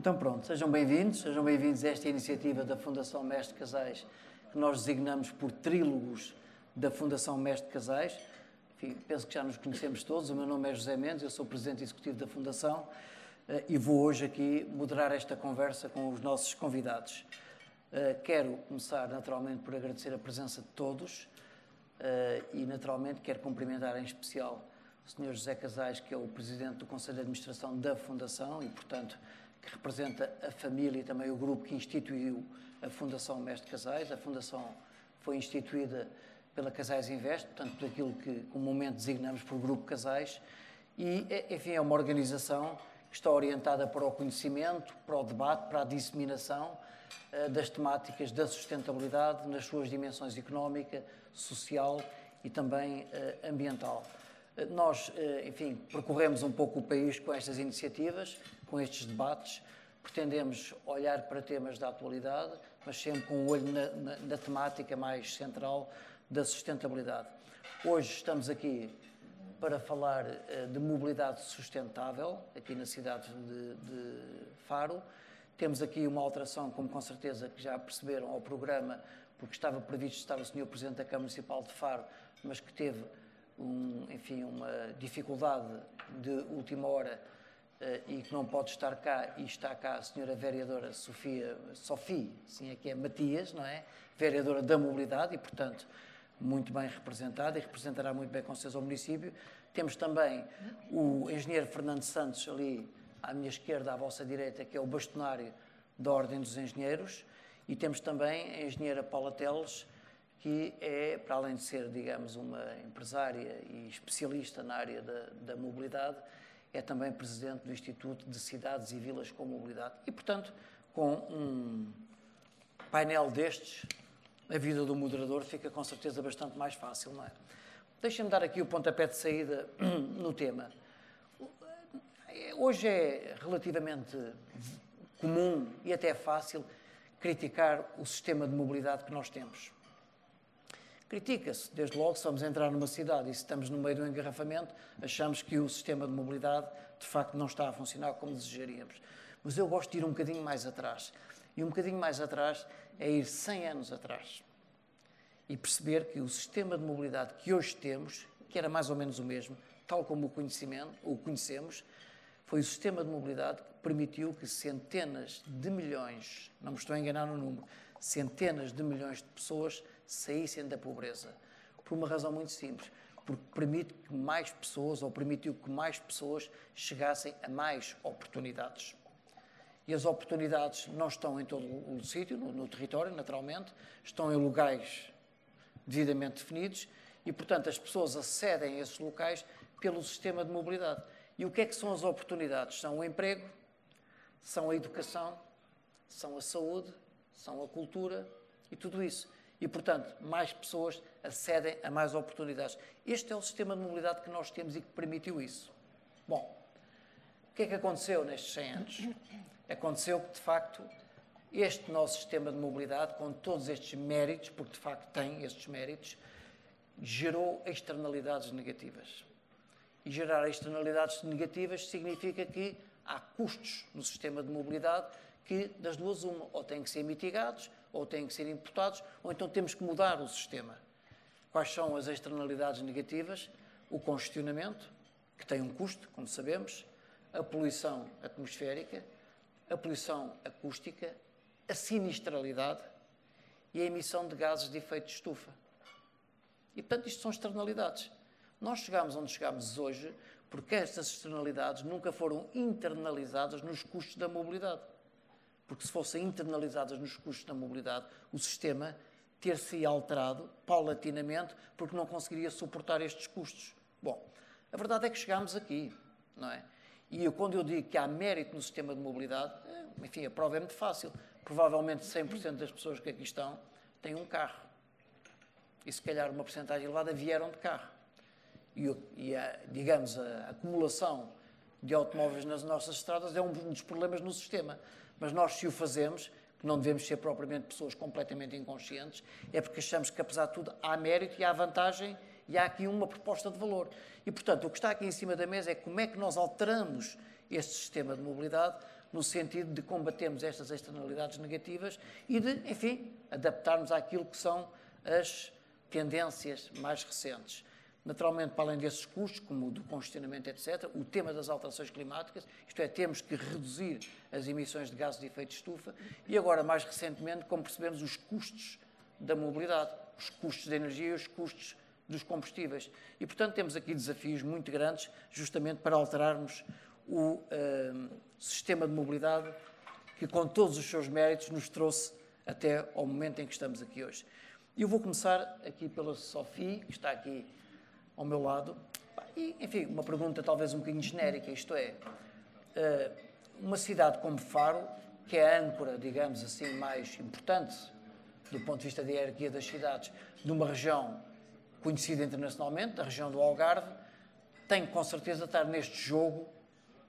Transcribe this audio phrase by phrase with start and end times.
[0.00, 4.06] Então pronto, sejam bem-vindos, sejam bem-vindos a esta iniciativa da Fundação Mestre Casais,
[4.50, 6.34] que nós designamos por trílogos
[6.74, 8.18] da Fundação Mestre Casais.
[8.74, 11.44] Enfim, penso que já nos conhecemos todos, o meu nome é José Mendes, eu sou
[11.44, 12.88] Presidente Executivo da Fundação
[13.46, 17.26] eh, e vou hoje aqui moderar esta conversa com os nossos convidados.
[17.92, 21.28] Eh, quero começar naturalmente por agradecer a presença de todos
[21.98, 24.64] eh, e naturalmente quero cumprimentar em especial
[25.06, 25.34] o Sr.
[25.34, 29.18] José Casais, que é o Presidente do Conselho de Administração da Fundação e, portanto,
[29.60, 32.44] que representa a família e também o grupo que instituiu
[32.82, 34.10] a Fundação Mestre Casais.
[34.10, 34.74] A Fundação
[35.20, 36.08] foi instituída
[36.54, 40.40] pela Casais Invest, portanto, por aquilo que comumente designamos por Grupo Casais,
[40.98, 42.78] e, é, enfim, é uma organização
[43.10, 46.76] que está orientada para o conhecimento, para o debate, para a disseminação
[47.32, 51.02] uh, das temáticas da sustentabilidade nas suas dimensões económica,
[51.32, 52.00] social
[52.44, 54.04] e também uh, ambiental.
[54.70, 55.10] Nós,
[55.44, 58.36] enfim, percorremos um pouco o país com estas iniciativas,
[58.66, 59.62] com estes debates.
[60.02, 62.52] Pretendemos olhar para temas da atualidade,
[62.84, 65.90] mas sempre com o um olho na, na, na temática mais central
[66.30, 67.28] da sustentabilidade.
[67.84, 68.90] Hoje estamos aqui
[69.60, 74.20] para falar uh, de mobilidade sustentável, aqui na cidade de, de,
[74.66, 75.02] Faro.
[75.56, 79.02] Temos aqui uma alteração, como com certeza que já perceberam, ao programa,
[79.38, 80.64] porque estava previsto estar o Sr.
[80.66, 82.04] Presidente da Câmara Municipal de Faro,
[82.44, 83.04] mas que teve,
[83.60, 85.68] um, enfim, uma dificuldade
[86.18, 87.20] de última hora
[87.80, 92.30] uh, e que não pode estar cá, e está cá a senhora vereadora Sofia, Sofia,
[92.46, 93.84] sim, aqui é Matias, não é?
[94.16, 95.86] Vereadora da Mobilidade e, portanto,
[96.40, 99.32] muito bem representada e representará muito bem com certeza o município.
[99.72, 100.44] Temos também
[100.90, 102.88] o engenheiro Fernando Santos ali
[103.22, 105.52] à minha esquerda, à vossa direita, que é o bastonário
[105.98, 107.24] da Ordem dos Engenheiros,
[107.68, 109.86] e temos também a engenheira Paula Teles,
[110.40, 115.56] que é, para além de ser, digamos, uma empresária e especialista na área da, da
[115.56, 116.16] mobilidade,
[116.72, 119.94] é também presidente do Instituto de Cidades e Vilas com Mobilidade.
[120.06, 120.52] E, portanto,
[120.94, 121.92] com um
[122.90, 123.84] painel destes,
[124.48, 127.30] a vida do moderador fica com certeza bastante mais fácil, não é?
[128.00, 130.70] Deixem-me dar aqui o pontapé de saída no tema.
[132.56, 134.16] Hoje é relativamente
[135.18, 136.64] comum e até fácil
[137.20, 139.70] criticar o sistema de mobilidade que nós temos.
[141.10, 144.72] Critica-se, desde logo, se vamos entrar numa cidade e se estamos no meio do engarrafamento,
[145.02, 146.68] achamos que o sistema de mobilidade
[147.00, 149.02] de facto não está a funcionar como desejaríamos.
[149.42, 151.12] Mas eu gosto de ir um bocadinho mais atrás.
[151.56, 152.64] E um bocadinho mais atrás
[152.96, 154.44] é ir 100 anos atrás
[155.48, 159.18] e perceber que o sistema de mobilidade que hoje temos, que era mais ou menos
[159.18, 159.56] o mesmo,
[159.88, 161.82] tal como o, conhecimento, o conhecemos,
[162.46, 167.00] foi o sistema de mobilidade que permitiu que centenas de milhões, não me estou a
[167.00, 167.66] enganar no número,
[167.98, 171.32] centenas de milhões de pessoas saíssem da pobreza.
[171.84, 172.90] Por uma razão muito simples,
[173.24, 178.96] porque permite que mais pessoas, ou permitiu que mais pessoas chegassem a mais oportunidades.
[179.86, 183.72] E as oportunidades não estão em todo o sítio, no, no território, naturalmente,
[184.02, 185.12] estão em lugares
[185.86, 186.88] devidamente definidos
[187.24, 189.44] e, portanto, as pessoas acedem a esses locais
[189.80, 191.02] pelo sistema de mobilidade.
[191.38, 192.80] E o que é que são as oportunidades?
[192.80, 193.48] São o emprego,
[194.42, 195.38] são a educação,
[196.08, 196.92] são a saúde,
[197.32, 198.28] são a cultura
[198.72, 199.30] e tudo isso.
[199.60, 202.78] E, portanto, mais pessoas acedem a mais oportunidades.
[203.06, 205.70] Este é o sistema de mobilidade que nós temos e que permitiu isso.
[206.26, 206.56] Bom,
[207.50, 209.08] o que é que aconteceu nestes 100 anos?
[209.68, 210.82] Aconteceu que, de facto,
[211.52, 216.16] este nosso sistema de mobilidade, com todos estes méritos, porque de facto tem estes méritos,
[217.02, 219.24] gerou externalidades negativas.
[220.04, 225.08] E gerar externalidades negativas significa que há custos no sistema de mobilidade
[225.44, 229.32] que, das duas, uma, ou têm que ser mitigados, ou têm que ser importados, ou
[229.32, 230.78] então temos que mudar o sistema.
[231.50, 233.50] Quais são as externalidades negativas?
[233.90, 234.90] O congestionamento,
[235.36, 236.86] que tem um custo, como sabemos,
[237.32, 239.04] a poluição atmosférica,
[239.68, 241.14] a poluição acústica,
[241.68, 242.82] a sinistralidade
[243.72, 245.52] e a emissão de gases de efeito de estufa.
[246.74, 248.10] E, portanto, isto são externalidades.
[248.60, 250.14] Nós chegamos onde chegamos hoje
[250.50, 254.80] porque estas externalidades nunca foram internalizadas nos custos da mobilidade.
[255.70, 258.96] Porque se fossem internalizadas nos custos da mobilidade, o sistema
[259.40, 263.72] ter-se alterado paulatinamente porque não conseguiria suportar estes custos.
[264.02, 264.20] Bom,
[264.72, 265.96] a verdade é que chegámos aqui,
[266.36, 266.64] não é?
[267.08, 270.30] E eu, quando eu digo que há mérito no sistema de mobilidade, eh, enfim, a
[270.32, 271.12] prova é muito fácil.
[271.44, 273.56] Provavelmente 100% das pessoas que aqui estão
[274.02, 274.58] têm um carro.
[275.86, 277.88] E se calhar uma porcentagem elevada vieram de carro.
[278.74, 281.30] E, e a, digamos, a acumulação
[281.80, 284.76] de automóveis nas nossas estradas é um dos problemas no sistema.
[285.20, 289.22] Mas nós, se o fazemos, que não devemos ser propriamente pessoas completamente inconscientes,
[289.52, 292.16] é porque achamos que, apesar de tudo, há mérito e há vantagem
[292.48, 293.88] e há aqui uma proposta de valor.
[294.26, 296.36] E, portanto, o que está aqui em cima da mesa é como é que nós
[296.36, 297.16] alteramos
[297.50, 298.76] este sistema de mobilidade
[299.12, 304.68] no sentido de combatermos estas externalidades negativas e de, enfim, adaptarmos àquilo que são
[305.04, 305.52] as
[305.90, 307.64] tendências mais recentes.
[308.04, 312.46] Naturalmente, para além desses custos, como o do congestionamento, etc., o tema das alterações climáticas,
[312.66, 314.00] isto é, temos que reduzir
[314.32, 315.94] as emissões de gases de efeito de estufa
[316.26, 318.78] e agora, mais recentemente, como percebemos, os custos
[319.18, 321.76] da mobilidade, os custos da energia e os custos
[322.08, 322.90] dos combustíveis.
[323.20, 326.64] E, portanto, temos aqui desafios muito grandes, justamente para alterarmos
[327.06, 329.52] o uh, sistema de mobilidade
[330.18, 332.12] que, com todos os seus méritos, nos trouxe
[332.46, 334.24] até ao momento em que estamos aqui hoje.
[334.76, 337.46] Eu vou começar aqui pela Sofia, que está aqui
[338.20, 338.76] ao meu lado.
[339.34, 341.94] E, enfim, uma pergunta talvez um bocadinho genérica, isto é,
[342.76, 343.16] uh,
[343.58, 344.86] uma cidade como Faro,
[345.26, 347.74] que é a âncora, digamos assim, mais importante
[348.50, 350.12] do ponto de vista da hierarquia das cidades,
[350.44, 351.22] de uma região
[351.82, 353.90] conhecida internacionalmente, a região do Algarve,
[354.68, 356.46] tem com certeza estar neste jogo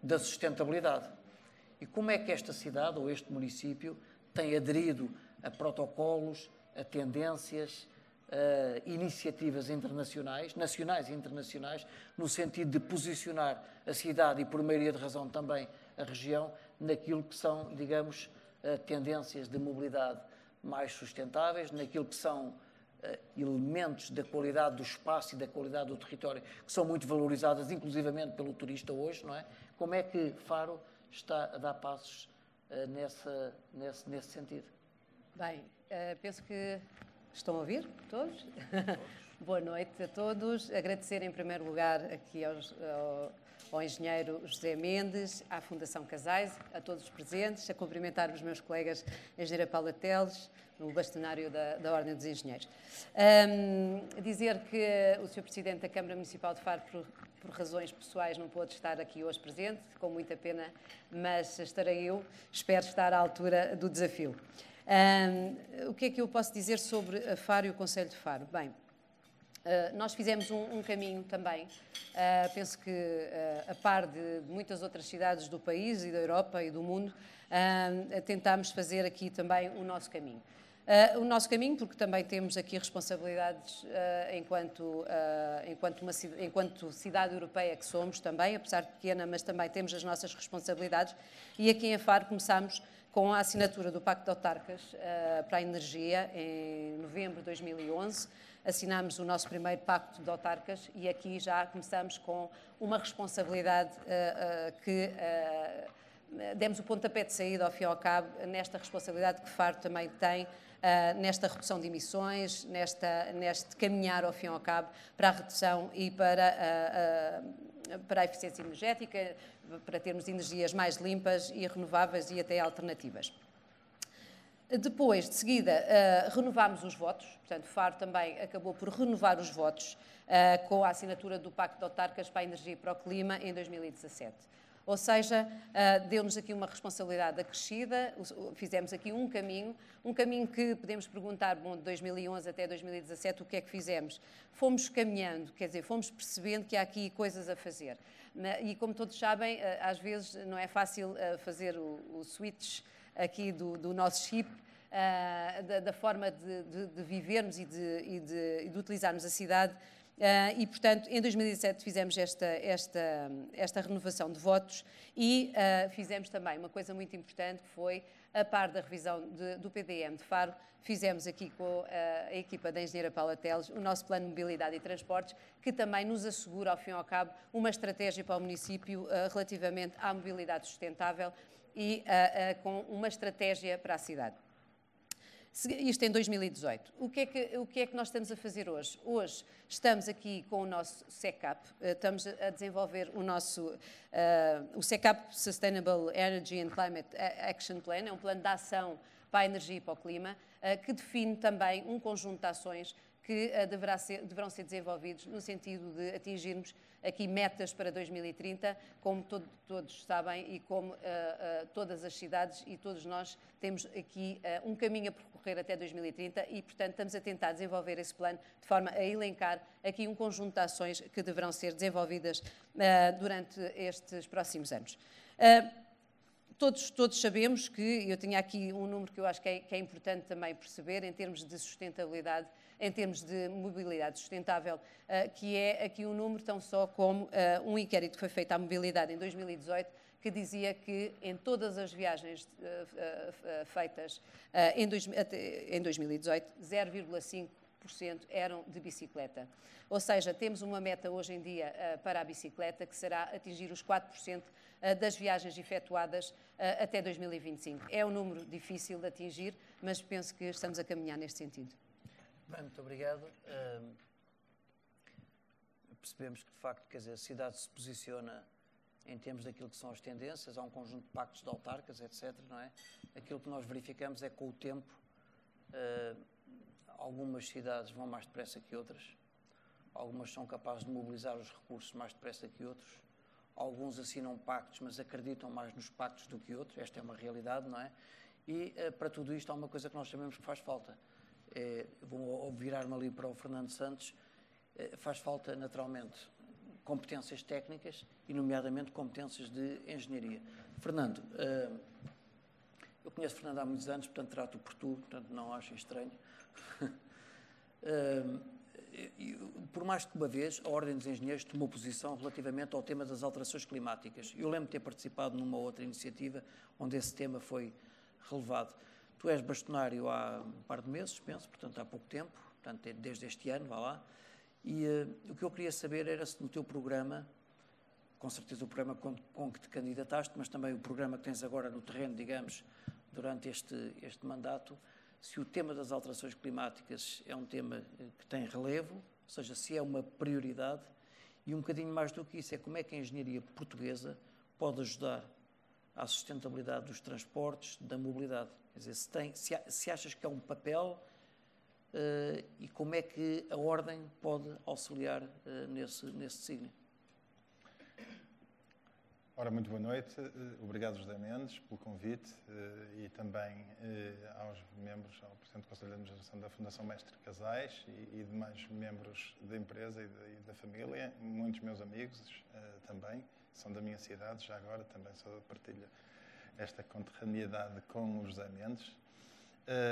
[0.02, 1.10] da sustentabilidade.
[1.82, 3.98] E como é que esta cidade ou este município
[4.34, 5.10] tem aderido
[5.44, 7.88] a protocolos, a tendências,
[8.32, 11.86] a iniciativas internacionais, nacionais e internacionais,
[12.18, 15.68] no sentido de posicionar a cidade e, por maioria de razão, também
[15.98, 18.30] a região, naquilo que são, digamos,
[18.86, 20.22] tendências de mobilidade
[20.64, 25.98] mais sustentáveis, naquilo que são uh, elementos da qualidade do espaço e da qualidade do
[25.98, 29.46] território que são muito valorizadas, inclusivamente pelo turista hoje, não é?
[29.78, 30.80] Como é que Faro
[31.12, 32.30] está a dar passos
[32.70, 34.66] uh, nessa, nesse, nesse sentido?
[35.36, 36.80] Bem, uh, penso que
[37.34, 38.46] estão a ouvir todos.
[39.40, 40.72] Boa noite a todos.
[40.72, 43.32] Agradecer em primeiro lugar aqui aos, ao,
[43.72, 48.60] ao engenheiro José Mendes, à Fundação Casais, a todos os presentes, a cumprimentar os meus
[48.60, 49.06] colegas,
[49.38, 50.50] a engenheira Paula Teles,
[50.82, 52.68] no bastonário da, da Ordem dos Engenheiros.
[53.16, 55.44] Um, dizer que o Sr.
[55.44, 57.06] Presidente da Câmara Municipal de Faro, por,
[57.40, 60.66] por, razões pessoais, não pôde estar aqui hoje presente, com muita pena,
[61.12, 64.36] mas estarei eu, espero estar à altura do desafio.
[64.88, 68.16] Um, o que é que eu posso dizer sobre a Faro e o Conselho de
[68.16, 68.48] Faro?
[68.52, 74.42] Bem, uh, nós fizemos um, um caminho também, uh, penso que uh, a par de
[74.48, 77.14] muitas outras cidades do país e da Europa e do mundo,
[78.26, 80.42] tentámos fazer aqui também o nosso caminho.
[81.18, 83.86] O nosso caminho, porque também temos aqui responsabilidades
[84.34, 85.04] enquanto,
[85.68, 90.02] enquanto, uma, enquanto cidade europeia que somos também, apesar de pequena, mas também temos as
[90.02, 91.14] nossas responsabilidades.
[91.60, 92.82] E aqui em Faro começámos
[93.12, 94.82] com a assinatura do Pacto de Autarcas
[95.50, 98.28] para a Energia em novembro de 2011.
[98.64, 102.50] Assinámos o nosso primeiro Pacto de Autarcas e aqui já começamos com
[102.80, 103.92] uma responsabilidade
[104.84, 105.12] que
[106.56, 110.10] demos o pontapé de saída ao fim e ao cabo nesta responsabilidade que Faro também
[110.10, 110.48] tem
[110.82, 115.32] uh, nesta redução de emissões, nesta, neste caminhar ao fim e ao cabo para a
[115.32, 117.54] redução e para, uh, uh,
[118.08, 119.36] para a eficiência energética,
[119.86, 123.34] para termos energias mais limpas e renováveis e até alternativas.
[124.80, 129.98] Depois, de seguida, uh, renovámos os votos, portanto, Faro também acabou por renovar os votos
[130.28, 133.38] uh, com a assinatura do Pacto de Autarcas para a Energia e para o Clima
[133.40, 134.34] em 2017.
[134.92, 138.14] Ou seja, uh, deu-nos aqui uma responsabilidade acrescida,
[138.56, 139.74] fizemos aqui um caminho,
[140.04, 144.20] um caminho que podemos perguntar, bom, de 2011 até 2017, o que é que fizemos?
[144.52, 147.98] Fomos caminhando, quer dizer, fomos percebendo que há aqui coisas a fazer.
[148.62, 152.82] E como todos sabem, uh, às vezes não é fácil uh, fazer o, switch
[153.16, 154.50] aqui do, do nosso chip,
[155.68, 159.74] da, da, forma de, de, de vivermos e de, e de, de utilizarmos a cidade
[160.58, 164.86] e, portanto, em 2017 fizemos esta, esta, esta renovação de votos
[165.18, 169.58] e uh, fizemos também uma coisa muito importante que foi, a par da revisão de,
[169.58, 171.86] do PDM de Faro, fizemos aqui com uh,
[172.30, 176.06] a equipa da engenheira Paula Teles o nosso plano de mobilidade e transportes, que também
[176.06, 180.68] nos assegura, ao fim e ao cabo, uma estratégia para o município relativamente à mobilidade
[180.68, 181.34] sustentável
[181.76, 182.04] e
[182.64, 184.36] com uma estratégia para a cidade.
[185.54, 186.94] Isto em 2018.
[186.98, 188.98] O que, é que, o que é que nós estamos a fazer hoje?
[189.04, 193.78] Hoje estamos aqui com o nosso SECAP, eh, estamos a desenvolver o nosso uh,
[194.78, 198.98] o SECAP Sustainable Energy and Climate Action Plan, é um plano de ação
[199.30, 202.96] para a energia e para o clima, uh, que define também um conjunto de ações
[203.24, 206.74] que uh, ser, deverão ser desenvolvidos no sentido de atingirmos
[207.04, 212.64] aqui metas para 2030, como todo, todos sabem e como uh, uh, todas as cidades
[212.68, 217.22] e todos nós temos aqui um caminho a percorrer até 2030 e, portanto, estamos a
[217.22, 221.52] tentar desenvolver esse plano de forma a elencar aqui um conjunto de ações que deverão
[221.52, 222.42] ser desenvolvidas
[223.20, 224.98] durante estes próximos anos.
[226.62, 229.74] Todos, todos, sabemos que, eu tinha aqui um número que eu acho que é, que
[229.74, 232.48] é importante também perceber, em termos de sustentabilidade,
[232.82, 237.30] em termos de mobilidade sustentável, uh, que é aqui um número tão só como uh,
[237.64, 239.88] um inquérito que foi feito à mobilidade em 2018,
[240.20, 244.20] que dizia que em todas as viagens uh, uh, feitas
[244.76, 245.08] em, dois,
[245.70, 249.48] em 2018, 0,5% eram de bicicleta.
[249.88, 253.84] Ou seja, temos uma meta hoje em dia para a bicicleta que será atingir os
[253.84, 254.42] 4%
[255.00, 256.34] das viagens efetuadas
[256.80, 257.88] até 2025.
[257.90, 261.76] É um número difícil de atingir, mas penso que estamos a caminhar neste sentido.
[262.52, 263.24] Bem, muito obrigado.
[263.24, 263.96] Uh,
[266.02, 268.44] percebemos que, de facto, quer dizer, a cidade se posiciona
[269.06, 272.36] em termos daquilo que são as tendências, há um conjunto de pactos de autarcas, etc.
[272.50, 272.70] Não é?
[273.16, 274.94] Aquilo que nós verificamos é que, com o tempo,
[275.70, 276.22] uh,
[276.98, 279.16] algumas cidades vão mais depressa que outras,
[279.94, 283.00] algumas são capazes de mobilizar os recursos mais depressa que outros,
[283.56, 287.70] alguns assinam pactos, mas acreditam mais nos pactos do que outros, esta é uma realidade,
[287.70, 287.90] não é?
[288.46, 290.98] E uh, para tudo isto há uma coisa que nós sabemos que faz falta.
[291.54, 294.14] É, vou virar-me ali para o Fernando Santos,
[294.76, 296.30] é, faz falta naturalmente
[296.84, 300.42] competências técnicas e, nomeadamente, competências de engenharia.
[300.80, 301.80] Fernando, uh,
[303.06, 306.12] eu conheço Fernando há muitos anos, portanto trato por tu, portanto não acho estranho.
[306.82, 308.40] uh,
[309.72, 313.24] por mais que uma vez, a Ordem dos Engenheiros tomou posição relativamente ao tema das
[313.24, 314.34] alterações climáticas.
[314.38, 316.44] Eu lembro de ter participado numa outra iniciativa
[316.80, 317.74] onde esse tema foi
[318.30, 318.74] relevado.
[319.22, 322.92] Tu és bastonário há um par de meses, penso, portanto há pouco tempo, portanto é
[322.92, 324.04] desde este ano, vá lá.
[324.66, 327.30] E uh, o que eu queria saber era se no teu programa,
[328.18, 331.44] com certeza o programa com, com, que te candidataste, mas também o programa que tens
[331.44, 332.64] agora no terreno, digamos,
[333.14, 334.76] durante este, este mandato,
[335.22, 339.54] se o tema das alterações climáticas é um tema eh, que tem relevo, ou seja,
[339.54, 340.82] se é uma prioridade,
[341.46, 344.18] e um bocadinho mais do que isso, é como é que a engenharia portuguesa
[344.58, 345.24] pode ajudar
[345.96, 348.50] à sustentabilidade dos transportes, da mobilidade.
[348.74, 350.98] Quer dizer, se, tem, se, se achas que é um papel
[351.94, 356.72] uh, e como é que a Ordem pode auxiliar uh, nesse, nesse signo.
[359.36, 360.14] Ora, muito boa noite.
[360.20, 360.30] Eh,
[360.62, 362.32] obrigado, José Mendes, pelo convite
[362.98, 363.66] e também
[364.40, 369.36] aos membros, ao Presidente do Conselho de Administração da Fundação Mestre Casais e, demais membros
[369.42, 372.22] da empresa e da, família, muitos meus amigos
[372.86, 375.88] também, são da minha cidade, já agora também da partilha
[376.58, 378.96] esta conterraneidade com o José Mendes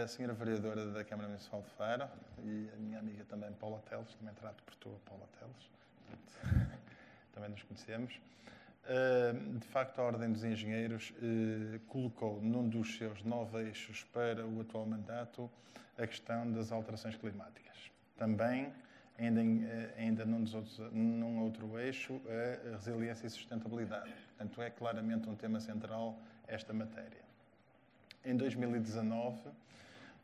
[0.04, 2.10] a senhora vereadora da Câmara Municipal de Faro
[2.44, 6.50] e a minha amiga também, Paula Teles, também trato por tu, Paula Teles,
[7.34, 8.20] também nos conhecemos.
[9.60, 14.62] De facto, a Ordem dos Engenheiros eh, colocou num dos seus nove eixos para o
[14.62, 15.50] atual mandato
[15.98, 17.92] a questão das alterações climáticas.
[18.18, 18.74] Também,
[19.20, 22.22] ainda, eh, ainda num, outros, num outro eixo,
[22.72, 24.12] a resiliência e sustentabilidade.
[24.38, 27.22] Portanto, é claramente um tema central esta matéria.
[28.26, 29.38] Em 2019,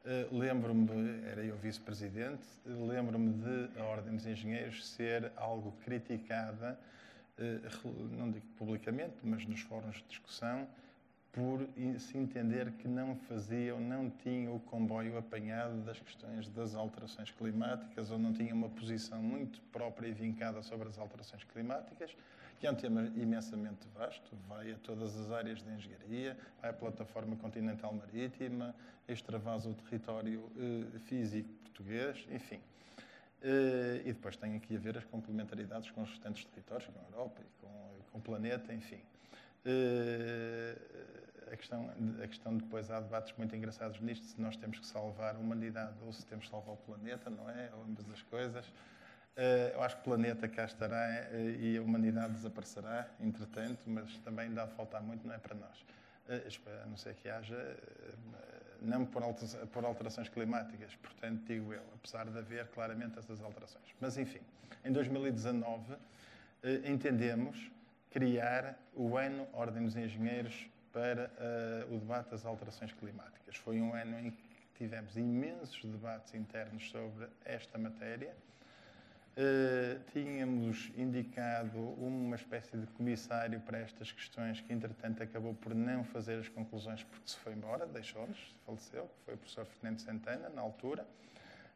[0.05, 6.79] eh, lembro-me, era eu vice-presidente, lembro-me de a Ordem dos Engenheiros ser algo criticada,
[7.37, 7.59] eh,
[8.11, 10.67] não digo publicamente, mas nos fóruns de discussão,
[11.35, 11.67] por
[11.99, 18.09] se entender que não faziam, não tinham o comboio apanhado das questões das alterações climáticas
[18.09, 22.15] ou não tinham uma posição muito própria e vincada sobre as alterações climáticas
[22.57, 26.73] que é um tema imensamente vasto, vai a todas as áreas de engenharia, vai à
[26.73, 28.73] plataforma continental marítima,
[29.07, 32.61] extravasa o território eh, físico português, enfim.
[33.41, 37.03] Eh, e depois tem aqui a ver as complementaridades com os restantes territórios, com a
[37.11, 39.01] Europa e com, com o planeta, enfim.
[39.65, 40.75] Eh,
[41.51, 41.89] a questão,
[42.23, 45.95] a questão depois há debates muito engraçados nisto, se nós temos que salvar a humanidade
[46.05, 47.69] ou se temos que salvar o planeta, não é?
[47.75, 48.65] Ou ambas as coisas.
[49.37, 54.17] Eh, eu acho que o planeta cá estará eh, e a humanidade desaparecerá, entretanto, mas
[54.19, 55.85] também dá a faltar muito, não é para nós.
[56.29, 56.47] Eh,
[56.83, 57.77] a não ser que haja,
[58.81, 63.85] não por alterações climáticas, portanto, digo eu, apesar de haver claramente essas alterações.
[63.99, 64.41] Mas, enfim,
[64.83, 65.95] em 2019
[66.85, 67.69] entendemos
[68.09, 71.29] criar o ano Ordem dos Engenheiros para
[71.91, 73.57] o debate das alterações climáticas.
[73.57, 74.43] Foi um ano em que
[74.77, 78.33] tivemos imensos debates internos sobre esta matéria
[79.37, 86.05] Uh, tínhamos indicado uma espécie de comissário para estas questões que, entretanto, acabou por não
[86.05, 90.61] fazer as conclusões porque se foi embora, deixou-nos, faleceu, foi o professor Fernando Santana, na
[90.61, 91.05] altura.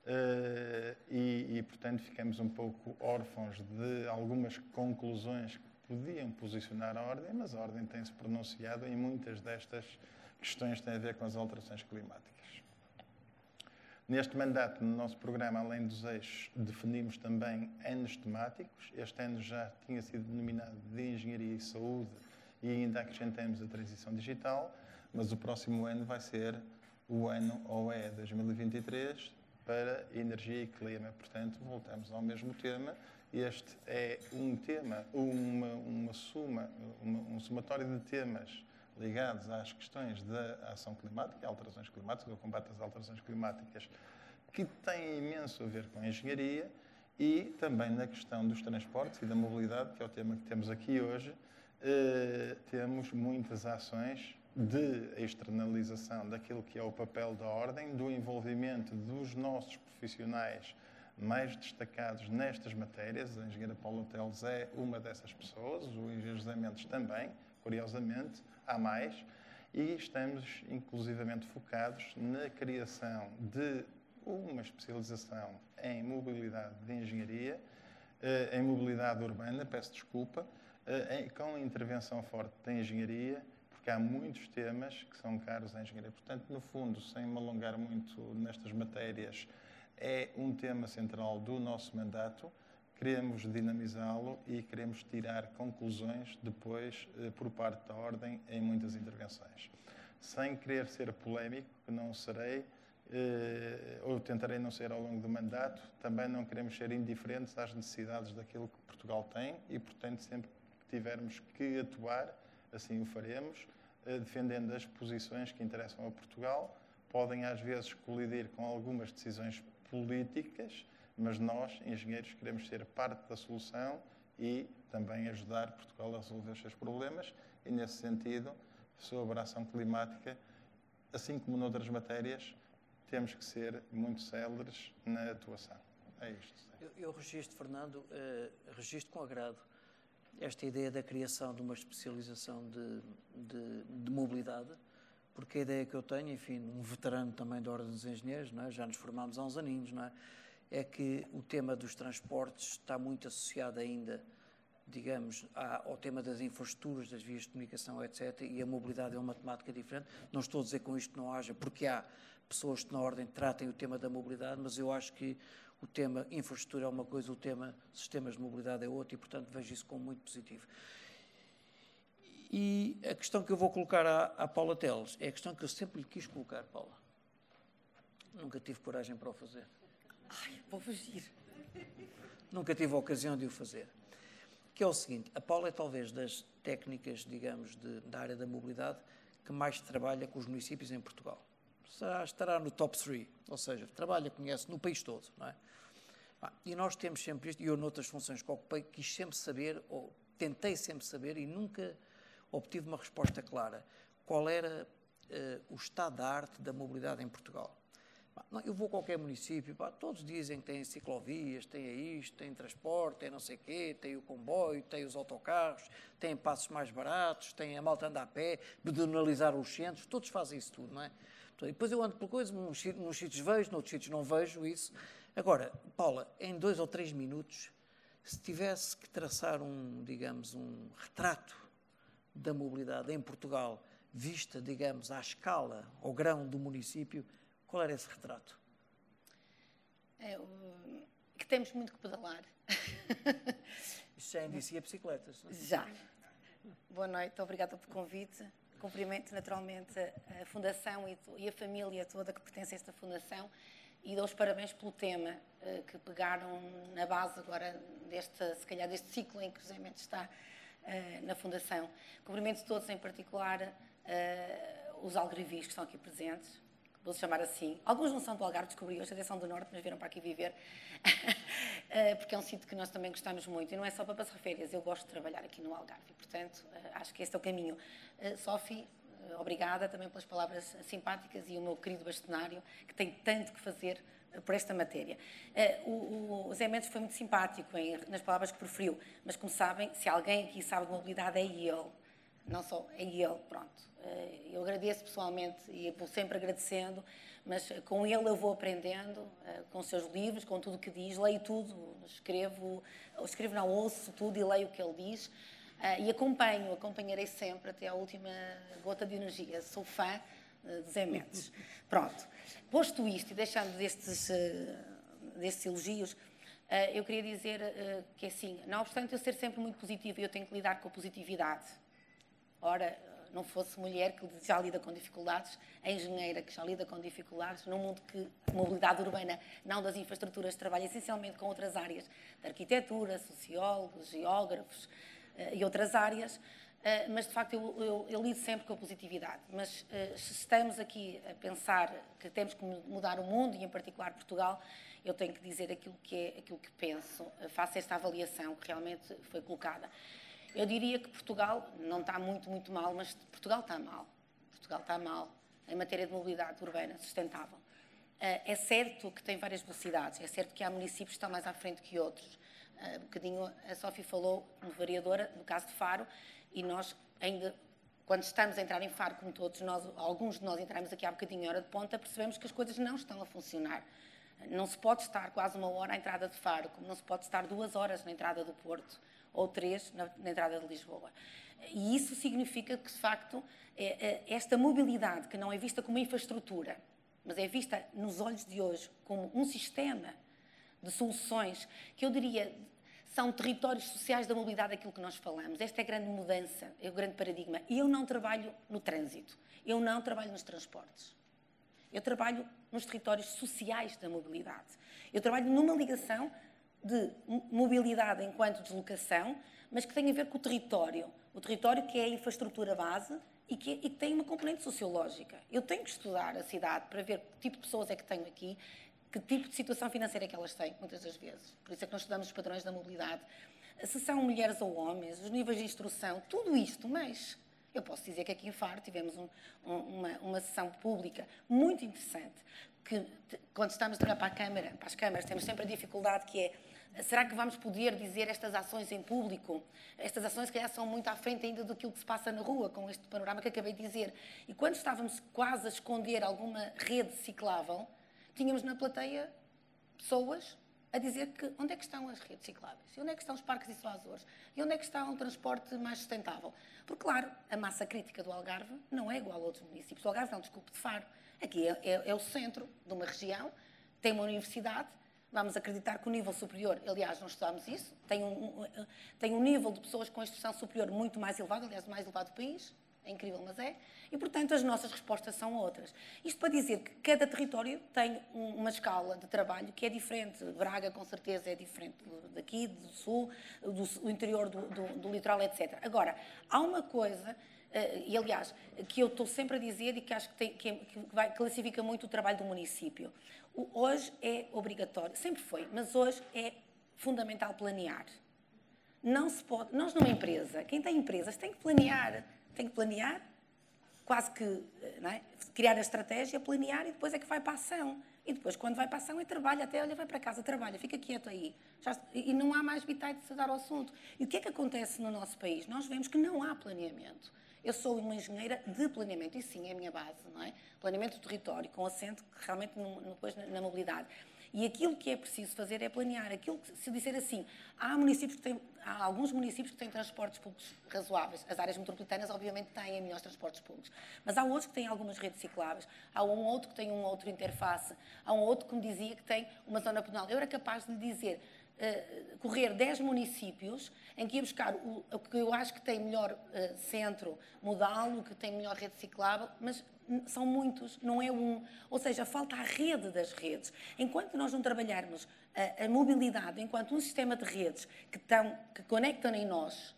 [0.06, 7.02] Uh, e, e, portanto, ficamos um pouco órfãos de algumas conclusões que podiam posicionar a
[7.02, 9.84] Ordem, mas a Ordem tem-se pronunciado em muitas destas
[10.40, 12.30] questões que têm a ver com as alterações climáticas.
[14.08, 18.94] Neste mandato, no nosso programa, além dos eixos, definimos também anos temáticos.
[18.96, 22.10] Este ano já tinha sido denominado de Engenharia e Saúde
[22.62, 24.76] e ainda acrescentamos a transição digital,
[25.12, 26.56] mas o próximo ano vai ser
[27.08, 29.32] o ano OE é 2023
[29.66, 31.12] para energia e clima.
[31.18, 32.96] Portanto, voltamos ao mesmo tema
[33.34, 36.70] este é um tema, uma, uma suma,
[37.02, 38.64] uma, um somatório de temas
[38.98, 43.90] ligados às questões da ação climática, alterações climáticas, o combate às alterações climáticas,
[44.52, 46.70] que tem imenso a ver com a engenharia
[47.18, 50.70] e também na questão dos transportes e da mobilidade, que é o tema que temos
[50.70, 51.34] aqui hoje,
[51.82, 58.96] eh, temos muitas ações de externalização daquilo que é o papel da ordem, do envolvimento
[58.96, 60.76] dos nossos profissionais
[61.20, 63.38] mais destacados nestas matérias.
[63.38, 67.30] A engenheira Paula Teles é uma dessas pessoas, o engenheiro José Mendes também,
[67.62, 69.14] curiosamente, há mais,
[69.74, 73.86] e estamos inclusivamente focados na criação de
[74.26, 77.60] uma especialização em mobilidade de engenharia,
[78.22, 80.46] eh, em mobilidade urbana, peço desculpa,
[80.86, 86.12] eh, com intervenção forte da engenharia, porque há muitos temas que são caros à engenharia.
[86.12, 89.48] Portanto, no fundo, sem me alongar muito nestas matérias,
[90.00, 92.52] é um tema central do nosso mandato.
[92.98, 99.70] Queremos dinamizá-lo e queremos tirar conclusões depois eh, por parte da Ordem em muitas intervenções.
[100.20, 102.66] Sem querer ser polémico, que não serei,
[103.12, 107.74] eh, ou tentarei não ser ao longo do mandato, também não queremos ser indiferentes às
[107.74, 112.34] necessidades daquilo que Portugal tem e, portanto, sempre que tivermos que atuar,
[112.74, 113.66] assim o faremos,
[114.06, 116.78] eh, defendendo as posições que interessam a Portugal.
[117.10, 120.86] Podem, às vezes, colidir com algumas decisões políticas,
[121.18, 124.02] mas nós, engenheiros, queremos ser parte da solução
[124.38, 127.34] e também ajudar Portugal a resolver os seus problemas.
[127.66, 128.52] E, nesse sentido,
[128.98, 130.38] sobre a ação climática,
[131.12, 132.56] assim como noutras matérias,
[133.10, 135.78] temos que ser muito céleres na atuação.
[136.22, 136.70] É isto.
[136.82, 139.58] Eu, eu registro, Fernando, uh, registro com agrado
[140.40, 143.02] esta ideia da criação de uma especialização de,
[143.36, 144.70] de, de, mobilidade,
[145.40, 148.72] porque a ideia que eu tenho, enfim, um veterano também da Ordem dos Engenheiros, é?
[148.72, 149.90] já nos formámos há uns aninhos,
[150.70, 150.80] é?
[150.80, 154.22] é que o tema dos transportes está muito associado ainda,
[154.86, 158.42] digamos, ao tema das infraestruturas, das vias de comunicação, etc.
[158.42, 160.08] E a mobilidade é uma temática diferente.
[160.30, 162.04] Não estou a dizer com isto não haja, porque há
[162.50, 165.38] pessoas que na Ordem tratem o tema da mobilidade, mas eu acho que
[165.82, 169.48] o tema infraestrutura é uma coisa, o tema sistemas de mobilidade é outra e, portanto,
[169.50, 170.68] vejo isso como muito positivo.
[172.52, 175.64] E a questão que eu vou colocar à, à Paula Teles é a questão que
[175.64, 176.98] eu sempre lhe quis colocar, Paula.
[178.34, 179.68] Nunca tive coragem para o fazer.
[180.30, 181.24] Ai, vou fugir.
[182.52, 183.88] Nunca tive a ocasião de o fazer.
[184.74, 188.48] Que é o seguinte, a Paula é talvez das técnicas, digamos, de, da área da
[188.48, 189.00] mobilidade
[189.46, 191.44] que mais trabalha com os municípios em Portugal.
[192.24, 195.56] Estará no top 3, ou seja, trabalha, conhece no país todo, não é?
[196.64, 200.16] E nós temos sempre isto, e eu noutras funções que ocupei, quis sempre saber, ou
[200.38, 201.98] tentei sempre saber, e nunca
[202.52, 203.86] obtive uma resposta clara,
[204.26, 204.88] qual era
[205.30, 207.76] uh, o estado da arte da mobilidade em Portugal.
[208.64, 213.18] Eu vou a qualquer município, pá, todos dizem que têm ciclovias, têm isto, têm transporte,
[213.18, 217.52] têm não sei o quê, têm o comboio, têm os autocarros, têm passos mais baratos,
[217.54, 221.12] têm a malta andar a pé, bedonalizar os centros, todos fazem isso tudo, não é?
[221.56, 222.80] Então, depois eu ando por coisas, nos
[223.18, 224.94] sítios vejo, noutros sítios não vejo isso.
[225.36, 227.70] Agora, Paula, em dois ou três minutos,
[228.24, 231.69] se tivesse que traçar um, digamos, um retrato
[232.34, 237.26] da mobilidade em Portugal, vista, digamos, à escala, ao grão do município,
[237.68, 238.60] qual era esse retrato?
[240.20, 240.38] É,
[241.38, 242.44] que temos muito que pedalar.
[244.18, 245.54] Isso já indicia bicicletas, não é?
[245.54, 245.88] Já.
[246.90, 248.46] Boa noite, obrigada pelo convite.
[248.80, 250.00] Cumprimento naturalmente
[250.42, 251.06] a Fundação
[251.38, 253.50] e a família toda que pertence a esta Fundação
[254.04, 256.62] e dou os parabéns pelo tema eh, que pegaram
[256.94, 260.30] na base agora deste, se calhar, deste ciclo em que o José Mendes está
[260.90, 261.88] eh, na Fundação.
[262.26, 263.62] Cumprimento todos, em particular,
[264.06, 266.50] eh, os algarvios que estão aqui presentes,
[267.04, 267.80] vou chamar assim.
[267.86, 270.20] Alguns não são do Algarve, descobri hoje, até são do Norte, mas vieram para aqui
[270.20, 270.52] viver,
[271.92, 273.72] eh, porque é um sítio que nós também gostamos muito.
[273.72, 276.12] E não é só para passar férias, eu gosto de trabalhar aqui no Algarve.
[276.18, 277.78] Portanto, acho que esse é o caminho.
[278.38, 278.88] Sophie,
[279.40, 284.04] obrigada também pelas palavras simpáticas e o meu querido bastonário, que tem tanto que fazer
[284.46, 285.18] por esta matéria.
[285.86, 287.70] O, Zé Mendes foi muito simpático
[288.08, 291.86] nas palavras que preferiu, mas como sabem, se alguém aqui sabe de mobilidade é ele.
[292.48, 293.90] Não só é ele, pronto.
[294.04, 297.04] Eh, eu agradeço pessoalmente e vou sempre agradecendo,
[297.46, 300.90] mas com ele eu vou aprendendo, eh, com os seus livros, com tudo o que
[300.90, 302.84] diz, leio tudo, escrevo,
[303.24, 305.30] escrevo não, ouço tudo e leio o que ele diz
[305.82, 308.30] eh, e acompanho, acompanharei sempre até a última
[308.84, 309.62] gota de energia.
[309.62, 310.20] Sou fã
[310.90, 311.52] Zé Mendes.
[311.90, 312.28] Pronto.
[312.70, 314.30] Posto isto e deixando destes,
[315.36, 316.16] destes elogios,
[316.94, 317.62] eu queria dizer
[318.16, 320.92] que, assim, não obstante eu ser sempre muito positivo, eu tenho que lidar com a
[320.92, 321.66] positividade.
[322.62, 322.98] Ora,
[323.34, 327.66] não fosse mulher que já lida com dificuldades, a engenheira que já lida com dificuldades,
[327.66, 332.06] num mundo que a mobilidade urbana, não das infraestruturas, trabalha essencialmente com outras áreas,
[332.42, 334.90] de arquitetura, sociólogos, geógrafos
[335.54, 336.40] e outras áreas,
[336.80, 339.42] uh, mas de facto eu, eu, eu, lido sempre com a positividade.
[339.52, 343.70] Mas uh, se estamos aqui a pensar que temos que mudar o mundo, e em
[343.70, 344.62] particular Portugal,
[345.04, 349.16] eu tenho que dizer aquilo que é aquilo que penso, faço esta avaliação que realmente
[349.24, 349.90] foi colocada.
[350.56, 354.08] Eu diria que Portugal não está muito, muito mal, mas Portugal está mal.
[354.52, 355.30] Portugal está mal
[355.68, 357.58] em matéria de mobilidade urbana sustentável.
[358.20, 361.48] Eh, é certo que tem várias velocidades, é certo que há municípios que estão mais
[361.48, 362.38] à frente que outros.
[362.78, 366.06] Eh, um bocadinho a Sófia falou, como vereadora, no caso de Faro,
[366.54, 367.56] e nós ainda,
[368.06, 371.12] quando estamos a entrar em Faro, como todos nós, alguns de nós entramos aqui há
[371.12, 373.84] bocadinho hora de ponta, percebemos que as coisas não estão a funcionar.
[374.50, 377.26] Não se pode estar quase uma hora à entrada de Faro, como não se pode
[377.26, 379.00] estar duas horas na entrada do Porto
[379.34, 381.12] ou três na, na entrada de Lisboa.
[381.72, 383.44] E isso significa que, de facto,
[383.78, 386.78] é, é, esta mobilidade, que não é vista como infraestrutura,
[387.26, 390.14] mas é vista nos olhos de hoje como um sistema
[390.82, 392.56] de soluções, que eu diria
[393.10, 395.60] são territórios sociais da mobilidade, aquilo que nós falamos.
[395.60, 397.62] Esta é a grande mudança, é o grande paradigma.
[397.70, 401.16] Eu não trabalho no trânsito, eu não trabalho nos transportes.
[401.92, 404.78] Eu trabalho nos territórios sociais da mobilidade.
[405.12, 406.32] Eu trabalho numa ligação
[406.84, 407.12] de
[407.52, 409.36] mobilidade enquanto deslocação,
[409.72, 411.08] mas que tem a ver com o território.
[411.34, 413.18] O território que é a infraestrutura base
[413.50, 415.38] e que, e que tem uma componente sociológica.
[415.52, 418.26] Eu tenho que estudar a cidade para ver que tipo de pessoas é que tenho
[418.28, 418.56] aqui,
[419.12, 421.56] que tipo de situação financeira é que elas têm, muitas das vezes.
[421.64, 423.22] Por isso é que nós estudamos os padrões da mobilidade.
[423.84, 427.38] Se são mulheres ou homens, os níveis de instrução, tudo isto, mas
[427.74, 429.30] eu posso dizer que aqui em Faro tivemos um,
[429.66, 432.36] um, uma, uma sessão pública muito interessante,
[432.84, 433.06] que
[433.54, 436.40] quando estamos a olhar para a Câmara, para as câmaras, temos sempre a dificuldade que
[436.40, 436.54] é
[437.04, 439.64] Será que vamos poder dizer estas ações em público?
[439.98, 442.90] Estas ações, que são muito à frente ainda do que se passa na rua, com
[442.90, 444.14] este panorama que acabei de dizer.
[444.48, 447.88] E quando estávamos quase a esconder alguma rede ciclável,
[448.36, 449.32] tínhamos na plateia
[449.98, 450.58] pessoas
[450.92, 452.98] a dizer que onde é que estão as redes cicláveis?
[452.98, 454.26] E onde é que estão os parques dissuasores?
[454.56, 456.54] E onde é que está um transporte mais sustentável?
[456.86, 460.04] Porque, claro, a massa crítica do Algarve não é igual a outros municípios.
[460.04, 461.06] O Algarve não, desculpe, de Faro.
[461.42, 463.52] Aqui é, é, é o centro de uma região,
[464.02, 464.90] tem uma universidade,
[465.32, 468.86] vamos acreditar que o nível superior, aliás, nós estudamos isso, tem um, um,
[469.20, 472.32] tem um nível de pessoas com instrução superior muito mais elevado, aliás, o mais elevado
[472.32, 472.74] do país,
[473.10, 473.76] é incrível, mas é,
[474.12, 475.94] e portanto as nossas respostas são outras.
[476.24, 480.44] Isto para dizer que cada território tem uma escala de trabalho que é diferente.
[480.46, 481.98] Braga, com certeza, é diferente
[482.34, 483.30] daqui, do sul,
[483.62, 485.78] do, interior do, do, do litoral, etc.
[485.82, 486.16] Agora,
[486.50, 487.36] há uma coisa
[487.70, 488.56] Uh, e aliás,
[488.88, 491.32] que eu estou sempre a dizer e que acho que, tem, que, é, que vai,
[491.32, 493.14] classifica muito o trabalho do município.
[493.54, 496.54] O, hoje é obrigatório, sempre foi, mas hoje é
[496.96, 498.08] fundamental planear.
[499.04, 502.24] Não se pode, nós numa empresa, quem tem empresas tem que planear,
[502.60, 503.22] tem que planear,
[504.06, 505.22] quase que eh, é?
[505.54, 508.04] criar a estratégia, planear e depois é que vai para a ação.
[508.26, 510.78] E depois, quando vai para a ação, é trabalho, até olha, vai para casa, trabalha,
[510.78, 511.56] fica quieto aí.
[511.82, 513.94] Já, e não há mais vitais de se dar ao assunto.
[514.20, 515.68] E o que é que acontece no nosso país?
[515.68, 517.32] Nós vemos que não há planeamento.
[517.64, 520.54] Eu sou uma engenheira de planeamento, e sim, é a minha base, não é?
[520.82, 524.08] Planeamento do território, com assento realmente no, depois na, na, mobilidade.
[524.54, 526.32] E aquilo que é preciso fazer é planear.
[526.32, 527.46] Aquilo que, se disser assim,
[527.80, 531.46] há municípios que têm, há alguns municípios que têm transportes públicos razoáveis.
[531.48, 533.92] As áreas metropolitanas, obviamente, têm melhores transportes públicos.
[534.26, 535.88] Mas há outros que têm algumas redes cicláveis.
[536.14, 537.96] Há um outro que tem um outro interface.
[538.26, 540.28] Há um outro que me dizia que tem uma zona penal.
[540.30, 541.40] Eu era capaz de lhe dizer
[541.80, 546.00] uh, correr 10 municípios em que ia buscar o, o, que eu acho que tem
[546.00, 549.84] melhor uh, centro modal, o que tem melhor rede ciclável, mas
[550.28, 551.64] são muitos, não é um.
[551.90, 553.72] Ou seja, falta a rede das redes.
[553.98, 558.84] Enquanto nós não trabalharmos a, a mobilidade enquanto um sistema de redes que, estão, que
[558.84, 559.96] conectam em nós,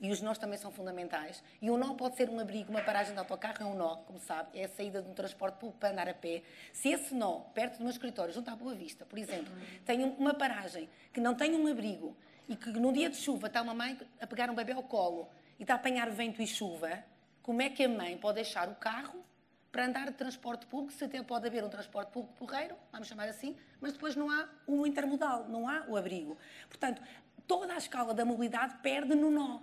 [0.00, 1.42] e os nós também são fundamentais.
[1.62, 4.18] E o nó pode ser um abrigo, uma paragem de autocarro é um nó, como
[4.18, 6.42] sabe, é a saída de um transporte público para andar a pé.
[6.72, 9.52] Se esse nó, perto do meu escritório, junto à Boa Vista, por exemplo,
[9.84, 12.14] tem uma paragem que não tem um abrigo
[12.48, 15.28] e que no dia de chuva está uma mãe a pegar um bebê ao colo
[15.58, 17.02] e está a apanhar vento e chuva,
[17.42, 19.24] como é que a mãe pode deixar o carro
[19.74, 23.28] para andar de transporte público, se até pode haver um transporte público porreiro, vamos chamar
[23.28, 26.38] assim, mas depois não há o intermodal, não há o abrigo.
[26.68, 27.02] Portanto,
[27.44, 29.58] toda a escala da mobilidade perde no nó.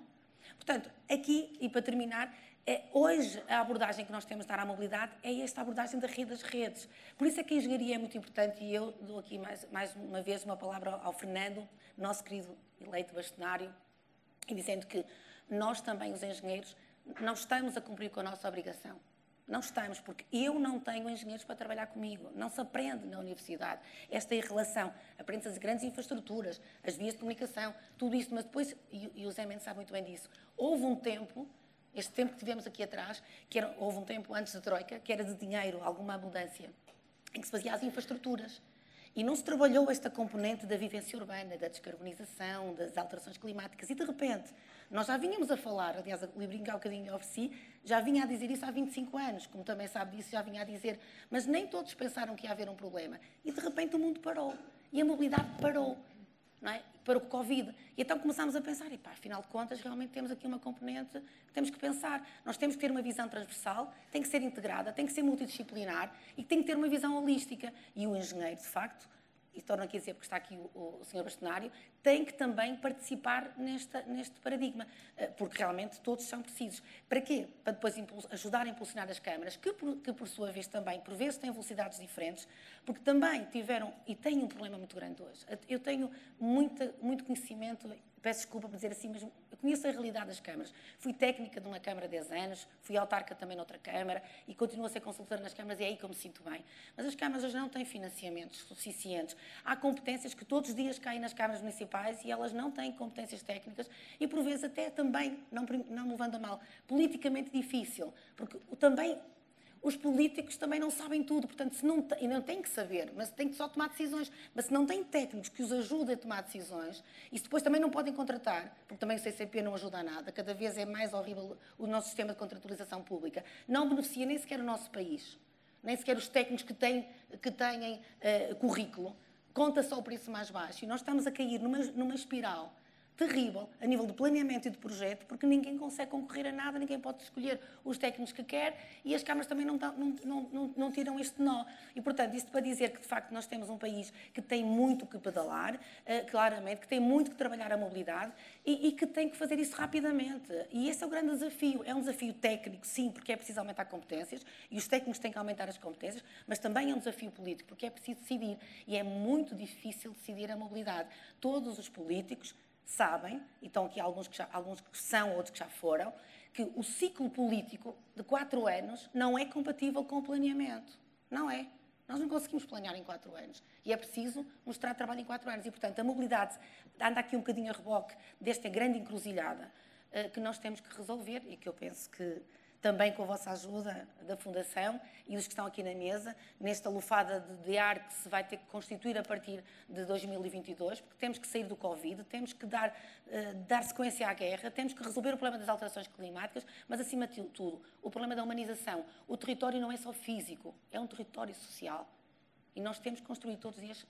[0.57, 2.35] Portanto, aqui, e para terminar,
[2.67, 6.07] é, hoje a abordagem que nós temos de dar à mobilidade é esta abordagem da
[6.07, 6.89] rede das redes.
[7.17, 9.95] Por isso é que a engenharia é muito importante e eu dou aqui mais, mais
[9.95, 11.65] uma vez uma palavra ao Fernando,
[11.97, 13.73] nosso querido eleito bastonário,
[14.45, 15.05] e dizendo que
[15.49, 16.75] nós também, os engenheiros,
[17.21, 18.99] não estamos a cumprir com a nossa obrigação.
[19.51, 22.31] Não estamos, porque eu não tenho engenheiros para trabalhar comigo.
[22.33, 23.81] Não se aprende na universidade.
[24.09, 24.93] Esta é relação.
[25.19, 28.33] Aprende-se as grandes infraestruturas, as vias de comunicação, tudo isso.
[28.33, 31.45] Mas depois, e, e o Zé Mendes sabe muito bem disso, houve um tempo
[31.93, 35.11] Este tempo que tivemos aqui atrás, que era, houve um tempo antes da Troika, que
[35.11, 36.69] era de dinheiro, alguma abundância,
[37.33, 38.61] em que se fazia as infraestruturas.
[39.13, 43.89] E não se trabalhou esta componente da vivência urbana, da descarbonização, das alterações climáticas.
[43.89, 44.53] E, de repente,
[44.89, 47.51] nós já vínhamos a falar, aliás, o livrinho há um bocadinho ofereci,
[47.83, 50.65] já vinha a dizer isso há 25 anos, como também sabe disso, já vinha a
[50.65, 50.97] dizer,
[51.29, 53.19] mas nem todos pensaram que ia haver um problema.
[53.43, 54.53] E, de repente, o mundo parou.
[54.93, 55.97] E a mobilidade parou
[56.69, 56.81] é?
[57.03, 57.73] para o Covid.
[57.97, 61.19] E então começámos a pensar, e pá, afinal de contas, realmente temos aqui uma componente
[61.47, 62.27] que temos que pensar.
[62.45, 66.13] Nós temos que ter uma visão transversal, tem que ser integrada, tem que ser multidisciplinar
[66.37, 67.73] e tem que ter uma visão holística.
[67.95, 69.09] E o engenheiro, de facto,
[69.53, 71.23] e torno aqui a dizer porque está aqui o, o Sr.
[71.23, 74.87] Bastonário, tem que também participar nesta, neste paradigma,
[75.17, 76.81] eh, porque realmente todos são precisos.
[77.07, 77.47] Para quê?
[77.63, 77.95] Para depois
[78.31, 81.51] ajudar a impulsionar as câmaras, que por, que por sua vez também, por vezes, têm
[81.51, 82.47] velocidades diferentes,
[82.85, 85.45] porque também tiveram e têm um problema muito grande hoje.
[85.67, 86.09] Eu tenho
[86.39, 87.87] muita, muito conhecimento
[88.21, 89.25] peço desculpa por dizer assim, mas
[89.61, 90.73] conheço a realidade das câmaras.
[90.97, 94.85] Fui técnica de uma câmara há 10 anos, fui autarca também noutra câmara e continuo
[94.85, 96.63] a ser consultora nas câmaras e é aí que eu me sinto bem.
[96.97, 99.35] Mas as câmaras hoje não têm financiamentos suficientes.
[99.63, 103.41] Há competências que todos os dias caem nas câmaras municipais e elas não têm competências
[103.43, 108.57] técnicas e por vezes até também, não, não me levando a mal, politicamente difícil, porque
[108.79, 109.17] também
[109.81, 113.31] os políticos também não sabem tudo, portanto, se não, e não têm que saber, mas
[113.31, 114.31] têm que só tomar decisões.
[114.53, 117.89] Mas se não têm técnicos que os ajudem a tomar decisões, e depois também não
[117.89, 121.57] podem contratar, porque também o CCP não ajuda a nada, cada vez é mais horrível
[121.79, 125.39] o nosso sistema de contratualização pública, não beneficia nem sequer o nosso país,
[125.81, 127.07] nem sequer os técnicos que têm,
[127.41, 129.15] que têm uh, currículo,
[129.51, 130.85] conta só o preço mais baixo.
[130.85, 132.71] E nós estamos a cair numa, numa espiral
[133.27, 136.99] terrível a nível de planeamento e de projeto, porque ninguém consegue concorrer a nada, ninguém
[136.99, 141.19] pode escolher os técnicos que quer e as câmaras também não, não, não, não, tiram
[141.19, 141.63] este nó.
[141.95, 145.05] E, portanto, isto para dizer que, de facto, nós temos um país que tem muito
[145.05, 148.31] que pedalar, uh, claramente, que tem muito que trabalhar a mobilidade
[148.65, 150.51] e, e, que tem que fazer isso rapidamente.
[150.71, 151.83] E esse é o grande desafio.
[151.85, 155.37] É um desafio técnico, sim, porque é preciso aumentar competências e os técnicos têm que
[155.37, 158.57] aumentar as competências, mas também é um desafio político, porque é preciso decidir.
[158.87, 161.07] E é muito difícil decidir a mobilidade.
[161.39, 162.55] Todos os políticos
[162.91, 166.13] sabem, e estão aqui alguns que, já, alguns que são, outros que já foram,
[166.53, 170.99] que o ciclo político de quatro anos não é compatível com o planeamento.
[171.29, 171.67] Não é.
[172.07, 173.63] Nós não conseguimos planear em quatro anos.
[173.85, 175.65] E é preciso mostrar trabalho em quatro anos.
[175.65, 176.59] E, portanto, a mobilidade
[176.99, 179.71] anda aqui um bocadinho a reboque desta grande encruzilhada
[180.11, 182.41] uh, que nós temos que resolver e que eu penso que
[182.81, 186.89] também com a vossa ajuda da Fundação e dos que estão aqui na mesa, nesta
[186.89, 191.37] lufada de, ar que se vai ter que constituir a partir de 2022, porque temos
[191.37, 195.29] que sair do Covid, temos que dar, uh, dar sequência à guerra, temos que resolver
[195.29, 199.05] o problema das alterações climáticas, mas acima de tudo, o problema da humanização.
[199.27, 202.09] O território não é só físico, é um território social.
[202.75, 204.05] E nós temos que construir todos os dias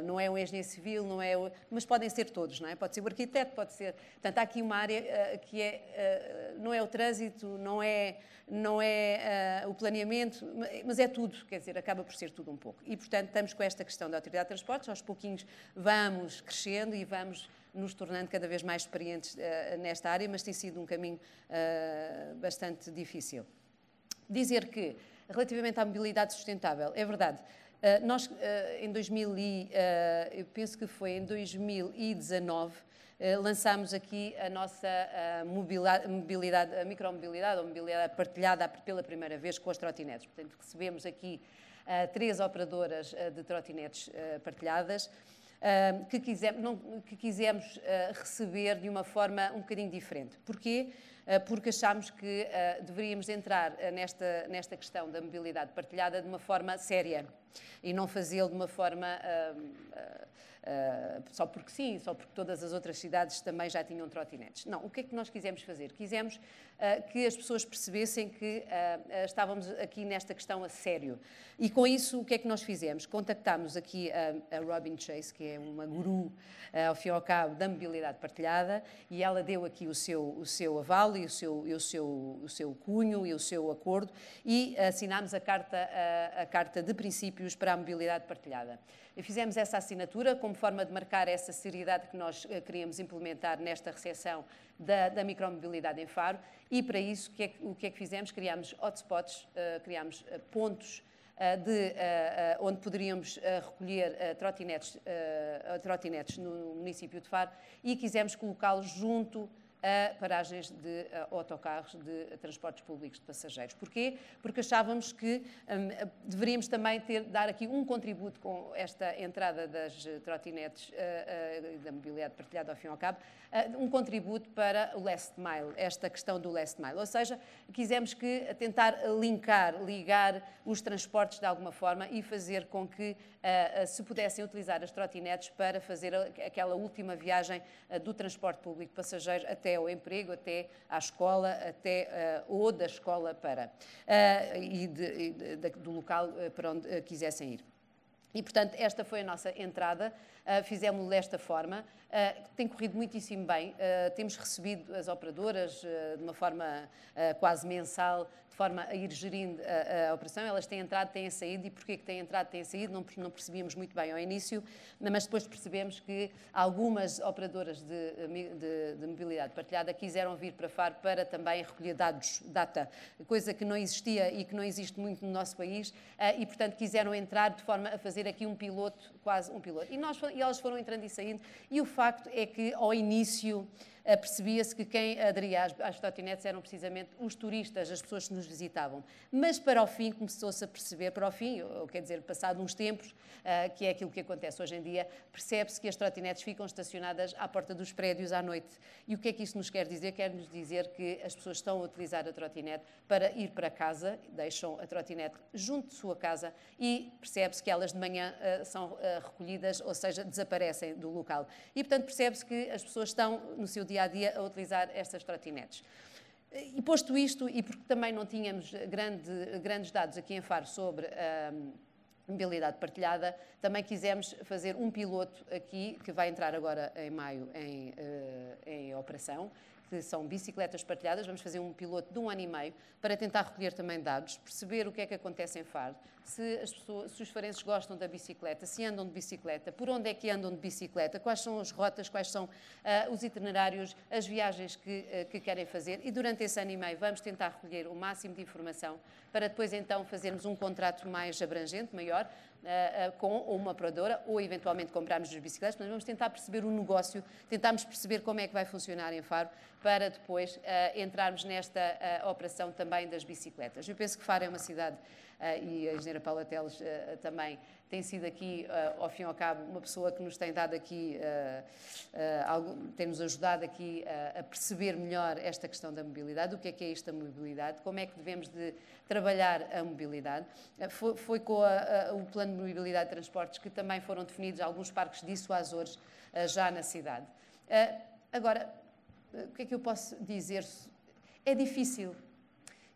[0.03, 2.75] não é o engenheiro civil, não é o, mas podem ser todos, não é?
[2.75, 6.81] Pode ser o arquiteto, pode ser, portanto, há aqui uma área que é, não é
[6.81, 8.17] o trânsito, não é
[8.49, 10.45] não é o planeamento,
[10.85, 12.81] mas é tudo, quer dizer, acaba por ser tudo um pouco.
[12.85, 17.03] E, portanto, estamos com esta questão da Autoridade de Transportes, aos pouquinhos vamos crescendo e
[17.03, 21.19] vamos nos tornando cada vez mais experientes uh, nesta área, mas tem sido um caminho
[21.49, 23.45] uh, bastante difícil.
[24.29, 24.95] Dizer que,
[25.29, 27.39] relativamente à mobilidade sustentável, é verdade,
[28.03, 28.29] nós,
[28.81, 29.35] em 2000,
[30.33, 32.73] eu penso que foi em 2019,
[33.19, 34.87] eh, lançámos aqui a nossa
[35.45, 40.25] mobilidade, mobilidade, a micromobilidade, ou mobilidade partilhada pela primeira vez com as trotinetes.
[40.25, 41.39] Portanto, recebemos aqui
[41.87, 45.09] uh, três operadoras uh, de trotinetes uh, partilhadas
[46.09, 47.79] que, quisemos, não, que quisemos
[48.13, 50.37] receber de uma forma um bocadinho diferente.
[50.45, 50.91] Porquê?
[51.45, 52.47] porque achámos que
[52.83, 57.25] deveríamos entrar nesta, nesta questão da mobilidade partilhada de uma forma séria
[57.83, 59.07] e não fazê-lo de uma forma
[60.67, 64.65] Uh, só porque sim, só porque todas as outras cidades também já tinham trotinetes.
[64.65, 65.93] Não, o que é que nós quisemos fazer?
[65.93, 71.17] Quisemos uh, que as pessoas percebessem que uh, estávamos aqui nesta questão a sério.
[71.57, 73.05] E com isso, o que é que nós fizemos?
[73.05, 76.33] Contactámos aqui a, a Robin Chase, que é uma guru,
[76.88, 80.45] ao fim e ao cabo, da mobilidade partilhada, e ela deu aqui o seu, o
[80.45, 84.12] seu aval e o seu, e o, seu, o seu cunho e o seu acordo,
[84.45, 86.93] e assinámos a carta, a, a carta de
[87.38, 88.80] princípios para a mobilidade partilhada.
[89.15, 93.60] E fizemos essa assinatura como forma de marcar essa seriedade que nós uh, queríamos implementar
[93.60, 94.43] nesta recepção
[94.78, 97.97] da, da micromobilidade em Faro e para isso o que é, o que, é que
[97.97, 98.32] fizemos?
[98.32, 101.04] Criámos hotspots, uh, criámos uh, pontos
[101.63, 101.93] de,
[102.60, 104.97] onde poderíamos recolher trotinetes,
[105.84, 107.52] trotinetes no município de Faro
[107.84, 109.47] e quisemos colocá-los junto
[109.83, 113.75] a paragens de autocarros de transportes públicos de passageiros.
[113.75, 114.17] Porquê?
[114.41, 120.07] Porque achávamos que um, deveríamos também ter, dar aqui um contributo com esta entrada das
[120.23, 124.91] trotinetes uh, uh, da mobilidade partilhada ao fim e ao cabo, uh, um contributo para
[124.95, 126.97] o last mile, esta questão do last mile.
[126.97, 127.39] Ou seja,
[127.73, 133.15] quisemos que tentar linkar, ligar os transportes de alguma forma e fazer com que
[133.87, 136.13] se pudessem utilizar as trotinetes para fazer
[136.45, 137.61] aquela última viagem
[138.03, 143.34] do transporte público passageiro até ao emprego, até à escola, até uh, ou da escola
[143.34, 147.65] para uh, e, de, e de, do local uh, para onde quisessem ir.
[148.34, 150.13] E, portanto, esta foi a nossa entrada,
[150.45, 155.81] uh, fizemos-lo desta forma, uh, tem corrido muitíssimo bem, uh, temos recebido as operadoras
[156.17, 156.87] de uma forma
[157.39, 160.43] quase mensal, forma a ir gerindo a, a, operação.
[160.43, 163.75] Elas têm entrado, têm saído, e porquê que têm entrado, têm saído, não, não percebíamos
[163.75, 164.63] muito bem ao início,
[164.99, 168.13] mas depois percebemos que algumas operadoras de,
[168.55, 172.89] de, de mobilidade partilhada quiseram vir para Faro para também recolher dados, data,
[173.27, 176.75] coisa que não existia e que não existe muito no nosso país, eh, e portanto
[176.75, 179.88] quiseram entrar de forma a fazer aqui um piloto, quase um piloto.
[179.92, 183.67] E, nós, e elas foram entrando e saindo, e o facto é que ao início
[184.15, 188.46] percebia-se que quem aderia às, às trotinetes eram precisamente os turistas, as pessoas que nos
[188.46, 189.04] visitavam.
[189.30, 192.73] Mas para o fim começou-se a perceber, para o fim, ou, quer dizer, passado uns
[192.73, 196.65] tempos, uh, que é aquilo que acontece hoje em dia, percebe-se que as trotinetes ficam
[196.65, 198.80] estacionadas à porta dos prédios à noite.
[199.08, 200.13] E o que é que isso nos quer dizer?
[200.13, 204.17] Quer nos dizer que as pessoas estão a utilizar a trotinete para ir para casa,
[204.30, 208.94] deixam a trotinete junto de sua casa e percebe-se que elas de manhã uh, são
[208.94, 211.47] uh, recolhidas, ou seja, desaparecem do local.
[211.75, 215.23] E, portanto, percebe-se que as pessoas estão no seu dia a dia a utilizar estas
[215.23, 215.83] trotinetes.
[216.51, 221.07] E posto isto, e porque também não tínhamos grande, grandes dados aqui em Faro sobre
[221.07, 221.51] a
[222.27, 227.93] mobilidade partilhada, também quisemos fazer um piloto aqui, que vai entrar agora em maio em,
[227.97, 229.51] eh, em operação,
[229.90, 231.25] que são bicicletas partilhadas.
[231.25, 234.88] Vamos fazer um piloto de um ano e meio para tentar recolher também dados, perceber
[234.88, 235.96] o que é que acontece em Faro,
[236.27, 240.10] se, as pessoas, se os farenses gostam da bicicleta, se andam de bicicleta, por onde
[240.10, 244.27] é que andam de bicicleta, quais são as rotas, quais são uh, os itinerários, as
[244.27, 246.02] viagens que, uh, que querem fazer.
[246.04, 249.00] E durante esse ano e meio vamos tentar recolher o máximo de informação
[249.31, 252.29] para depois então fazermos um contrato mais abrangente, maior,
[253.17, 257.85] com uma operadora ou eventualmente comprarmos as bicicletas, mas vamos tentar perceber o negócio, tentarmos
[257.85, 259.49] perceber como é que vai funcionar em Faro
[259.81, 260.62] para depois uh,
[260.99, 261.79] entrarmos nesta
[262.29, 263.87] operação também das bicicletas.
[263.87, 264.97] Eu penso que Faro é uma cidade
[265.40, 267.60] e a engenheira Paula Teles uh, também
[267.90, 270.73] tem sido aqui, uh, ao fim e ao cabo, uma pessoa que nos tem dado
[270.73, 271.19] aqui,
[272.96, 274.04] tem-nos ajudado aqui
[274.38, 277.81] a perceber melhor esta questão da mobilidade, o que é que é isto da mobilidade,
[277.81, 278.73] como é que devemos de
[279.08, 280.46] trabalhar a mobilidade.
[280.90, 284.60] Foi, foi com a, a, o plano de mobilidade de transportes que também foram definidos
[284.60, 285.98] alguns parques dissuasores
[286.48, 287.25] já na cidade.
[288.33, 288.69] agora,
[289.33, 290.65] o que é que eu posso dizer?
[291.46, 292.13] É difícil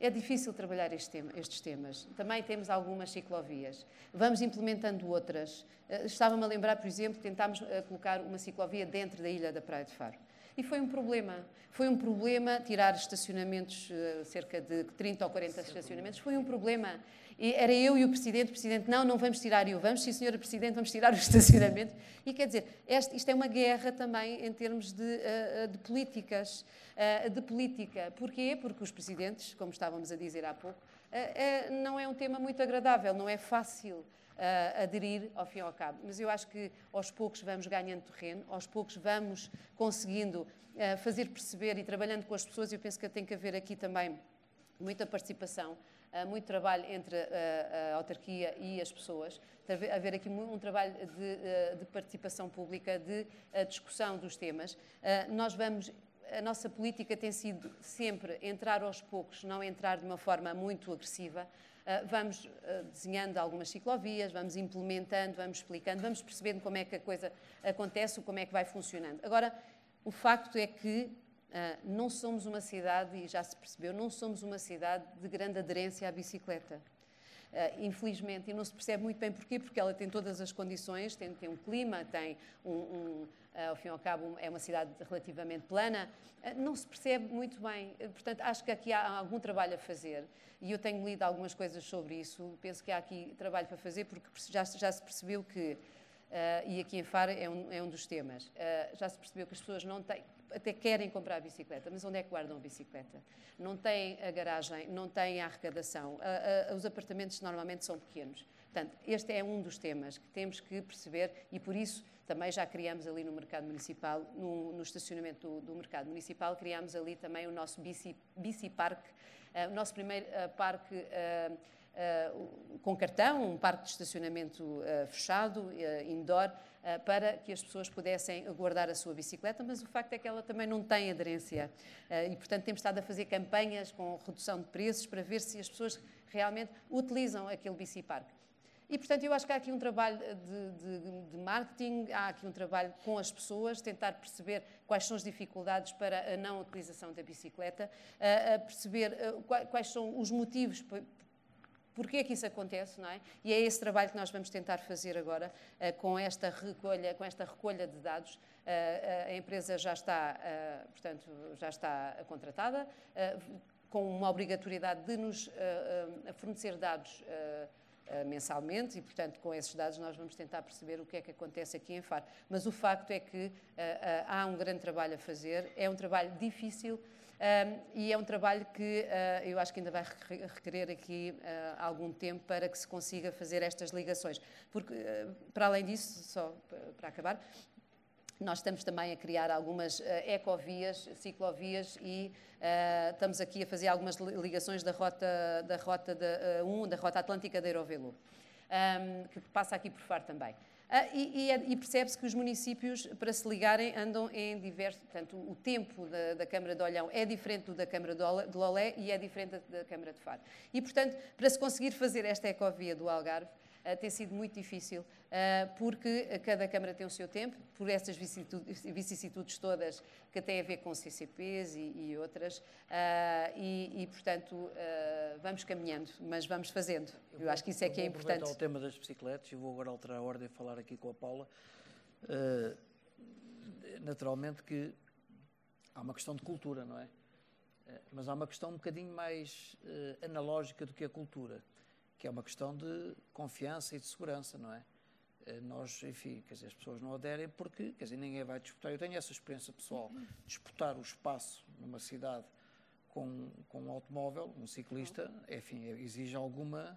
[0.01, 2.07] é difícil trabalhar tema, estes temas.
[2.17, 3.85] Também temos algumas ciclovias.
[4.13, 5.65] Vamos implementando outras.
[5.87, 9.61] Eh, estava-me a lembrar, por exemplo, tentámos eh, colocar uma ciclovia dentro da ilha da
[9.61, 10.17] Praia de Faro.
[10.57, 11.45] E foi um problema.
[11.71, 16.99] Foi um problema tirar estacionamentos, eh, cerca de 30 ou 40 estacionamentos, foi um problema.
[17.39, 20.11] E era eu e o Presidente, o Presidente, não, não vamos tirar eu, vamos, sim,
[20.11, 21.93] Senhora Presidente, vamos tirar o estacionamento.
[22.25, 26.65] E quer dizer, este, isto é uma guerra também em termos de, uh, de políticas,
[27.33, 28.13] de política.
[28.15, 28.55] Porquê?
[28.61, 30.77] Porque os Presidentes, como estávamos a dizer há pouco,
[31.83, 34.05] não é um tema muito agradável, não é fácil
[34.81, 35.99] aderir ao fim e ao cabo.
[36.03, 40.47] Mas eu acho que aos poucos vamos ganhando terreno, aos poucos vamos conseguindo
[41.03, 44.19] fazer perceber e trabalhando com as pessoas, eu penso que tem que haver aqui também
[44.79, 45.77] muita participação
[46.27, 49.39] muito trabalho entre a, a, autarquia e as pessoas,
[49.93, 53.25] haver aqui um trabalho de, de participação pública, de
[53.65, 54.77] discussão dos temas.
[55.29, 55.91] Nós vamos
[56.31, 60.91] a nossa política tem sido sempre entrar aos poucos, não entrar de uma forma muito
[60.91, 61.45] agressiva.
[62.09, 62.49] Vamos
[62.91, 67.31] desenhando algumas ciclovias, vamos implementando, vamos explicando, vamos percebendo como é que a coisa
[67.63, 69.19] acontece, como é que vai funcionando.
[69.23, 69.53] Agora,
[70.05, 71.09] o facto é que
[71.51, 75.59] Uh, não somos uma cidade, e já se percebeu, não somos uma cidade de grande
[75.59, 76.81] aderência à bicicleta.
[77.51, 81.17] Uh, infelizmente, e não se percebe muito bem porquê, porque ela tem todas as condições,
[81.17, 84.57] tem, tem um clima, tem um, um uh, ao fim e ao cabo é uma
[84.59, 86.09] cidade relativamente plana,
[86.55, 87.93] não se percebe muito bem.
[88.13, 90.23] portanto, acho que aqui há algum trabalho a fazer
[90.61, 92.57] e eu tenho lido algumas coisas sobre isso.
[92.61, 95.77] Penso que há aqui trabalho para fazer, porque já, já se percebeu que,
[96.65, 98.51] e aqui em Faro é um, é um dos temas,
[98.93, 100.23] já se percebeu que as pessoas não têm
[100.53, 103.21] até querem comprar a bicicleta, mas onde é que guardam a bicicleta?
[103.57, 106.19] Não têm a garagem, não têm a arrecadação.
[106.75, 108.45] Os apartamentos normalmente são pequenos.
[108.71, 112.65] Portanto, este é um dos temas que temos que perceber e por isso também já
[112.65, 117.45] criamos ali no mercado municipal, no, no estacionamento do, do, mercado municipal, criamos ali também
[117.45, 121.57] o nosso bici, bici parque, uh, o nosso primeiro uh, parque uh,
[122.81, 125.71] com cartão, um parque de estacionamento fechado,
[126.07, 126.51] indoor,
[126.83, 130.27] eh, para que as pessoas pudessem guardar a sua bicicleta, mas o facto é que
[130.27, 131.71] ela também não tem aderência.
[132.09, 135.59] Eh, e, portanto, temos estado a fazer campanhas com redução de preços para ver se
[135.59, 138.33] as pessoas realmente utilizam aquele biciparque.
[138.89, 142.47] E, portanto, eu acho que há aqui um trabalho de, de, de, marketing, há aqui
[142.47, 147.13] um trabalho com as pessoas, tentar perceber quais são as dificuldades para a não utilização
[147.13, 150.83] da bicicleta, a, a perceber eh, quais são os motivos
[151.93, 153.19] Porquê é que isso acontece, não é?
[153.43, 157.23] E é esse trabalho que nós vamos tentar fazer agora uh, com esta recolha, com
[157.23, 158.35] esta recolha de dados.
[158.35, 162.87] Uh, a empresa já está, uh, portanto, já está contratada,
[163.89, 165.49] com uma obrigatoriedade de nos
[166.35, 167.21] fornecer dados
[168.25, 171.75] mensalmente e, portanto, com esses dados nós vamos tentar perceber o que é que acontece
[171.75, 172.23] aqui em Faro.
[172.49, 173.51] Mas o facto é que
[174.27, 176.97] há um grande trabalho a fazer, é um trabalho difícil,
[177.95, 180.03] e é um trabalho que uh, eu acho que ainda vai
[180.53, 184.39] requerer aqui uh, algum tempo para que se consiga fazer estas ligações.
[184.69, 186.53] Porque, uh, para além disso, só
[186.97, 187.41] para acabar,
[188.41, 193.87] Nós estamos também a criar algumas uh, ecovias, ciclovias e uh, estamos aqui a fazer
[193.87, 198.15] algumas ligações da rota da rota da, uh, 1, da rota atlântica da Eurovelo,
[198.71, 200.55] um, que passa aqui por Faro também.
[200.91, 205.01] Uh, e, e, é, e percebe-se que os municípios, para se ligarem, andam em diversos.
[205.01, 208.93] Portanto, o tempo da, da Câmara de Olhão é diferente do da Câmara de Lolé
[208.97, 210.41] e é diferente da, da Câmara de Faro.
[210.73, 213.47] E, portanto, para se conseguir fazer esta ecovia do Algarve,
[213.99, 219.57] tem sido muito difícil, uh, porque cada Câmara tem o seu tempo, por essas vicissitudes,
[219.57, 222.63] todas que têm a ver com CCPs e, outras, uh,
[223.55, 224.69] e, portanto,
[225.41, 227.11] vamos caminhando, mas vamos fazendo.
[227.39, 228.43] Eu, acho que isso é que é importante.
[228.43, 231.13] ao tema das bicicletas, e vou agora alterar a ordem e falar aqui com a
[231.13, 231.47] Paula.
[234.01, 234.93] naturalmente que
[235.95, 237.07] há uma questão de cultura, não é?
[238.11, 239.75] Mas há uma questão um bocadinho mais
[240.23, 241.61] analógica do que a cultura
[242.21, 244.85] que é uma questão de confiança e de segurança, não é?
[245.47, 248.91] Eh, nós, enfim, quer dizer, as pessoas não aderem porque, quer dizer, ninguém vai disputar.
[248.91, 250.11] Eu tenho essa experiência pessoal,
[250.45, 252.45] disputar o espaço numa cidade
[253.09, 256.95] com, com um automóvel, um ciclista, enfim, exige alguma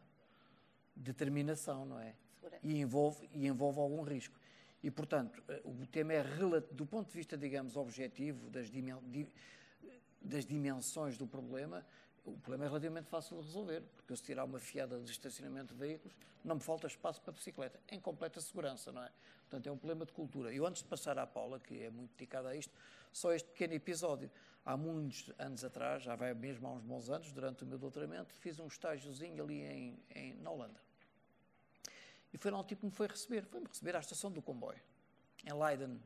[0.94, 2.14] determinação, não é?
[2.62, 4.38] E envolve, e envolve algum risco.
[4.82, 6.22] E, portanto, eh, o tema é,
[6.70, 8.70] do ponto de vista, digamos, objetivo, das,
[10.20, 11.82] das dimensões do problema,
[12.24, 15.74] o problema é relativamente fácil de resolver, porque eu se tirar uma fiada de estacionamento
[15.74, 19.10] de veículos, não me falta espaço para bicicleta, em completa segurança, não é?
[19.42, 20.52] Portanto, é um problema de cultura.
[20.52, 22.72] Eu, antes de passar à Paula, que é muito dedicada a isto,
[23.12, 24.30] só este pequeno episódio.
[24.64, 28.34] Há muitos anos atrás, já vai mesmo há uns bons anos, durante o meu doutoramento,
[28.34, 30.80] fiz um estágiozinho ali em, em, na Holanda.
[32.32, 34.80] E foi lá um tipo que me foi receber, foi-me receber à estação do comboio,
[35.44, 36.00] em Leiden,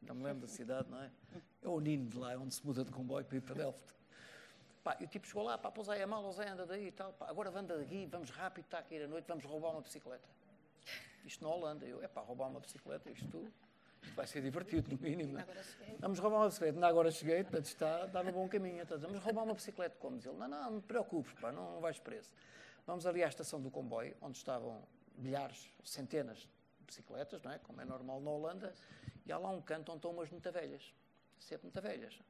[0.00, 1.10] não me lembro da cidade, não é?
[1.62, 3.94] É o Nino de lá, é onde se muda de comboio para ir para Delft.
[4.84, 7.14] Pá, e o tipo chegou lá, pá, pousai a mala, Zé, anda daí e tal.
[7.14, 10.28] Pá, agora anda daqui, vamos rápido, está a cair a noite, vamos roubar uma bicicleta.
[11.24, 11.86] Isto na Holanda.
[11.86, 13.50] Eu, é pá, roubar uma bicicleta, isto,
[14.02, 15.38] isto vai ser divertido, no mínimo.
[15.98, 16.76] Vamos roubar uma bicicleta.
[16.76, 18.82] Ainda agora cheguei, portanto, está, está no bom caminho.
[18.82, 20.36] Então, vamos roubar uma bicicleta, como diz ele.
[20.36, 22.30] Não, não, não te preocupes, pá, não, não vais preso.
[22.86, 24.82] Vamos ali à estação do comboio, onde estavam
[25.16, 26.48] milhares, centenas de
[26.86, 27.58] bicicletas, não é?
[27.58, 28.74] como é normal na Holanda,
[29.24, 30.92] e há lá um canto onde estão umas muito velhas,
[31.38, 32.20] sempre muito velhas.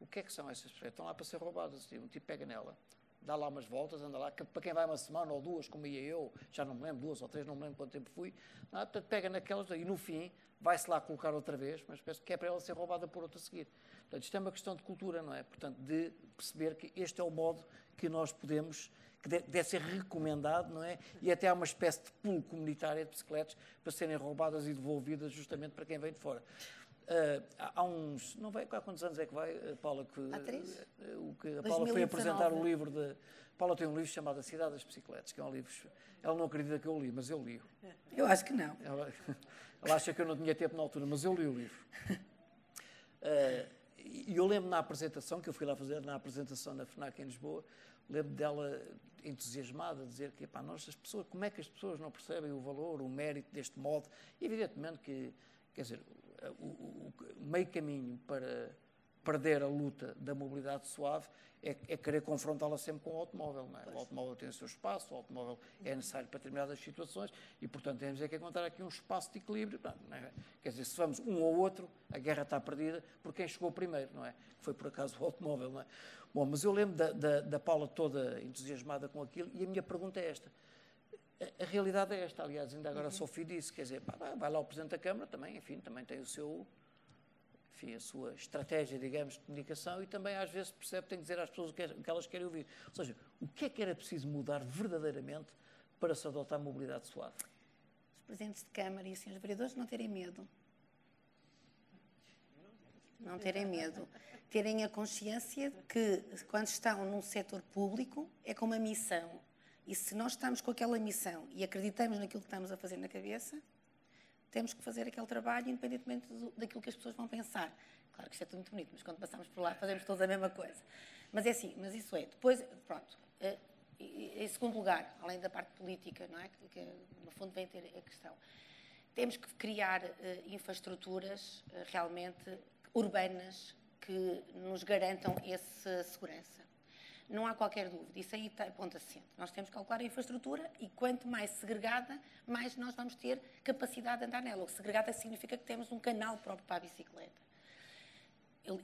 [0.00, 0.92] O que é que são essas bicicletas?
[0.92, 1.90] Estão lá para ser roubadas.
[1.92, 2.76] Um tipo pega nela,
[3.24, 6.00] dá lá umas voltas, anda lá, para quem vai uma semana ou duas, como ia
[6.02, 8.34] eu, já não me lembro, duas ou três, não me lembro quanto tempo fui,
[8.70, 10.30] não, portanto, pega naquelas e no fim
[10.60, 13.38] vai-se lá colocar outra vez, mas penso que é para ela ser roubada por outra
[13.38, 13.66] a seguir.
[14.02, 15.42] Portanto, isto é uma questão de cultura, não é?
[15.42, 17.64] Portanto, de perceber que este é o modo
[17.96, 18.90] que nós podemos,
[19.22, 20.98] que deve ser recomendado, não é?
[21.20, 25.32] E até há uma espécie de pool comunitário de bicicletas para serem roubadas e devolvidas
[25.32, 26.42] justamente para quem vem de fora.
[27.04, 28.34] Uh, há uns.
[28.36, 30.06] Não vai, há quantos anos é que vai, Paula?
[30.06, 30.78] Que, há três?
[30.98, 31.92] Uh, o que a Paula 2019.
[31.92, 33.14] foi apresentar o livro de.
[33.58, 35.70] Paula tem um livro chamado A Cidade das Bicicletas, que é um livro.
[36.22, 37.60] Ela não acredita que eu li, mas eu li.
[38.16, 38.76] Eu acho que não.
[38.82, 39.12] Ela,
[39.82, 41.86] ela acha que eu não tinha tempo na altura, mas eu li o livro.
[43.20, 47.20] Uh, e eu lembro na apresentação, que eu fui lá fazer na apresentação na FNAC
[47.20, 47.64] em Lisboa,
[48.08, 48.82] lembro dela
[49.22, 52.60] entusiasmada, dizer que, pá, nós, as pessoas, como é que as pessoas não percebem o
[52.60, 54.08] valor, o mérito deste modo?
[54.40, 55.32] Evidentemente que,
[55.72, 56.00] quer dizer,
[56.52, 58.70] o, o, meio caminho para
[59.24, 61.26] perder a luta da mobilidade suave
[61.62, 63.68] é, é querer confrontá-la sempre com o automóvel.
[63.86, 63.90] É?
[63.90, 68.00] O automóvel tem o seu espaço, o automóvel é necessário para determinadas situações e, portanto,
[68.00, 69.80] temos é que encontrar aqui um espaço de equilíbrio.
[70.12, 70.30] É?
[70.62, 74.10] Quer dizer, se vamos um ou outro, a guerra está perdida por quem chegou primeiro,
[74.12, 74.34] não é?
[74.60, 75.86] Foi, por acaso, o automóvel, não é?
[76.34, 79.82] Bom, mas eu lembro da, da, da Paula toda entusiasmada com aquilo e a minha
[79.82, 80.50] pergunta é esta
[81.40, 83.08] a, realidade é esta, aliás, ainda agora uhum.
[83.08, 84.02] a Sofia disse, quer dizer,
[84.36, 86.66] vai lá o Presidente da Câmara também, enfim, também tem o seu,
[87.74, 91.22] enfim, a sua estratégia, digamos, de comunicação e também às vezes percebe que tem que
[91.22, 92.66] dizer às pessoas o que, é, o que elas querem ouvir.
[92.88, 95.52] Ou seja, o que é que era preciso mudar verdadeiramente
[95.98, 97.34] para se adotar a mobilidade suave?
[98.20, 100.48] Os Presidentes de Câmara e os senhores vereadores não terem medo.
[103.20, 104.08] Não terem medo.
[104.50, 109.40] Terem a consciência que, quando estão num setor público, é com uma missão
[109.86, 113.08] e se nós estamos com aquela missão e acreditamos naquilo que estamos a fazer na
[113.08, 113.60] cabeça,
[114.50, 117.76] temos que fazer aquele trabalho independentemente do, daquilo que as pessoas vão pensar.
[118.12, 120.26] Claro que isto é tudo muito bonito, mas quando passamos por lá fazemos todos a
[120.26, 120.82] mesma coisa.
[121.32, 122.26] Mas é assim, mas isso é.
[122.26, 123.58] Depois, pronto, eh,
[123.98, 126.48] em segundo lugar, além da parte política, não é?
[126.70, 126.80] Que,
[127.24, 128.32] no fundo vem ter a questão,
[129.14, 130.10] temos que criar uh,
[130.46, 132.58] infraestruturas uh, realmente
[132.92, 136.62] urbanas que nos garantam essa segurança.
[137.34, 139.26] Não há qualquer dúvida, isso aí está ponto assente.
[139.36, 142.16] Nós temos que calcular a infraestrutura e quanto mais segregada,
[142.46, 144.62] mais nós vamos ter capacidade de andar nela.
[144.62, 147.32] O segregada significa que temos um canal próprio para a bicicleta.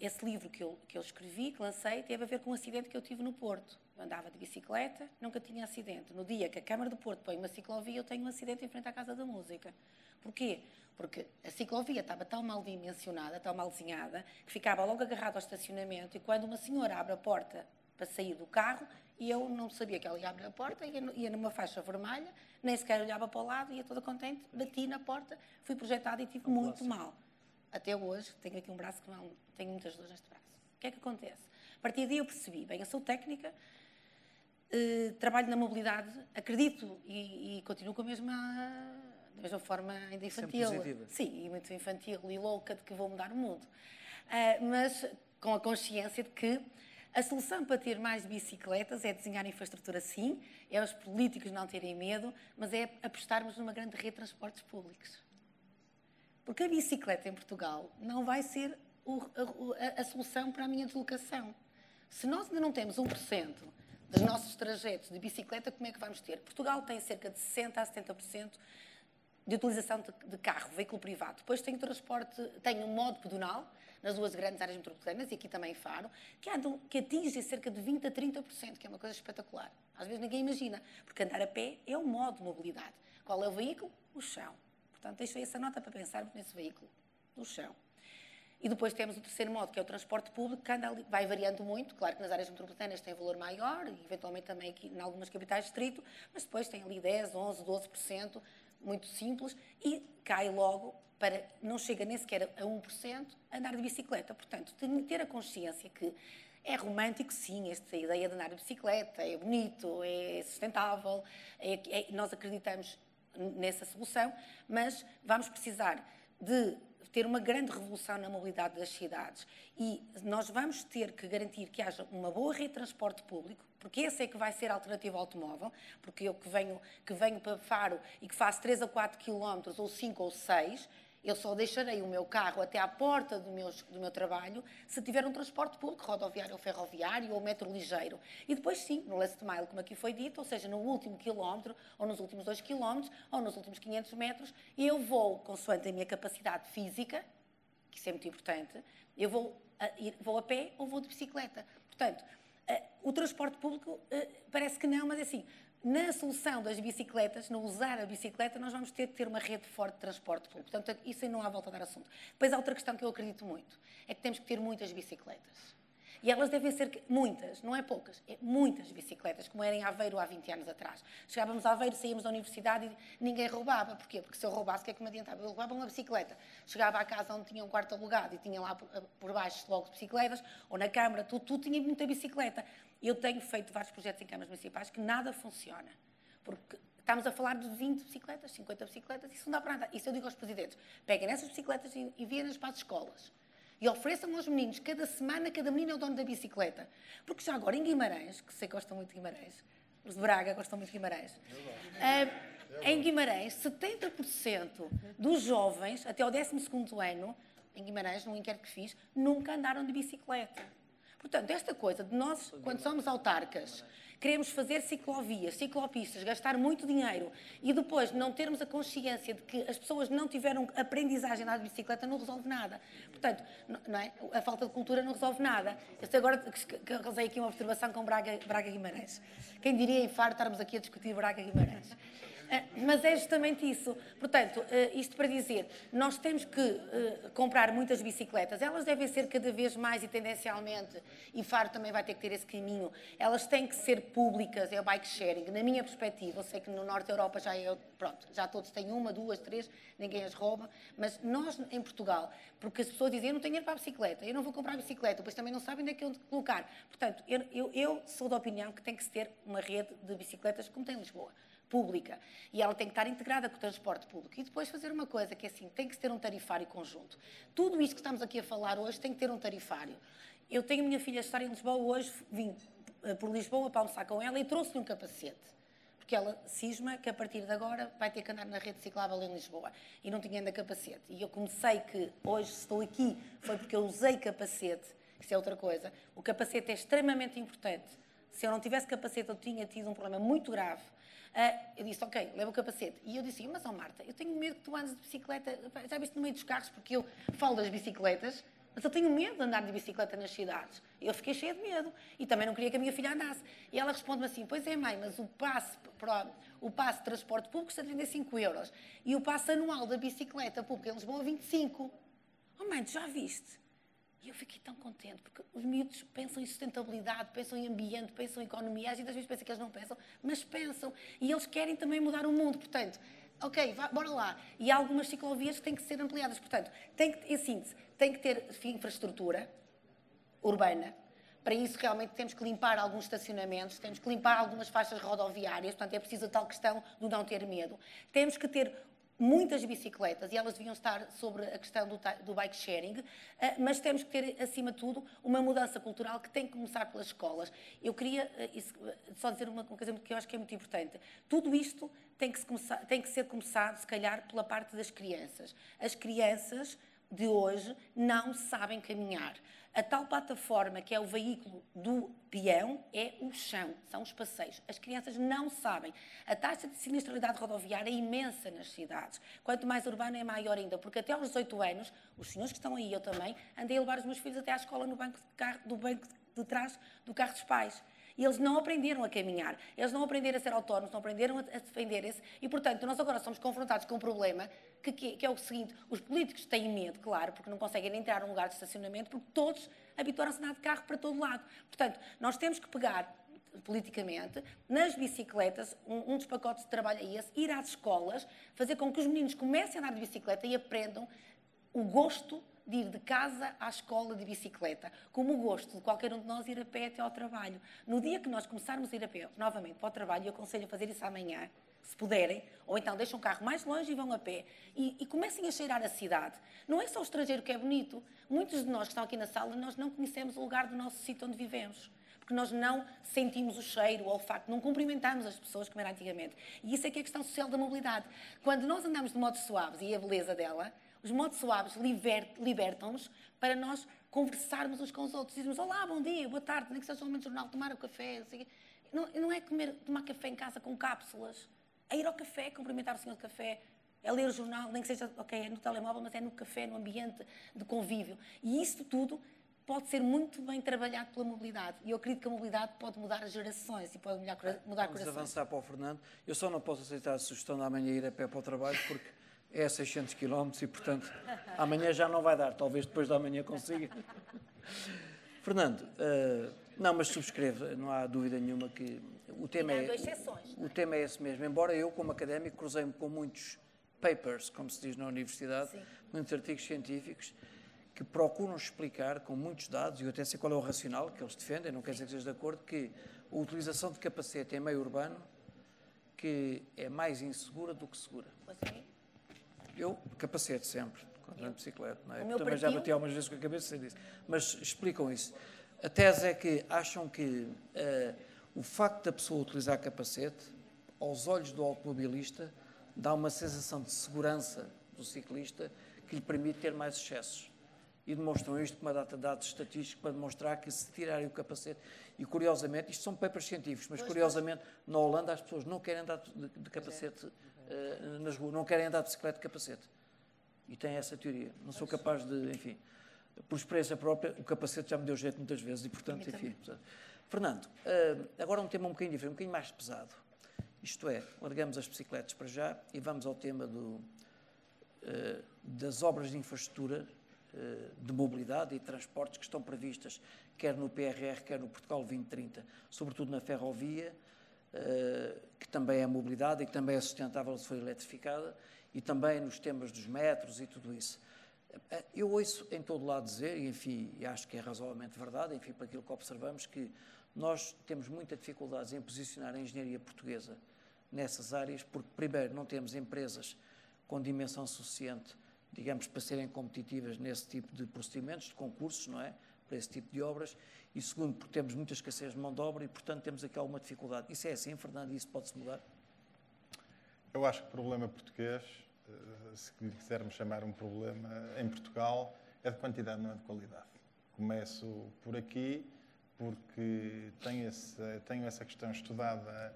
[0.01, 2.89] Esse livro que eu, que eu escrevi, que lancei, teve a ver com um acidente
[2.89, 3.79] que eu tive no Porto.
[3.97, 6.13] Eu andava de bicicleta, nunca tinha acidente.
[6.13, 8.69] No dia que a Câmara do Porto põe uma ciclovia, eu tenho um acidente em
[8.69, 9.73] frente à Casa da Música.
[10.21, 10.59] Porquê?
[10.97, 15.39] Porque a ciclovia estava tão mal dimensionada, tão mal desenhada, que ficava logo agarrado ao
[15.39, 17.65] estacionamento e quando uma senhora abre a porta
[18.01, 18.87] para sair do carro,
[19.21, 22.33] eu não sabia que ela ia abrir a porta, ia, ia numa faixa vermelha,
[22.63, 26.27] nem sequer olhava para o lado, ia toda contente, bati na porta, fui projetada e
[26.27, 27.15] tive muito mal.
[27.71, 30.47] Até hoje, tenho aqui um braço que não, tenho muitas dores neste braço.
[30.77, 31.51] O que é que acontece?
[31.77, 33.53] A partir daí eu percebi, bem, eu sou técnica,
[34.73, 38.33] eh, trabalho na mobilidade, acredito e, e continuo com a mesma,
[39.37, 40.71] da mesma forma ainda infantil.
[41.09, 43.63] Sim, e muito infantil e louca de que vou mudar o mundo.
[43.63, 45.07] Uh, mas
[45.41, 46.61] com a consciência de que
[47.13, 50.41] a solução para ter mais bicicletas é desenhar infraestrutura sim,
[50.71, 55.19] é os políticos não terem medo, mas é apostarmos numa grande rede de transportes públicos.
[56.45, 59.21] Porque a bicicleta em Portugal não vai ser o,
[59.79, 61.55] a, a, solução para a minha deslocação.
[62.09, 63.55] Se nós ainda não temos 1%
[64.11, 66.39] dos nossos trajetos de bicicleta, como é que vamos ter?
[66.41, 68.51] Portugal tem cerca de 60% a 70%
[69.47, 71.37] de utilização de, carro, veículo privado.
[71.39, 73.67] Depois tem transporte, tem um modo pedonal,
[74.03, 76.11] nas duas grandes áreas metropolitanas, e aqui também Faro,
[76.41, 79.71] que, andam, que atinge cerca de 20% a 30%, que é uma coisa espetacular.
[79.97, 82.95] Às vezes ninguém imagina, porque andar a pé é um modo de mobilidade.
[83.25, 83.93] Qual é o veículo?
[84.15, 84.55] O chão.
[84.91, 86.89] Portanto, deixei essa nota para pensarmos nesse veículo,
[87.37, 87.75] o chão.
[88.63, 91.65] E depois temos o terceiro modo, que é o transporte público, que ali, vai variando
[91.65, 91.95] muito.
[91.95, 95.65] Claro que nas áreas metropolitanas tem valor maior, e eventualmente também aqui em algumas capitais
[95.65, 98.43] de distrito, mas depois tem ali 10, 11, 12%,
[98.81, 104.35] muito simples, e cai logo para, não chega nem sequer a 1%, andar de bicicleta.
[104.35, 104.75] Portanto,
[105.07, 106.15] ter a consciência que
[106.65, 111.23] é romântico, sim, esta ideia de andar de bicicleta, é bonito, é sustentável,
[111.59, 112.99] é, é, nós acreditamos
[113.37, 114.33] nessa solução,
[114.69, 116.05] mas vamos precisar
[116.41, 116.77] de
[117.13, 121.83] ter uma grande revolução na mobilidade das cidades e nós vamos ter que garantir que
[121.83, 125.17] haja uma boa rede de transporte público, porque esse é que vai ser a alternativa
[125.17, 128.87] ao automóvel, porque eu que venho, que venho para Faro e que faço 3 a
[128.87, 130.89] 4 quilómetros, ou 5 ou 6,
[131.23, 135.03] eu só deixarei o meu carro até à porta do meu, do meu trabalho se
[135.03, 138.19] tiver um transporte público, rodoviário ou ferroviário ou metro ligeiro.
[138.49, 141.77] E depois, sim, no last mile, como aqui foi dito, ou seja, no último quilómetro,
[141.99, 146.07] ou nos últimos dois quilómetros, ou nos últimos 500 metros, eu vou, consoante a minha
[146.07, 147.23] capacidade física,
[147.91, 148.83] que isso é muito importante,
[149.17, 151.67] eu vou a, ir, vou a pé ou vou de bicicleta.
[151.89, 152.25] Portanto,
[153.03, 154.01] o transporte público
[154.51, 155.45] parece que não, mas é assim,
[155.83, 159.67] na solução das bicicletas, no usar a bicicleta, nós vamos ter que ter uma rede
[159.69, 160.71] forte de transporte público.
[160.71, 162.11] Portanto, isso aí não há volta a dar assunto.
[162.33, 165.80] Depois há outra questão que eu acredito muito, é que temos que ter muitas bicicletas.
[166.23, 170.19] E elas devem ser muitas, não é poucas, é muitas bicicletas, como era em Aveiro
[170.19, 171.03] há 20 anos atrás.
[171.27, 173.97] Chegávamos a Aveiro, saímos da universidade e ninguém roubava.
[173.97, 174.21] Porquê?
[174.21, 175.41] Porque se eu roubasse, o que é que me adiantava?
[175.41, 176.37] Eu roubava uma bicicleta.
[176.67, 180.43] Chegava à casa onde tinha um quarto alugado e tinha lá por baixo logo bicicletas,
[180.69, 182.65] ou na Câmara, tudo, tudo tinha muita bicicleta.
[183.03, 185.89] Eu tenho feito vários projetos em câmaras municipais que nada funciona.
[186.45, 189.89] Porque estamos a falar de 20 bicicletas, 50 bicicletas, isso não dá para nada.
[189.93, 190.77] Isso eu digo aos presidentes.
[191.07, 193.33] Peguem essas bicicletas e enviem-nas para as escolas.
[193.81, 196.87] E ofereçam aos meninos, cada semana, cada menino é o dono da bicicleta.
[197.25, 199.65] Porque já agora em Guimarães, que sei que gostam muito de Guimarães,
[200.05, 204.69] os de Braga gostam muito de Guimarães, uh, em Guimarães, 70%
[205.19, 206.57] dos jovens, até ao 12
[207.11, 207.35] ano,
[207.75, 210.63] em Guimarães, num inquérito que fiz, nunca andaram de bicicleta.
[211.19, 213.85] Portanto, esta coisa de nós, quando somos autarcas,
[214.21, 219.63] queremos fazer ciclovias, ciclopistas, gastar muito dinheiro e depois não termos a consciência de que
[219.63, 222.81] as pessoas não tiveram aprendizagem na bicicleta, não resolve nada.
[223.11, 223.43] Portanto,
[223.89, 224.13] não é?
[224.33, 225.77] a falta de cultura não resolve nada.
[226.01, 226.37] Eu agora
[227.03, 229.23] causei aqui uma observação com Braga, Braga Guimarães.
[229.63, 231.97] Quem diria em Faro estarmos aqui a discutir Braga Guimarães?
[232.51, 233.97] Eh, mas é justamente isso.
[234.19, 238.61] Portanto, eh, isto para dizer, nós temos que eh, comprar muitas bicicletas.
[238.61, 241.01] Elas devem ser cada vez mais e tendencialmente,
[241.33, 242.91] e Faro também vai ter que ter esse caminho,
[243.21, 245.45] elas têm que ser públicas, é o bike sharing.
[245.53, 248.73] Na minha perspectiva, eu sei que no Norte da Europa já é, pronto, já todos
[248.73, 253.29] têm uma, duas, três, ninguém as rouba, mas nós em Portugal, porque as pessoas dizem,
[253.29, 255.53] eu não tenho dinheiro para a bicicleta, eu não vou comprar a bicicleta, depois também
[255.53, 256.69] não sabem onde é que eu colocar.
[256.89, 260.17] Portanto, eu, eu, eu sou da opinião que tem que se ter uma rede de
[260.17, 261.31] bicicletas como tem em Lisboa
[261.71, 262.19] pública
[262.53, 264.39] e ela tem que estar integrada com o transporte público.
[264.39, 267.17] E depois fazer uma coisa que é assim, tem que ter um tarifário conjunto.
[267.55, 269.97] Tudo isto que estamos aqui a falar hoje tem que ter um tarifário.
[270.51, 272.55] Eu tenho a minha filha a estar em Lisboa hoje, vim
[273.05, 275.39] eh, por Lisboa para almoçar com ela e trouxe-lhe um capacete.
[275.97, 279.23] Porque ela cisma que a partir de agora vai ter que andar na rede ciclável
[279.23, 279.71] em Lisboa.
[280.03, 281.01] E não tinha ainda capacete.
[281.09, 284.89] E eu comecei que hoje estou aqui foi porque eu usei capacete.
[285.21, 285.93] Isso é outra coisa.
[286.17, 287.87] O capacete é extremamente importante.
[288.33, 290.83] Se eu não tivesse capacete, eu tinha tido um problema muito grave
[291.31, 293.01] Uh, eu disse, ok, leva o capacete.
[293.05, 295.59] E eu disse, mas ó Marta, eu tenho medo que tu andes de bicicleta,
[295.89, 299.37] já viste no meio dos carros, porque eu falo das bicicletas, Mas eu tenho medo
[299.37, 300.81] de andar de bicicleta nas cidades.
[301.01, 301.93] Eu fiquei cheia de medo.
[302.19, 303.43] E também não queria que a minha filha andasse.
[303.73, 306.27] E ela responde-me assim: Pois é, mãe, mas o passe, para,
[306.61, 308.73] o passe de transporte público custa 35 euros.
[309.05, 311.91] E o passe anual da bicicleta pública em Lisboa, 25.
[312.61, 313.59] Oh, mãe, tu já viste?
[314.23, 318.43] E eu fiquei tão contente, porque os miúdos pensam em sustentabilidade, pensam em ambiente, pensam
[318.43, 318.93] em economia.
[318.93, 320.93] Às vezes pensam que eles não pensam, mas pensam.
[321.21, 322.59] E eles querem também mudar o mundo.
[322.59, 323.01] Portanto,
[323.41, 324.41] ok, vá, bora lá.
[324.59, 326.39] E há algumas ciclovias que têm que ser ampliadas.
[326.39, 329.51] Portanto, tem que, em síntese, tem que ter infraestrutura
[330.43, 330.95] urbana.
[331.43, 335.95] Para isso, realmente, temos que limpar alguns estacionamentos, temos que limpar algumas faixas rodoviárias, portanto,
[335.95, 337.79] é preciso a tal questão do não ter medo.
[338.13, 338.71] Temos que ter
[339.21, 343.05] muitas bicicletas e elas deviam estar sobre a questão do, do bike sharing,
[343.39, 346.87] eh, mas temos que ter, acima de tudo, uma mudança cultural que tem que começar
[346.87, 347.53] pelas escolas.
[347.83, 348.51] Eu queria eh,
[349.17, 350.99] só dizer uma coisa que eu acho que é muito importante.
[351.29, 355.55] Tudo isto tem que, começar, tem que ser começado, se calhar, pela parte das crianças.
[355.79, 356.79] As crianças
[357.11, 359.35] de hoje não sabem caminhar.
[359.73, 364.61] A tal plataforma que é o veículo do peão é o chão, são os passeios.
[364.67, 365.95] As crianças não sabem.
[366.27, 369.21] A taxa de sinistralidade rodoviária é imensa nas cidades.
[369.45, 372.75] Quanto mais urbana é maior ainda, porque até aos 18 anos, os senhores que estão
[372.75, 375.37] aí, eu também, andei a levar os meus filhos até à escola no banco de,
[375.37, 376.05] carro, do banco
[376.37, 377.81] de trás do carro dos pais.
[378.17, 381.43] E eles não aprenderam a caminhar, eles não aprenderam a ser autónomos, não aprenderam a
[381.43, 382.21] defender-se.
[382.41, 384.49] E, portanto, nós agora somos confrontados com um problema
[384.83, 388.21] que, que, que, é o seguinte: os políticos têm medo, claro, porque não conseguem entrar
[388.23, 391.45] num lugar de estacionamento, porque todos habituaram-se a andar de carro para todo lado.
[391.69, 393.17] Portanto, nós temos que pegar
[393.65, 398.77] politicamente, nas bicicletas, um, um, dos pacotes de trabalho é esse, ir às escolas, fazer
[398.77, 401.09] com que os meninos comecem a andar de bicicleta e aprendam
[401.73, 406.15] o gosto de ir de casa à escola de bicicleta, como o gosto de qualquer
[406.15, 407.61] um de nós ir a pé até ao trabalho.
[407.85, 410.65] No dia que nós começarmos a ir a pé novamente para o trabalho, eu aconselho
[410.65, 411.51] a fazer isso amanhã,
[411.83, 414.45] se puderem, ou então deixam o carro mais longe e vão a pé
[414.77, 416.39] e, e, comecem a cheirar a cidade.
[416.69, 418.01] Não é só o estrangeiro que é bonito.
[418.29, 420.99] Muitos de nós que estão aqui na sala, nós não conhecemos o lugar do nosso
[420.99, 421.91] sítio onde vivemos.
[422.21, 426.37] Porque nós não sentimos o cheiro, o olfato, não cumprimentamos as pessoas como era antigamente.
[426.63, 428.07] E isso é que é a questão social da mobilidade.
[428.45, 431.75] Quando nós andamos de modos suaves e a beleza dela, os modos suaves
[432.39, 435.37] libertam-nos para nós conversarmos uns com os outros.
[435.37, 437.75] Dizemos, olá, bom dia, boa tarde, nem que seja um momento de jornal, tomar o
[437.75, 438.23] um café.
[438.93, 441.49] Não, não é comer, tomar café em casa com cápsulas
[441.89, 443.61] a ir ao café, cumprimentar o senhor de café,
[444.03, 446.67] é ler o jornal, nem que seja, ok, é no telemóvel, mas é no café,
[446.67, 448.17] no ambiente de convívio.
[448.43, 449.21] E isso tudo
[449.67, 451.77] pode ser muito bem trabalhado pela mobilidade.
[451.85, 455.01] E eu acredito que a mobilidade pode mudar as gerações e pode mudar, mudar Vamos
[455.01, 455.09] corações.
[455.09, 456.01] avançar para o Fernando.
[456.27, 458.79] Eu só não posso aceitar a sugestão de amanhã ir a pé para o trabalho,
[458.89, 459.11] porque
[459.53, 461.13] é 600 km e, portanto,
[461.59, 462.55] amanhã já não vai dar.
[462.55, 463.91] Talvez depois da manhã consiga.
[465.43, 469.01] Fernando, uh, não, mas subscreve, não há dúvida nenhuma que
[469.39, 471.45] o tema, é, exceções, o, o tema é esse mesmo.
[471.45, 473.59] Embora eu, como académico, cruzei-me com muitos
[474.01, 475.83] papers, como se diz na universidade, Sim.
[476.13, 477.35] muitos artigos científicos
[477.95, 481.23] que procuram explicar com muitos dados, e eu até sei qual é o racional que
[481.23, 482.91] eles defendem, não quer dizer que esteja de acordo, que
[483.31, 485.17] a utilização de capacete em meio urbano
[486.17, 488.27] que é mais insegura do que segura.
[488.63, 488.83] É.
[489.81, 492.37] Eu, capacete sempre, quando ando de bicicleta, não é?
[492.37, 493.97] Também já bati algumas vezes com a cabeça disso.
[494.29, 495.33] Mas explicam isso.
[495.83, 498.15] A tese é que acham que uh,
[498.55, 500.45] o facto da pessoa utilizar capacete,
[501.01, 502.53] aos olhos do automobilista,
[502.95, 505.73] dá uma sensação de segurança do ciclista
[506.07, 507.51] que lhe permite ter mais excessos.
[508.07, 511.31] E demonstram isto com uma data de dados estatísticos para demonstrar que se tirarem o
[511.31, 511.81] capacete,
[512.19, 516.17] e curiosamente, isto são papers científicos, mas curiosamente, na Holanda as pessoas não querem andar
[516.17, 517.31] de, de capacete
[517.71, 519.89] uh, nas ruas, não querem andar de bicicleta de capacete.
[520.69, 521.53] E têm essa teoria.
[521.65, 522.77] Não sou capaz de, enfim,
[523.49, 526.51] por experiência própria, o capacete já me deu jeito muitas vezes e, portanto, enfim.
[526.51, 526.81] Portanto,
[527.29, 530.15] Fernando, uh, agora um tema um bocadinho diferente, um bocadinho mais pesado.
[530.83, 534.01] Isto é, largamos as bicicletas para já e vamos ao tema do,
[535.03, 537.07] uh, das obras de infraestrutura
[538.01, 540.21] de mobilidade e transportes que estão previstas,
[540.57, 544.15] quer no PRR, quer no Portugal 2030, sobretudo na ferrovia,
[545.59, 548.57] que também é mobilidade e que também é sustentável se for eletrificada,
[548.95, 551.21] e também nos temas dos metros e tudo isso.
[552.15, 555.85] Eu ouço em todo lado dizer, e enfim, acho que é razoavelmente verdade, enfim, para
[555.85, 556.91] aquilo que observamos, que
[557.35, 560.57] nós temos muita dificuldade em posicionar a engenharia portuguesa
[561.13, 563.57] nessas áreas, porque, primeiro, não temos empresas
[564.09, 565.37] com dimensão suficiente,
[565.73, 569.33] digamos, para serem competitivas nesse tipo de procedimentos, de concursos, não é?
[569.71, 570.57] Para esse tipo de obras.
[570.95, 573.79] E, segundo, porque temos muita escassez de mão de obra e, portanto, temos aqui alguma
[573.79, 574.27] dificuldade.
[574.31, 575.81] Isso é assim, Fernando, e isso pode-se mudar?
[577.33, 578.63] Eu acho que o problema português,
[579.09, 579.13] eh,
[579.55, 583.87] se quisermos chamar um problema em Portugal, é de quantidade, não é de qualidade.
[584.37, 585.89] Começo por aqui
[586.41, 589.75] porque tenho, esse, tenho essa questão estudada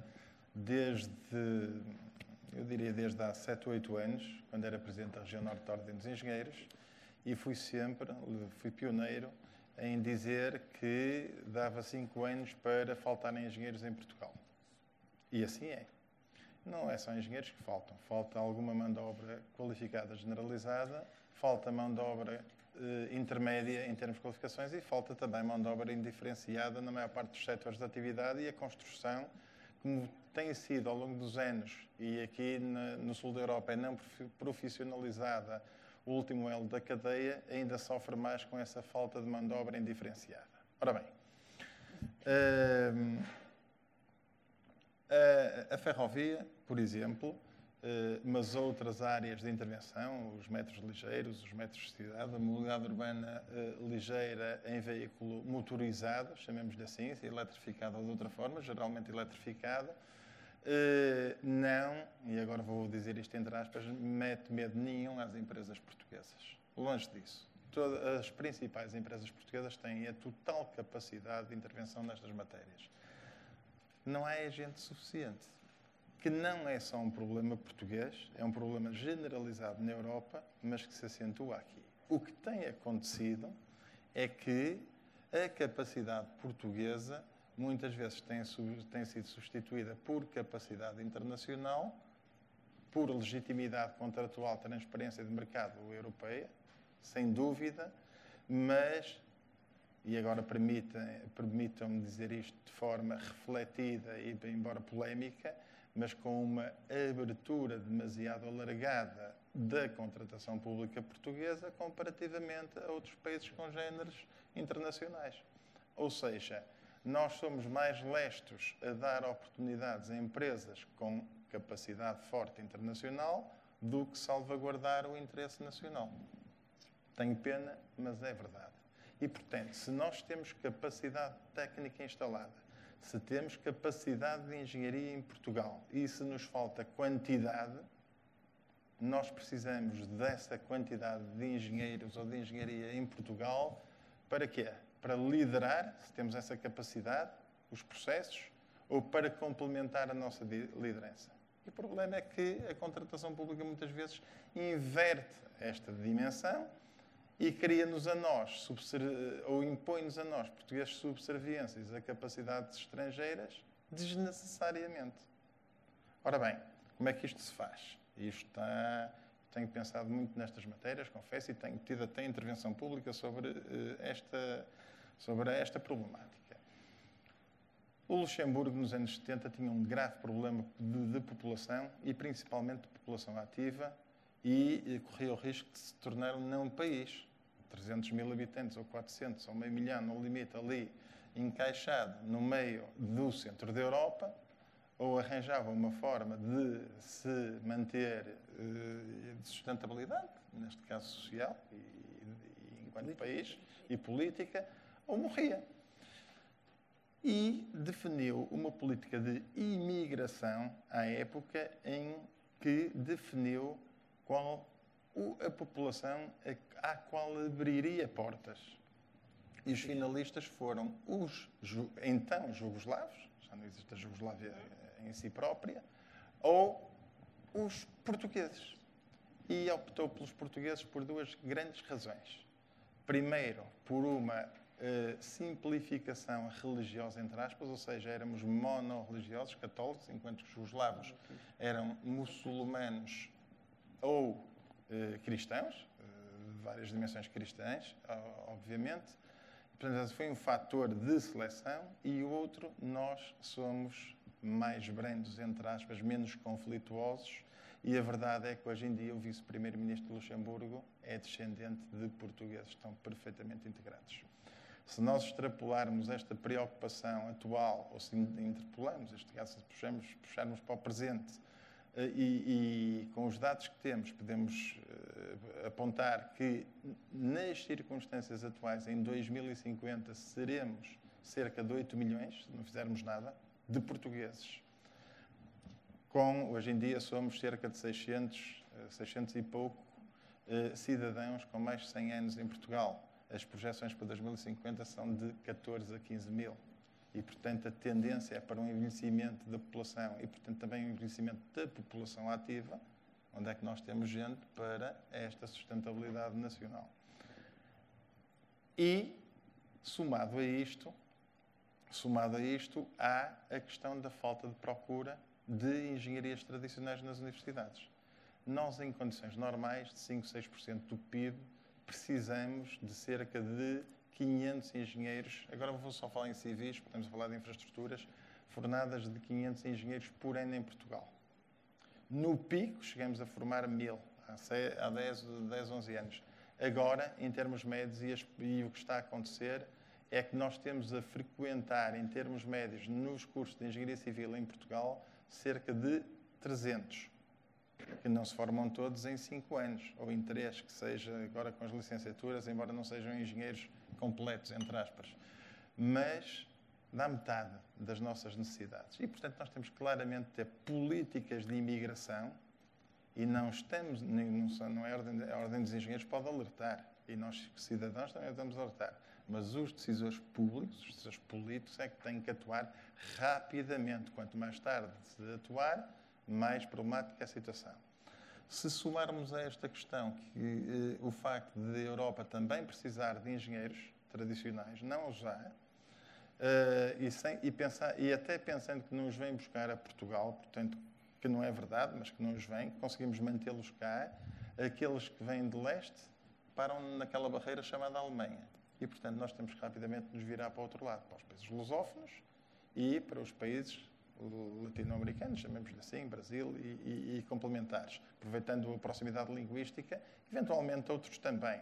[0.55, 1.11] desde,
[2.55, 5.75] eu diria desde há 7 ou 8 anos, quando era Presidente da Região Norte da
[5.75, 6.57] Ordem dos Engenheiros,
[7.27, 8.09] e fui sempre,
[8.61, 9.29] fui pioneiro
[9.79, 14.33] em dizer que dava cinco anos para faltarem engenheiros em Portugal.
[15.33, 15.87] E assim é.
[16.64, 17.97] Não é só engenheiros que faltam.
[18.09, 22.45] Falta alguma mão de obra qualificada generalizada, falta mão de obra
[22.77, 27.09] eh, intermédia em termos de qualificações e falta também mão de obra indiferenciada na maior
[27.09, 29.27] parte dos setores de atividade e a construção,
[29.83, 33.97] como tem sido ao longo dos anos e aqui no sul da Europa é não
[34.39, 35.62] profissionalizada
[36.07, 39.79] o último elo da cadeia, ainda sofre mais com essa falta de mão de obra
[39.79, 40.45] indiferenciada.
[40.81, 41.05] Ora bem,
[42.27, 43.19] ehm,
[45.71, 47.35] a, ferrovia, por exemplo,
[47.83, 52.87] eh, mas outras áreas de intervenção, os metros ligeiros, os metros de cidade, a mobilidade
[52.87, 59.11] urbana eh, ligeira em veículo motorizado, chamemos-lhe assim, se eletrificado ou de outra forma, geralmente
[59.11, 59.95] eletrificada,
[60.67, 66.57] eh, não, e agora vou dizer isto entre aspas, mete medo nenhum às empresas portuguesas.
[66.77, 67.49] Longe disso.
[67.71, 72.89] Todas as principais empresas portuguesas têm a total capacidade de intervenção nestas matérias.
[74.07, 75.53] Não há agente suficiente.
[76.21, 80.95] Que não é só um problema português, é um problema generalizado na Europa, mas que
[80.95, 81.83] se acentua aqui.
[82.09, 83.53] O que tem acontecido
[84.15, 84.79] é que
[85.31, 87.23] a capacidade portuguesa
[87.57, 88.43] muitas vezes tem,
[88.91, 91.97] tem sido substituída por capacidade internacional,
[92.91, 96.49] por legitimidade contratual, transparência de mercado europeia,
[97.03, 97.93] sem dúvida,
[98.49, 99.21] mas,
[100.05, 105.55] e agora permitam-me dizer isto de forma refletida e, embora polémica,
[105.95, 114.15] mas com uma abertura demasiado alargada da contratação pública portuguesa comparativamente a outros países congêneres
[114.57, 115.37] internacionais.
[115.97, 116.65] Ou seja,
[117.05, 124.19] nós somos mais lestos a dar oportunidades a empresas com capacidade forte internacional do que
[124.19, 126.11] salvaguardar o interesse nacional.
[127.15, 128.73] Tenho pena, mas é verdade.
[129.21, 132.51] E, portanto, se nós temos capacidade técnica instalada,
[133.01, 137.79] se temos capacidade de engenharia em Portugal e se nos falta quantidade,
[138.99, 143.85] nós precisamos dessa quantidade de engenheiros ou de engenharia em Portugal
[144.29, 144.73] para quê?
[145.05, 147.31] Para liderar, se temos essa capacidade,
[147.71, 148.43] os processos,
[148.89, 151.31] ou para complementar a nossa liderança.
[151.67, 154.23] E o problema é que a contratação pública muitas vezes
[154.57, 156.67] inverte esta dimensão
[157.39, 158.67] e cria-nos a nós,
[159.47, 165.19] ou impõe-nos a nós, portugueses subserviências a capacidades estrangeiras, desnecessariamente.
[166.25, 166.59] Ora bem,
[166.97, 167.99] como é que isto se faz?
[168.17, 169.13] Isto está
[169.53, 174.67] tenho pensado muito nestas matérias, confesso, e tenho tido até intervenção pública sobre uh, esta
[175.19, 176.35] sobre esta problemática.
[178.07, 182.89] O Luxemburgo, nos anos 70, tinha um grave problema de, de população e principalmente de
[182.89, 183.97] população ativa
[184.45, 187.27] e, e corria o risco de se tornar um não país.
[187.71, 190.93] 300 mil habitantes ou 400 ou meio milhão, no limite ali,
[191.35, 194.33] encaixado no meio do centro da Europa,
[194.99, 198.27] ou arranjava uma forma de se manter
[198.59, 203.59] uh, de sustentabilidade, neste caso social e, e enquanto país,
[203.91, 204.65] e política,
[205.07, 205.63] ou morria.
[207.23, 212.17] E definiu uma política de imigração à época em
[212.61, 213.79] que definiu
[214.25, 214.69] qual
[215.45, 216.31] a população
[216.83, 218.59] à qual abriria portas.
[219.65, 221.49] E os finalistas foram os
[222.03, 224.53] então jugoslavos, já não existe a Jugoslávia
[225.07, 225.83] em si própria,
[226.41, 226.91] ou
[227.55, 228.77] os portugueses.
[229.49, 232.45] E optou pelos portugueses por duas grandes razões.
[233.07, 234.49] Primeiro, por uma
[234.81, 241.14] uh, simplificação religiosa, entre aspas, ou seja, éramos monorreligiosos, católicos, enquanto os jugoslavos
[241.59, 243.29] eram muçulmanos
[244.01, 247.97] ou uh, cristãos, uh, várias dimensões cristãs,
[248.47, 249.12] obviamente.
[249.79, 256.01] Portanto, foi um fator de seleção e o outro, nós somos mais brandos, entre aspas,
[256.01, 257.43] menos conflituosos.
[257.83, 262.09] E a verdade é que hoje em dia o vice-primeiro-ministro de Luxemburgo é descendente de
[262.09, 264.25] portugueses, estão perfeitamente integrados.
[264.85, 270.74] Se nós extrapolarmos esta preocupação atual, ou se interpolamos, este caso, se puxarmos, puxarmos para
[270.74, 271.41] o presente,
[271.97, 276.66] eh, e, e, com os dados que temos, podemos uh, apontar que,
[277.11, 283.35] nas circunstâncias atuais, em 2050, seremos cerca de 8 milhões, se não fizermos nada,
[283.68, 284.61] de portugueses.
[286.11, 289.82] Com, hoje em dia, somos cerca de 600, 600 eh, e pouco
[290.74, 295.95] cidadãos com mais de 100 anos em Portugal as projeções para 2050 são de 14
[295.95, 296.57] a 15 mil.
[297.14, 301.41] E, portanto, a tendência é para um envelhecimento da população e, portanto, também um envelhecimento
[301.55, 302.81] da população ativa,
[303.33, 306.89] onde é que nós temos gente para esta sustentabilidade nacional.
[308.77, 309.16] E,
[309.83, 310.93] somado a isto,
[311.91, 315.16] somado a isto, há a questão da falta de procura
[315.47, 317.89] de engenharias tradicionais nas universidades.
[318.45, 321.37] Nós, em condições normais, de 5, 6% do PIB,
[321.87, 323.82] precisamos de cerca de
[324.12, 325.47] 500 engenheiros.
[325.53, 328.07] Agora vou só falar em civis, podemos falar de infraestruturas,
[328.49, 331.12] fornadas de 500 engenheiros por ano em Portugal.
[332.09, 336.22] No pico, chegamos a formar mil, há 10, 10 11 anos.
[336.61, 339.66] Agora, em termos médios, e, o que está a acontecer
[340.11, 344.45] é que nós temos a frequentar, em termos médios, nos cursos de Engenharia Civil em
[344.45, 346.03] Portugal, cerca de
[346.41, 347.11] 300,
[348.03, 351.64] que não se formam todos em 5 anos, ou em 3, que seja agora com
[351.64, 353.68] as licenciaturas, embora não sejam engenheiros
[353.99, 355.14] completos, entre aspas.
[355.77, 356.47] Mas
[356.93, 358.99] dá metade das nossas necessidades.
[359.01, 362.33] E, portanto, nós temos claramente de ter políticas de imigração
[363.16, 367.51] e não estamos, não, é a ordem, a ordem dos engenheiros pode alertar, e nós,
[367.57, 368.95] cidadãos, também a alertar.
[369.29, 372.75] Mas os decisores públicos, os decisores políticos, é que têm que atuar
[373.16, 374.11] rapidamente.
[374.11, 375.89] Quanto mais tarde se atuar,
[376.27, 377.75] mais problemática a situação.
[378.49, 383.31] Se somarmos a esta questão que eh, o facto de a Europa também precisar de
[383.31, 383.79] engenheiros
[384.11, 385.51] tradicionais, não os há,
[386.35, 390.77] Uh, e, sem, e, pensar, e até pensando que nos vem buscar a Portugal, portanto,
[391.20, 392.47] que não é verdade, mas que não os
[392.81, 394.11] conseguimos mantê-los cá,
[394.59, 395.99] aqueles que vêm de leste
[396.55, 398.47] param naquela barreira chamada Alemanha.
[398.81, 401.49] E, portanto, nós temos que rapidamente nos virar para o outro lado, para os países
[401.49, 402.11] lusófonos
[402.77, 403.89] e para os países
[404.62, 410.01] latino-americanos, chamemos-lhe assim, Brasil e, e, e, complementares, aproveitando a proximidade linguística,
[410.33, 411.61] eventualmente outros também,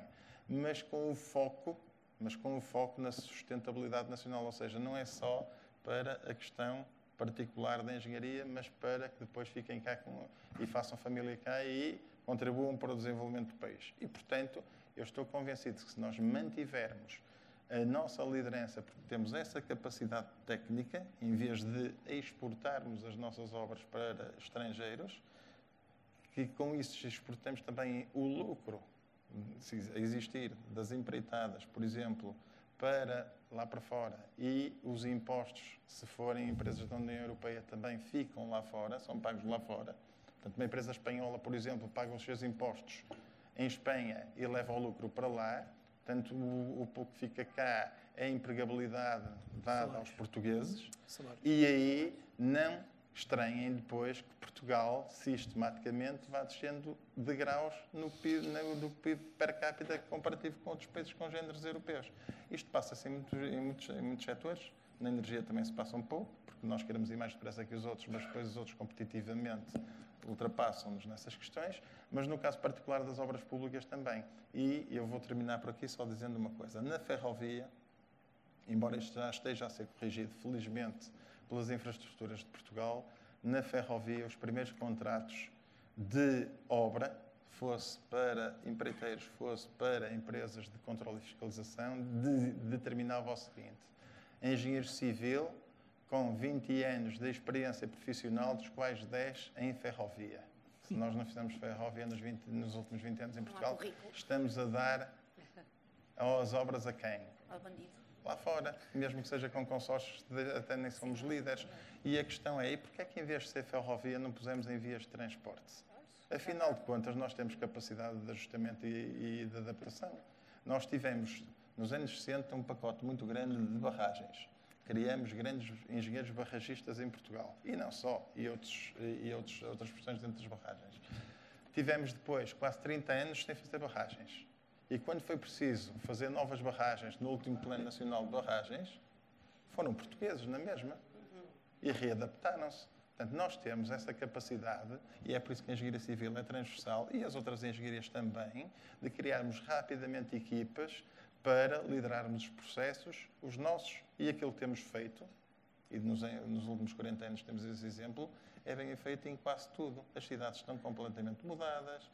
[0.48, 1.76] mas com o foco
[2.22, 5.44] mas com o foco na sustentabilidade nacional, ou seja, não é só
[5.82, 6.86] para a questão
[7.18, 10.28] particular da engenharia, mas para que depois fiquem cá com,
[10.61, 13.92] e façam família cá e contribuam para o desenvolvimento do país.
[14.00, 14.62] E, portanto,
[14.96, 17.20] eu estou convencido que se nós mantivermos
[17.72, 23.82] a nossa liderança, porque temos essa capacidade técnica, em vez de exportarmos as nossas obras
[23.90, 25.20] para estrangeiros,
[26.32, 28.78] que com isso exportamos também o lucro
[29.94, 32.36] a existir das empreitadas, por exemplo,
[32.78, 38.50] para lá para fora e os impostos, se forem empresas da União Europeia, também ficam
[38.50, 39.94] lá fora, são pagos lá fora.
[40.26, 43.04] Portanto, uma empresa espanhola, por exemplo, paga os seus impostos
[43.56, 45.64] em Espanha e leva o lucro para lá.
[46.05, 49.28] Portanto, o, o pouco que fica cá é a empregabilidade
[49.64, 50.88] dada aos portugueses.
[51.44, 52.80] E aí não
[53.14, 59.98] estranhem depois que Portugal sistematicamente vá descendo de graus no PIB, no, PIB per capita
[59.98, 62.11] comparativo com outros países com géneros europeus.
[62.50, 64.72] Isto passa-se em muitos, em, muitos, em muitos setores.
[65.00, 67.84] Na energia também se passa um pouco, porque nós queremos ir mais depressa que os
[67.84, 69.74] outros, mas depois os outros competitivamente
[70.26, 74.24] ultrapassam-nos nessas questões, mas no caso particular das obras públicas também.
[74.54, 76.80] E eu vou terminar por aqui só dizendo uma coisa.
[76.80, 77.68] Na ferrovia,
[78.68, 81.10] embora isto já esteja a ser corrigido, felizmente,
[81.48, 83.06] pelas infraestruturas de Portugal,
[83.42, 85.50] na ferrovia, os primeiros contratos
[85.96, 87.16] de obra,
[87.50, 93.78] fosse para empreiteiros, fosse para empresas de controle e fiscalização, de, determinava o seguinte:
[94.42, 95.48] engenheiro civil
[96.12, 100.44] com 20 anos de experiência profissional, dos quais 10 em ferrovia.
[100.82, 103.78] Se nós não fizermos ferrovia nos, 20, nos últimos 20 anos em Portugal,
[104.12, 105.10] estamos a dar
[106.18, 107.18] as obras a quem?
[107.48, 107.88] Ao bandido
[108.26, 110.22] lá fora, mesmo que seja com consórcios,
[110.54, 111.66] até nem somos líderes.
[112.04, 114.68] E a questão é, e porquê é que em vez de ser ferrovia não pusemos
[114.68, 115.82] em vias de transporte?
[116.30, 120.12] Afinal de contas, nós temos capacidade de ajustamento e, e de adaptação.
[120.66, 121.42] Nós tivemos,
[121.74, 124.52] nos anos 60, um pacote muito grande de barragens.
[124.85, 127.57] Criamos grandes engenheiros barragistas em Portugal.
[127.64, 131.01] E não só, e, outros, e outros, outras profissões dentro das barragens.
[131.72, 134.47] Tivemos depois quase 30 anos sem fazer barragens
[134.93, 139.01] e quando foi preciso fazer novas barragens no último Plano Nacional de Barragens,
[139.70, 140.99] foram portugueses na mesma.
[141.83, 142.87] E readaptaram-se.
[143.16, 147.09] Portanto, nós temos essa capacidade, e é por isso que a engenharia civil é transversal,
[147.11, 148.70] e as outras engenharias também,
[149.01, 151.03] de criarmos rapidamente equipas
[151.43, 155.24] para liderarmos os processos, os nossos e aquilo que temos feito,
[155.90, 158.30] e nos, nos últimos 40 anos temos esse exemplo,
[158.64, 160.04] é bem feito em quase tudo.
[160.14, 162.08] As cidades estão completamente mudadas,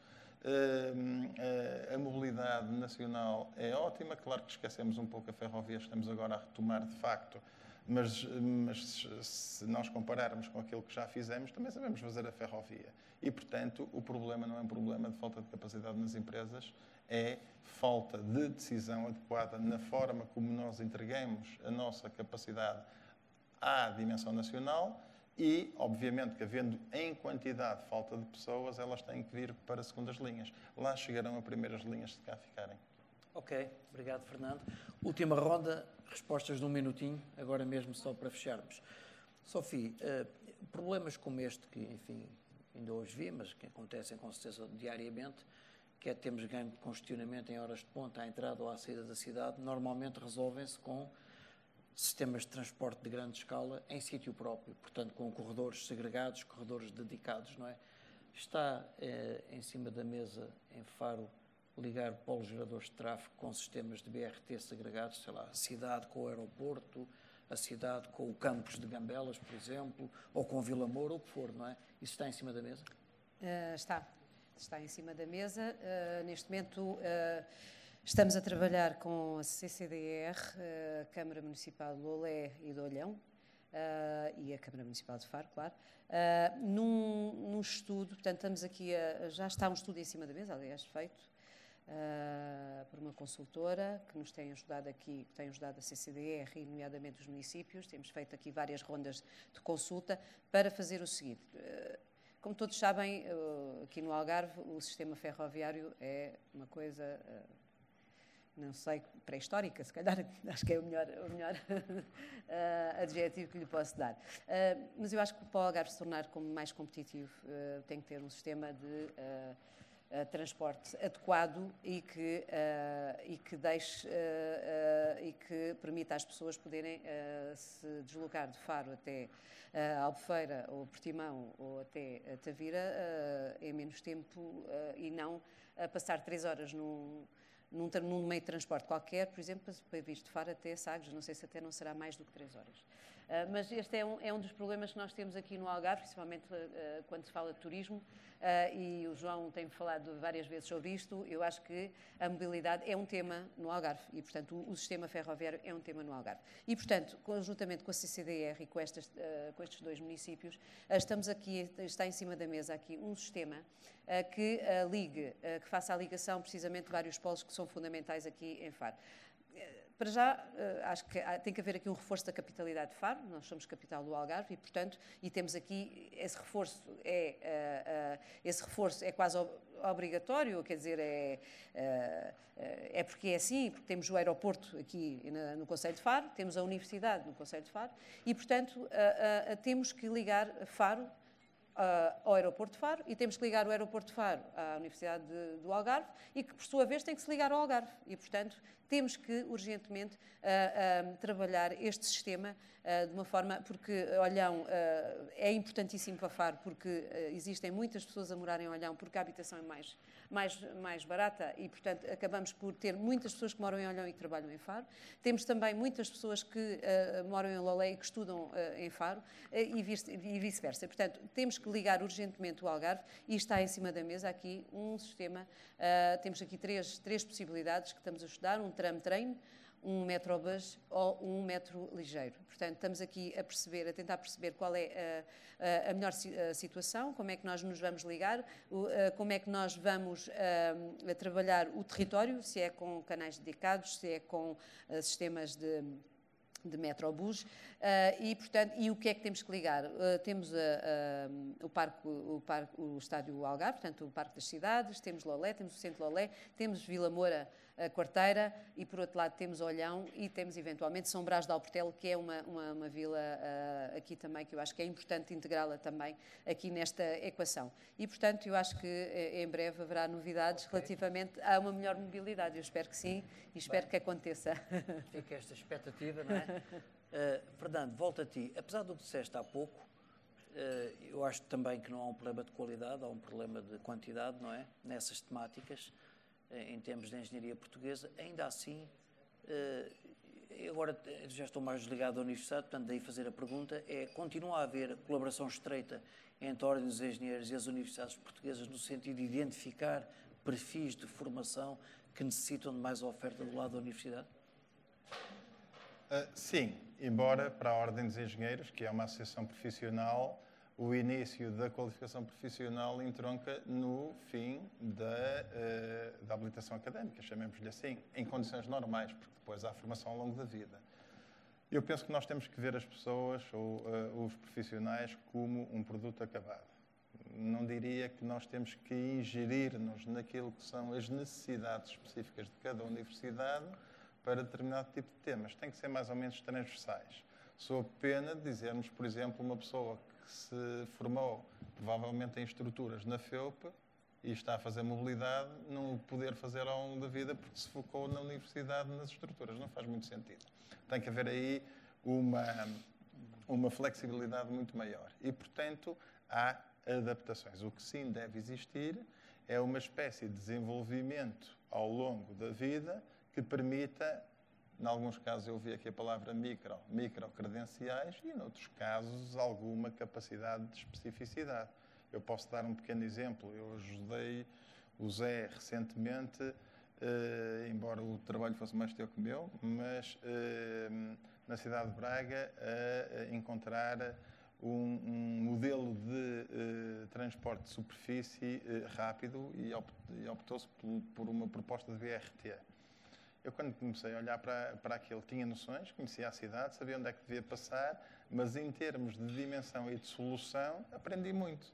[1.93, 6.39] a mobilidade nacional é ótima, claro que esquecemos um pouco a ferrovia, estamos agora a
[6.39, 7.39] retomar de facto,
[7.87, 12.91] mas, mas se nós compararmos com aquilo que já fizemos, também sabemos fazer a ferrovia.
[13.21, 16.73] E, portanto, o problema não é um problema de falta de capacidade nas empresas,
[17.09, 22.83] é falta de decisão adequada na forma como nós entregamos a nossa capacidade
[23.61, 25.01] à dimensão nacional
[25.37, 30.17] e, obviamente, que havendo em quantidade falta de pessoas, elas têm que vir para segundas
[30.17, 30.51] linhas.
[30.75, 32.75] Lá chegarão a primeiras linhas se cá ficarem.
[33.33, 34.59] Ok, obrigado, Fernando.
[35.01, 38.81] Última ronda, respostas num minutinho, agora mesmo só para fecharmos.
[39.45, 42.21] Sofia, uh, problemas como este, que, enfim,
[42.75, 45.45] ainda hoje vi, mas que acontecem com certeza diariamente,
[45.99, 49.03] que é termos ganho de congestionamento em horas de ponta à entrada ou à saída
[49.03, 51.09] da cidade, normalmente resolvem-se com
[51.93, 57.57] sistemas de transporte de grande escala em sítio próprio, portanto com corredores segregados, corredores dedicados,
[57.57, 57.75] não é?
[58.33, 61.29] Está eh, em cima da mesa em Faro
[61.77, 66.23] ligar polos geradores de tráfego com sistemas de BRT segregados, sei lá, a cidade com
[66.23, 67.05] o aeroporto,
[67.49, 71.21] a cidade com o campus de Gambelas, por exemplo, ou com Vila Moura, ou o
[71.21, 71.75] que for, não é?
[72.01, 72.83] Isso está em cima da mesa?
[73.41, 74.07] Uh, está.
[74.59, 75.73] Está em cima da mesa.
[75.79, 77.45] Uh, neste momento uh,
[78.03, 80.35] estamos a trabalhar com a CCDR,
[81.01, 83.17] a Câmara Municipal de Lolé e de Olhão,
[84.37, 85.73] e a Câmara Municipal de Faro, claro,
[86.61, 90.55] num, num, estudo, portanto estamos aqui, a, já está um estudo em cima da mesa,
[90.55, 91.21] aliás, feito,
[91.87, 96.65] uh, por uma consultora que nos tem ajudado aqui, que tem ajudado a CCDR e,
[96.65, 97.87] nomeadamente, os municípios.
[97.87, 100.19] Temos feito aqui várias rondas de consulta
[100.51, 101.41] para fazer o seguinte.
[101.53, 102.08] Uh,
[102.41, 107.19] como todos sabem, uh, aqui no Algarve, o sistema ferroviário é uma coisa
[108.55, 110.17] não sei, pré-histórica, se calhar,
[110.49, 114.19] acho que é o melhor, o melhor uh, adjetivo que lhe posso dar.
[114.97, 117.33] Mas eu acho que para o Algarve se tornar como mais competitivo,
[117.87, 119.07] tem que ter um sistema de
[120.11, 124.11] uh, transporte adequado e que, uh, e que deixe uh,
[125.21, 127.01] e que permita às pessoas poderem
[127.55, 129.29] se deslocar de Faro até
[130.01, 135.41] Albufeira ou Portimão ou até Tavira em menos tempo e não
[135.93, 137.23] passar três horas num,
[137.71, 141.21] num, num, meio de transporte qualquer, por exemplo, para vir de Faro até Sagres, não
[141.21, 142.83] sei se até não será mais do que três horas.
[143.29, 146.01] Uh, mas este é um, é um dos problemas que nós temos aqui no Algarve,
[146.01, 148.01] principalmente uh, quando se fala de turismo,
[148.73, 152.95] e o João tem falado várias vezes sobre isto, eu acho que a mobilidade é
[152.95, 156.39] um tema no Algarve e, portanto, o, o sistema ferroviário é um tema no Algarve.
[156.65, 159.11] E, portanto, conjuntamente com a CCDR e com, estas,
[159.57, 160.57] com estes dois municípios,
[160.89, 163.57] estamos aqui, está em cima da mesa aqui um sistema
[164.31, 168.71] que ligue, que faça a ligação precisamente de vários polos que são fundamentais aqui em
[168.71, 168.95] Faro.
[169.99, 173.19] Para já, eh, acho que tem que haver aqui um reforço da capitalidade de Faro,
[173.29, 178.25] nós somos capital do Algarve e, portanto, e temos aqui esse reforço, é, uh, uh,
[178.45, 179.37] esse reforço é quase
[179.83, 181.37] obrigatório, quer dizer, é,
[182.93, 185.21] é porque é assim, porque temos o aeroporto aqui
[185.57, 187.91] no Conselho de Faro, temos a universidade no Conselho de Faro
[188.25, 188.89] e, portanto,
[189.63, 191.09] temos que ligar Faro
[192.23, 195.61] ao aeroporto de Faro e temos que ligar o aeroporto de Faro à Universidade de,
[195.61, 197.91] do Algarve e que, por sua vez, tem que se ligar ao Algarve.
[198.05, 204.07] E, portanto, temos que urgentemente uh, uh, trabalhar este sistema uh, de uma forma, porque
[204.19, 204.65] Olhão
[205.35, 209.59] é importantíssimo para Faro, porque existem muitas pessoas a morar em Olhão, porque a habitação
[209.59, 209.95] é mais,
[210.29, 214.13] mais, mais barata e, portanto, acabamos por ter muitas pessoas que moram em Olhão e
[214.13, 214.85] que trabalham em Faro.
[215.21, 216.79] Temos também muitas pessoas que
[217.27, 219.81] moram em Lolé e que estudam em Faro e
[220.39, 220.87] vice-versa.
[220.87, 224.97] Portanto, temos que ligar urgentemente o Algarve e está em cima da mesa aqui um
[224.97, 225.47] sistema.
[226.21, 228.59] temos aqui três, três possibilidades que estamos a estudar.
[228.61, 229.37] Um tram-trem,
[229.83, 232.35] um metrobus ou um metro ligeiro.
[232.47, 235.23] Portanto, estamos aqui a perceber, a tentar perceber qual é
[235.59, 236.11] a, a, a melhor
[236.53, 238.43] situação, como é que nós nos vamos ligar,
[239.15, 243.97] como é que nós vamos a, a trabalhar o território, se é com canais dedicados,
[243.97, 244.57] se é com
[245.01, 245.83] sistemas de
[246.63, 247.45] de Metrobus
[248.19, 249.85] e portanto e o que é que temos que ligar
[250.23, 250.55] temos uh,
[251.63, 255.75] o parque o parque o estádio Algarve portanto o parque das cidades temos Lolé temos
[255.75, 257.49] o centro Lolé temos Vila Moura
[257.79, 261.93] a Quarteira e, por outro lado, temos Olhão e temos, eventualmente, São Brás de Alportelo,
[261.93, 265.33] que é uma, uma, uma vila uh, aqui também, que eu acho que é importante
[265.33, 266.15] integrá-la também
[266.45, 267.71] aqui nesta equação.
[267.97, 270.79] E, portanto, eu acho que uh, em breve haverá novidades okay.
[270.79, 272.57] relativamente a uma melhor mobilidade.
[272.57, 273.23] Eu espero que sim
[273.55, 274.53] e espero Bem, que aconteça.
[275.11, 276.43] Fica esta expectativa, não é?
[276.43, 278.51] uh, Fernando, volta a ti.
[278.57, 279.87] Apesar do que disseste há pouco,
[281.11, 284.41] eu acho também que não há um problema de qualidade, há um problema de quantidade,
[284.41, 284.65] não é?
[284.83, 285.93] Nessas temáticas.
[286.51, 288.87] Eh, em termos de engenharia portuguesa, ainda assim,
[289.47, 289.91] eh,
[290.67, 294.63] agora já estou mais ligado à universidade, portanto, daí fazer a pergunta, é, continua a
[294.63, 296.01] haver colaboração estreita
[296.41, 300.07] entre a Ordem dos Engenheiros e as universidades portuguesas no sentido de identificar
[300.43, 301.77] perfis de formação
[302.15, 304.27] que necessitam de mais oferta do lado da universidade?
[305.11, 310.41] Uh, sim, embora para a Ordem dos Engenheiros, que é uma associação profissional,
[310.79, 317.97] o início da qualificação profissional entronca no fim da, uh, da habilitação académica, chamemos-lhe assim,
[318.15, 320.79] em condições normais, porque depois há formação ao longo da vida.
[321.69, 325.83] Eu penso que nós temos que ver as pessoas ou uh, os profissionais como um
[325.83, 326.63] produto acabado.
[327.35, 332.85] não diria que nós temos que ingerir-nos naquilo que são as necessidades específicas de cada
[332.85, 333.65] universidade
[334.23, 335.53] para determinado tipo de temas.
[335.55, 337.21] Tem que ser mais ou menos transversais.
[337.57, 339.99] Sou pena de dizermos, por exemplo, uma pessoa
[340.31, 341.45] se formou
[341.75, 343.67] provavelmente em estruturas na FEUP
[344.23, 348.07] e está a fazer mobilidade, não poder fazer ao longo da vida porque se focou
[348.07, 349.57] na universidade nas estruturas.
[349.57, 350.45] Não faz muito sentido.
[350.89, 351.63] Tem que haver aí
[352.03, 352.43] uma,
[353.47, 355.09] uma flexibilidade muito maior.
[355.21, 355.97] E, portanto,
[356.29, 357.61] há adaptações.
[357.61, 358.99] O que sim deve existir
[359.47, 363.03] é uma espécie de desenvolvimento ao longo da vida
[363.33, 364.23] que permita,
[364.79, 369.91] em alguns casos eu vi aqui a palavra micro, micro-credenciais e, em outros casos, alguma
[369.91, 371.69] capacidade de especificidade.
[372.11, 373.53] Eu posso dar um pequeno exemplo.
[373.55, 374.45] Eu ajudei
[374.97, 376.53] o Zé recentemente,
[377.01, 380.89] eh, embora o trabalho fosse mais teu que meu, mas eh,
[381.47, 382.51] na cidade de Braga
[383.29, 384.15] a encontrar
[384.61, 391.01] um, um modelo de uh, transporte de superfície uh, rápido e, opt, e optou-se por,
[391.15, 392.55] por, uma proposta de BRT.
[393.43, 397.09] Eu, quando comecei a olhar para, para aquilo, tinha noções, conhecia a cidade, sabia onde
[397.09, 397.99] é que devia passar,
[398.29, 401.65] mas em termos de dimensão e de solução, aprendi muito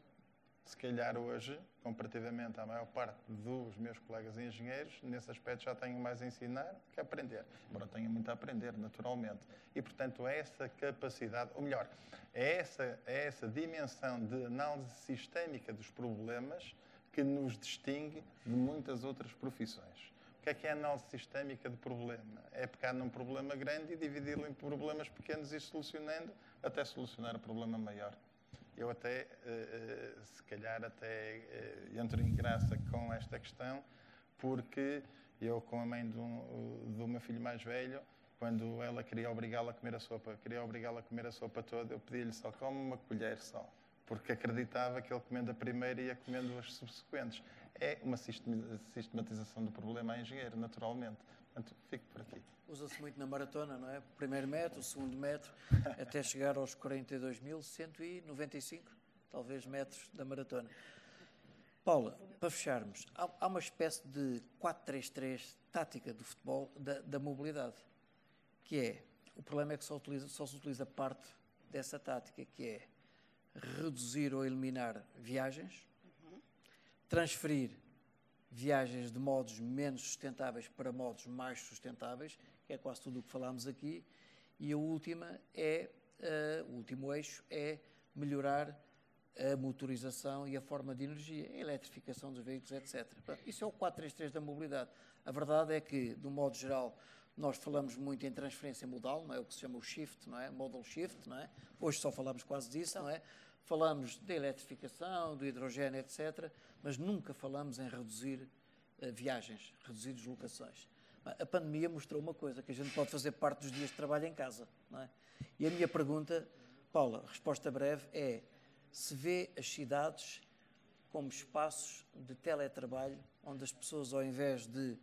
[0.65, 5.99] se calhar hoje, comparativamente à maior parte dos meus colegas engenheiros, nesse aspecto já tenho
[5.99, 7.45] mais a ensinar que a aprender.
[7.69, 9.47] Embora tenha muito a aprender, naturalmente.
[9.75, 11.87] E, portanto, é essa capacidade, ou melhor,
[12.33, 16.75] é essa, é essa dimensão de análise sistémica dos problemas
[17.13, 20.14] que nos distingue de muitas outras profissões.
[20.45, 22.41] Que é que é análise sistémica de problema?
[22.53, 26.31] É pegar num problema grande e dividi-lo em problemas pequenos e solucionando
[26.63, 28.15] até solucionar o problema maior
[28.77, 33.83] eu até, eh, eh, se calhar, até eh, entro em graça com esta questão,
[34.37, 35.01] porque
[35.41, 36.19] eu, com a mãe do,
[36.97, 38.01] do meu filho mais velho,
[38.37, 41.93] quando ela queria obrigá-la a comer a sopa, queria obrigá-la a comer a sopa toda,
[41.93, 43.65] eu pedi-lhe só, come uma colher só,
[44.05, 47.41] porque acreditava que ele comendo a primeira ia comendo as subsequentes.
[47.79, 51.17] É uma sistematização do problema a engenheiro, naturalmente.
[51.53, 52.41] Portanto, fico por aqui.
[52.67, 54.01] Usa-se muito na maratona, não é?
[54.17, 55.53] Primeiro metro, segundo metro,
[55.99, 58.81] até chegar aos 42.195,
[59.29, 60.69] talvez, metros da maratona.
[61.83, 67.75] Paula, para fecharmos, há, há uma espécie de 4-3-3 tática do futebol da, da, mobilidade,
[68.63, 69.03] que é,
[69.35, 71.27] o problema é que só, utiliza, só se utiliza parte
[71.69, 72.87] dessa tática, que é
[73.53, 75.85] reduzir ou eliminar viagens,
[77.07, 77.71] transferir
[78.51, 83.29] viagens de modos menos sustentáveis para modos mais sustentáveis que é quase tudo o que
[83.29, 84.03] falámos aqui,
[84.59, 87.79] e a última é, uh, o último eixo é
[88.15, 88.77] melhorar
[89.37, 93.05] a motorização e a forma de energia, a eletrificação dos veículos, etc.
[93.45, 94.89] Isso é o 433 da mobilidade.
[95.25, 96.97] A verdade é que, de um modo geral,
[97.35, 100.39] nós falamos muito em transferência modal, não é o que se chama o shift, não
[100.39, 100.49] é?
[100.49, 101.49] Modal shift, não é?
[101.81, 103.21] Hoje só falamos quase disso, não é?
[103.63, 106.49] Falamos da eletrificação, do hidrogênio, etc.,
[106.85, 108.47] mas nunca falamos em reduzir
[109.01, 110.87] uh, viagens, reduzir deslocações.
[111.25, 114.27] A pandemia mostrou uma coisa, que a gente pode fazer parte dos dias de trabalho
[114.27, 114.67] em casa.
[114.93, 115.09] É?
[115.59, 116.47] E a minha pergunta,
[116.93, 118.43] Paula, resposta breve, é
[118.91, 120.39] se vê as cidades
[121.09, 124.95] como espaços de teletrabalho, onde as pessoas, ao invés de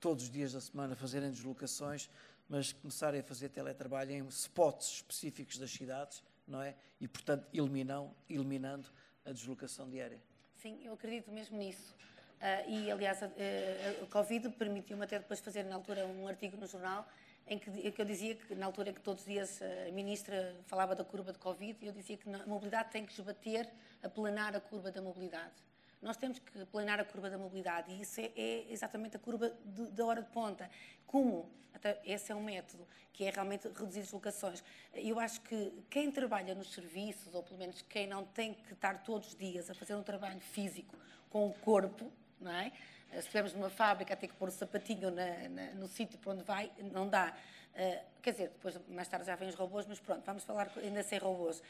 [0.00, 2.08] todos os dias da semana fazerem deslocações,
[2.48, 6.74] mas começarem a fazer teletrabalho em spots específicos das cidades, não é?
[6.98, 8.88] E, portanto, eliminam, eliminando
[9.26, 10.22] a deslocação diária.
[10.60, 11.94] Sim, eu acredito mesmo nisso.
[12.40, 16.56] Uh, e, aliás, a, a, a Covid permitiu-me até depois fazer, na altura, um artigo
[16.56, 17.06] no jornal
[17.46, 20.54] em que, que, eu dizia que, na altura em que todos os dias a ministra
[20.66, 23.68] falava da curva de Covid, eu dizia que a mobilidade tem que esbater,
[24.02, 25.54] aplanar a curva da mobilidade.
[26.00, 29.52] Nós temos que planar a curva da mobilidade e isso é, é exatamente a curva
[29.64, 30.70] da hora de ponta.
[31.06, 31.50] Como?
[31.74, 34.62] Até esse é um método, que é realmente reduzir deslocações.
[34.94, 39.02] Eu acho que quem trabalha nos serviços, ou pelo menos quem não tem que estar
[39.02, 40.96] todos os dias a fazer um trabalho físico
[41.30, 42.72] com o corpo, não é?
[43.10, 46.32] Se estivermos numa fábrica a ter que pôr o sapatinho na, na, no sítio para
[46.32, 47.34] onde vai, não dá.
[47.78, 51.00] Uh, quer dizer, depois mais tarde já vêm os robôs, mas pronto, vamos falar ainda
[51.04, 51.60] sem robôs.
[51.60, 51.62] Uh,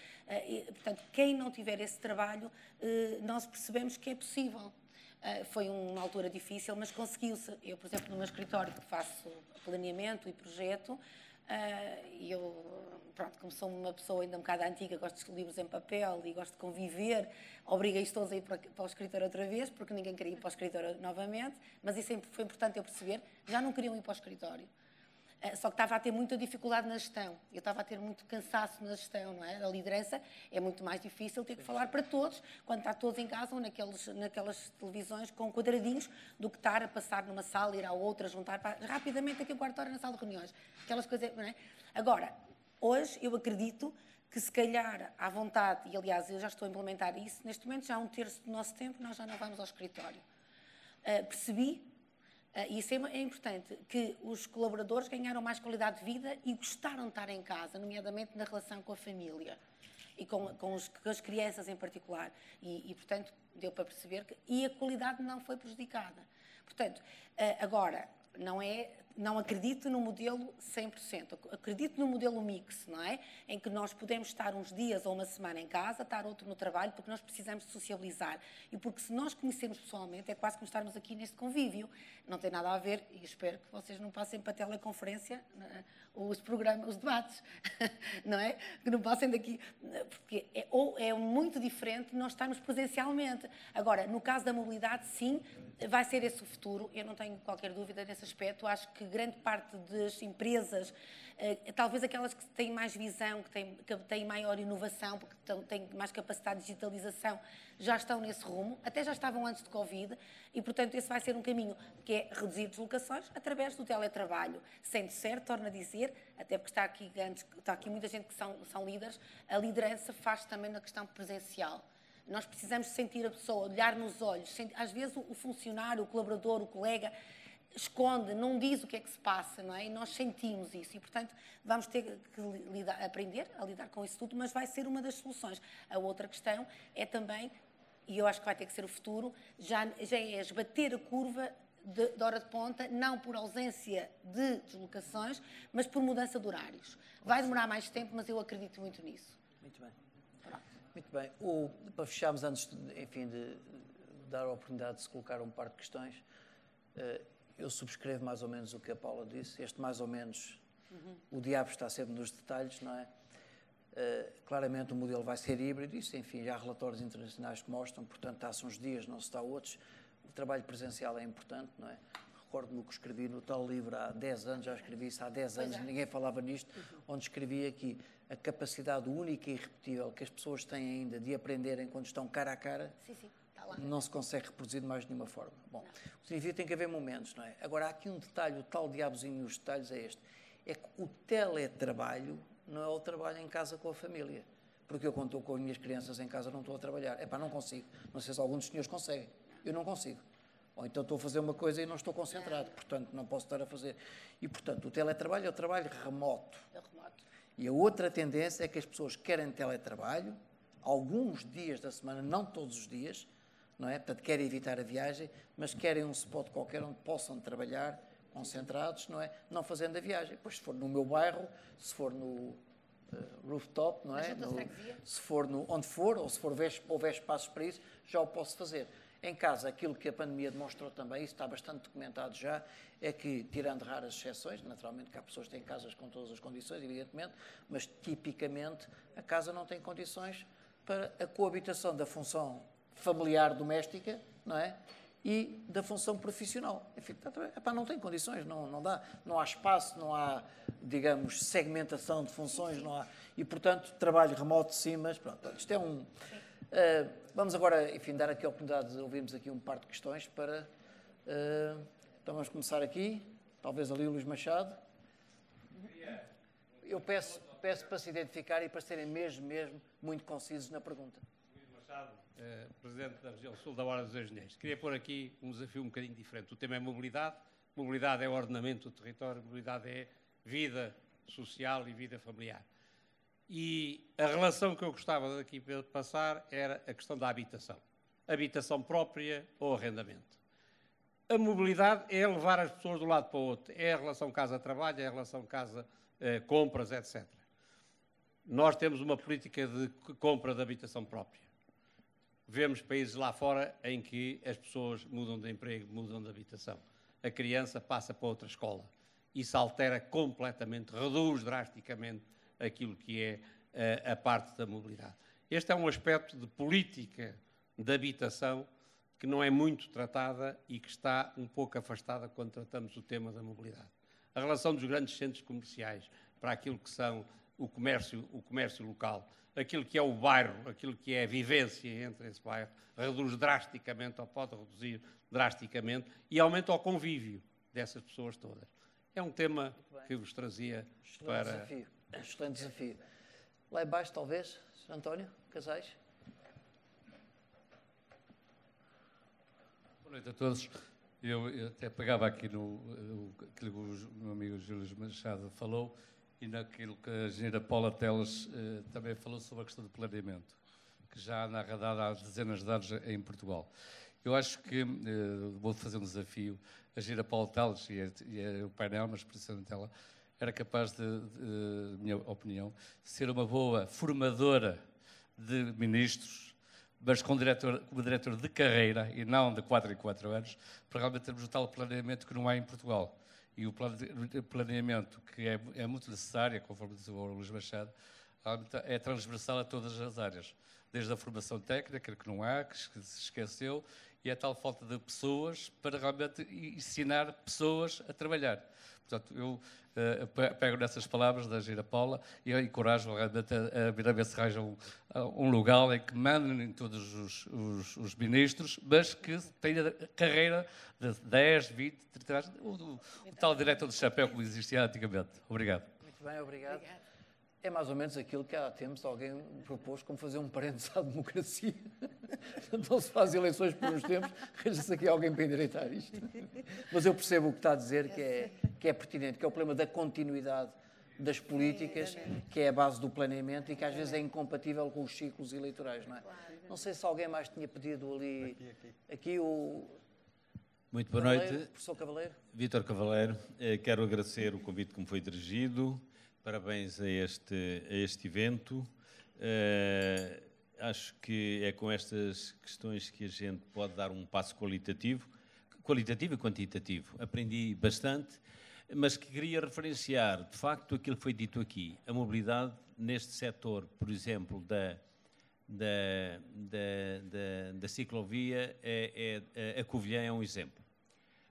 [0.49, 4.73] e, portanto, quem não tiver esse trabalho, uh, nós percebemos que é possível.
[5.51, 7.53] foi uma altura difícil, mas conseguiu-se.
[7.63, 9.29] Eu, por exemplo, no meu escritório, que faço
[9.65, 10.99] planeamento e projeto,
[12.21, 12.41] e eu
[13.15, 16.33] pronto, como sou uma pessoa ainda um bocado antiga, gosto de livros em papel e
[16.33, 17.29] gosto de conviver,
[17.67, 20.47] obriguei-os todos a ir para, para o escritório outra vez, porque ninguém queria ir para
[20.47, 24.15] o escritório novamente, mas isso foi importante eu perceber, já não queriam ir para o
[24.15, 24.69] escritório.
[25.41, 27.39] Eh, só que estava a ter muita dificuldade na gestão.
[27.53, 29.65] Eu estava a ter muito cansaço na gestão, não é?
[29.65, 30.21] A liderança
[30.51, 33.61] é muito mais difícil ter que falar para todos, quando está todos em casa ou
[33.61, 38.29] naqueles, naquelas televisões com quadradinhos, do que estar a passar numa sala, ir à outra,
[38.29, 40.53] juntar para, rapidamente aqui a quarta hora na sala de reuniões.
[40.85, 41.55] Aquelas coisas, não é?
[41.95, 42.33] Agora,
[42.81, 43.93] Hoje eu acredito
[44.31, 47.87] que se calhar, à vontade, e aliás eu já estou a implementar isso, neste momento
[47.87, 50.21] já há um terço do nosso tempo nós já não vamos ao escritório.
[51.01, 51.83] Uh, percebi,
[52.71, 57.11] isso é, é, importante, que os colaboradores ganharam mais qualidade de vida e gostaram de
[57.11, 59.59] estar em casa, nomeadamente na relação com a família
[60.17, 62.33] e com, com, os, com as crianças em particular.
[62.61, 64.37] E, e, portanto, deu para perceber que.
[64.49, 66.27] E a qualidade não foi prejudicada.
[66.65, 71.39] Portanto, uh, agora, não é não acredito no modelo 100%.
[71.53, 73.19] Acredito no modelo mix, não é?
[73.49, 76.55] Em que nós podemos estar uns dias ou uma semana em casa, estar outro no
[76.55, 78.39] trabalho, porque nós precisamos socializar.
[78.71, 81.89] E porque se nós conhecermos pessoalmente, é quase como estarmos aqui neste convívio.
[82.27, 85.85] Não tem nada a ver, e espero que vocês não passem para a teleconferência é?
[86.15, 87.43] os programas, os debates,
[88.25, 88.57] não é?
[88.83, 89.61] Que não passem daqui,
[90.11, 93.49] porque é, ou é muito diferente nós estarmos presencialmente.
[93.73, 95.41] Agora, no caso da mobilidade, sim,
[95.89, 98.67] vai ser esse o futuro, eu não tenho qualquer dúvida nesse aspecto.
[98.67, 100.93] Acho que grande parte das empresas,
[101.41, 105.37] eh, talvez aquelas que têm mais visão, que têm, que têm maior inovação, porque
[105.69, 107.39] têm mais capacidade de digitalização,
[107.79, 110.19] já estão nesse rumo, até já estavam antes de Covid,
[110.53, 114.61] e portanto esse vai ser um caminho que é reduzir deslocações através do teletrabalho.
[114.83, 117.13] Sendo certo, torna a dizer, até porque está aqui,
[117.57, 121.85] está aqui muita gente que são, são líderes, a liderança faz também na questão presencial.
[122.27, 124.55] Nós precisamos sentir a pessoa, olhar nos olhos.
[124.75, 127.11] Às vezes o funcionário, o colaborador, o colega
[127.75, 129.87] esconde, não diz o que é que se passa, não é?
[129.87, 131.35] E nós sentimos isso e, portanto,
[131.65, 135.15] vamos ter que lidar, aprender a lidar com isso tudo, mas vai ser uma das
[135.15, 135.61] soluções.
[135.89, 137.51] A outra questão é também,
[138.07, 140.99] e eu acho que vai ter que ser o futuro, já, já é esbater a
[140.99, 141.53] curva
[141.85, 145.41] de, de, hora de ponta, não por ausência de deslocações,
[145.73, 146.99] mas por mudança de horários.
[147.25, 149.39] Vai demorar mais tempo, mas eu acredito muito nisso.
[149.63, 149.91] Muito bem.
[150.95, 151.31] Muito bem.
[151.41, 153.57] O, para fecharmos, antes, de, enfim, de
[154.29, 156.15] dar a oportunidade de se colocar um par de questões,
[156.97, 157.25] uh,
[157.59, 159.61] eu subscrevo mais ou menos o que a Paula disse.
[159.63, 160.59] Este, mais ou menos,
[160.91, 161.17] uhum.
[161.33, 163.09] o diabo está sempre nos detalhes, não é?
[163.93, 168.05] Uh, claramente o modelo vai ser híbrido, isso, enfim, já há relatórios internacionais que mostram,
[168.05, 169.77] portanto, está-se uns dias, não se está outros.
[170.25, 171.99] O trabalho presencial é importante, não é?
[172.45, 175.77] Recordo-me que escrevi no tal livro há 10 anos, já escrevi isso há 10 anos,
[175.77, 175.81] é.
[175.81, 177.15] ninguém falava nisto, uhum.
[177.15, 177.99] onde escrevi aqui
[178.31, 182.53] a capacidade única e irrepetível que as pessoas têm ainda de aprenderem quando estão cara
[182.53, 183.31] a cara, sim, sim,
[183.79, 185.53] não se consegue reproduzir de mais nenhuma forma.
[185.71, 186.23] Bom, não.
[186.23, 187.55] o significa que tem que haver momentos, não é?
[187.61, 190.21] Agora, há aqui um detalhe, o tal diabozinho nos detalhes é este,
[190.67, 194.45] é que o teletrabalho não é o trabalho em casa com a família.
[194.87, 197.21] Porque eu, quando estou com as minhas crianças em casa, não estou a trabalhar.
[197.21, 197.87] É pá, não consigo.
[198.13, 199.29] Não sei se alguns dos senhores conseguem.
[199.65, 200.19] Eu não consigo.
[200.79, 203.61] Ou então estou a fazer uma coisa e não estou concentrado, portanto não posso estar
[203.61, 203.97] a fazer.
[204.41, 206.57] E portanto o teletrabalho é o trabalho remoto.
[206.73, 207.25] É remoto.
[207.59, 210.37] E a outra tendência é que as pessoas querem teletrabalho,
[210.81, 213.27] alguns dias da semana, não todos os dias,
[213.79, 213.99] não é?
[213.99, 218.03] Portanto, querem evitar a viagem, mas querem um spot qualquer onde possam trabalhar
[218.33, 219.31] concentrados, não é?
[219.51, 220.39] Não fazendo a viagem.
[220.43, 221.47] Pois se for no meu bairro,
[221.79, 222.57] se for no uh,
[223.47, 224.35] rooftop, não é?
[224.35, 224.57] No,
[225.05, 226.55] se for no, onde for, ou se for
[226.89, 228.89] houver espaços para isso, já o posso fazer.
[229.21, 232.63] Em casa, aquilo que a pandemia demonstrou também, isso está bastante documentado já,
[233.01, 236.39] é que, tirando raras exceções, naturalmente que há pessoas que têm casas com todas as
[236.39, 237.33] condições, evidentemente,
[237.69, 240.47] mas tipicamente a casa não tem condições
[240.87, 242.63] para a coabitação da função
[243.01, 244.77] familiar doméstica, não é?
[245.25, 246.91] E da função profissional.
[246.97, 250.43] Enfim, tá, tá, epá, não tem condições, não, não dá, não há espaço, não há,
[250.83, 253.07] digamos, segmentação de funções, não há.
[253.37, 256.01] E, portanto, trabalho remoto sim, mas pronto, isto é um.
[256.01, 260.27] Uh, vamos agora, enfim, dar aqui a oportunidade de ouvirmos aqui um par de questões
[260.29, 260.69] para.
[261.27, 261.85] Uh,
[262.23, 263.23] então vamos começar aqui,
[263.63, 264.77] talvez ali o Luís Machado.
[266.85, 271.21] Eu peço, peço para se identificar e para serem mesmo, mesmo muito concisos na pergunta.
[271.55, 274.57] Luís Machado, uh, Presidente da Região Sul da Hora dos Engenheiros.
[274.57, 276.53] Queria pôr aqui um desafio um bocadinho diferente.
[276.53, 277.37] O tema é mobilidade.
[277.77, 280.09] Mobilidade é ordenamento do território, mobilidade é
[280.45, 280.95] vida
[281.27, 282.65] social e vida familiar.
[283.49, 287.77] E a relação que eu gostava daqui de passar era a questão da habitação.
[288.27, 290.39] Habitação própria ou arrendamento.
[291.29, 293.73] A mobilidade é levar as pessoas de um lado para o outro.
[293.77, 297.25] É a relação casa-trabalho, é a relação casa-compras, etc.
[298.45, 301.48] Nós temos uma política de compra de habitação própria.
[302.51, 306.81] Vemos países lá fora em que as pessoas mudam de emprego, mudam de habitação.
[307.23, 308.91] A criança passa para outra escola.
[309.35, 312.25] Isso altera completamente, reduz drasticamente
[312.59, 313.41] aquilo que é
[313.75, 315.15] a, eh, a parte da mobilidade.
[315.51, 317.39] Este é um aspecto de política
[317.77, 318.67] de habitação
[319.19, 323.31] que não é muito tratada e que está um pouco afastada quando tratamos o tema
[323.31, 323.91] da mobilidade.
[324.35, 326.11] A relação dos grandes centros comerciais
[326.41, 327.27] para aquilo que são
[327.59, 331.89] o comércio, o comércio local, aquilo que é o bairro, aquilo que é a vivência
[331.89, 338.37] entre esse bairro, reduz drasticamente, ou pode reduzir drasticamente, e aumenta o convívio dessas pessoas
[338.37, 338.69] todas.
[339.15, 339.75] É um tema
[340.07, 341.53] que vos trazia Excelente para.
[341.53, 341.87] Desafio.
[342.13, 342.99] Excelente desafio.
[343.71, 344.93] Lá embaixo, talvez, Sr.
[344.93, 345.97] António Casais.
[350.03, 350.71] Boa noite a todos.
[351.23, 352.81] Eu, eu até pegava aqui no
[353.53, 355.99] aquilo que o meu amigo Júlio Machado falou
[356.41, 360.55] e naquilo que a engenheira Paula Teles eh, também falou sobre a questão do planeamento,
[361.11, 363.71] que já anda há dezenas de anos em Portugal.
[364.25, 364.87] Eu acho que, eh,
[365.61, 366.59] vou fazer um desafio,
[366.95, 367.95] a engenheira Paula Teles e,
[368.27, 369.91] e, o painel, mas precisamente ela,
[370.41, 374.81] era capaz de, de, minha opinião, ser uma boa formadora
[375.37, 376.55] de ministros,
[377.01, 380.57] mas com diretor, como diretor de carreira e não de 4 em 4 anos,
[380.89, 383.19] para realmente termos o tal planeamento que não há em Portugal
[383.59, 383.73] e o
[384.43, 387.93] planeamento, que é, é muito necessário, conforme disse o Luís Machado,
[388.85, 390.55] é transversal a todas as áreas,
[390.93, 393.85] desde a formação técnica, que não há, que se esqueceu,
[394.25, 398.63] e a tal falta de pessoas para realmente ensinar pessoas a trabalhar.
[399.09, 399.61] Portanto, eu
[399.97, 404.27] uh, pego nessas palavras da Gira Paula e encorajo realmente a, a vir a ver
[404.27, 404.77] se arranjam
[405.15, 410.67] um, um, lugar em que mandem todos os, os, os, ministros, mas que tenha carreira
[411.01, 413.01] de 10, 20, 30 anos, o, o,
[413.31, 415.31] o tal diretor de chapéu como existia antigamente.
[415.49, 415.85] Obrigado.
[416.03, 416.77] Muito bem, obrigado.
[416.77, 417.08] obrigado.
[417.63, 421.03] É mais ou menos aquilo que há tempos alguém propôs como fazer um parênteses à
[421.03, 421.75] democracia.
[422.89, 426.17] Não se faz eleições por uns tempos, arranja-se aqui alguém para endireitar isto.
[426.93, 429.49] Mas eu percebo o que está a dizer, que é, que é pertinente, que é
[429.49, 430.71] o problema da continuidade
[431.19, 432.17] das políticas,
[432.51, 435.53] que é a base do planeamento e que às vezes é incompatível com os ciclos
[435.53, 436.23] eleitorais, não é?
[436.69, 438.53] Não sei se alguém mais tinha pedido ali.
[438.53, 438.95] Aqui, aqui.
[439.13, 439.85] aqui o.
[440.93, 441.69] Muito boa Cavaleiro, noite.
[441.71, 442.35] Professor Cavaleiro.
[442.55, 446.01] Vítor Cavaleiro, eh, quero agradecer o convite que me foi dirigido.
[446.49, 448.79] Parabéns a este, a este evento.
[449.37, 450.43] Uh,
[450.79, 455.29] acho que é com estas questões que a gente pode dar um passo qualitativo,
[455.83, 457.15] qualitativo e quantitativo.
[457.19, 458.41] Aprendi bastante,
[458.97, 461.99] mas que queria referenciar, de facto, aquilo que foi dito aqui.
[462.07, 464.97] A mobilidade neste setor, por exemplo, da,
[465.69, 466.79] da, da,
[467.25, 470.83] da, da ciclovia, é, é, a Covilhã é um exemplo.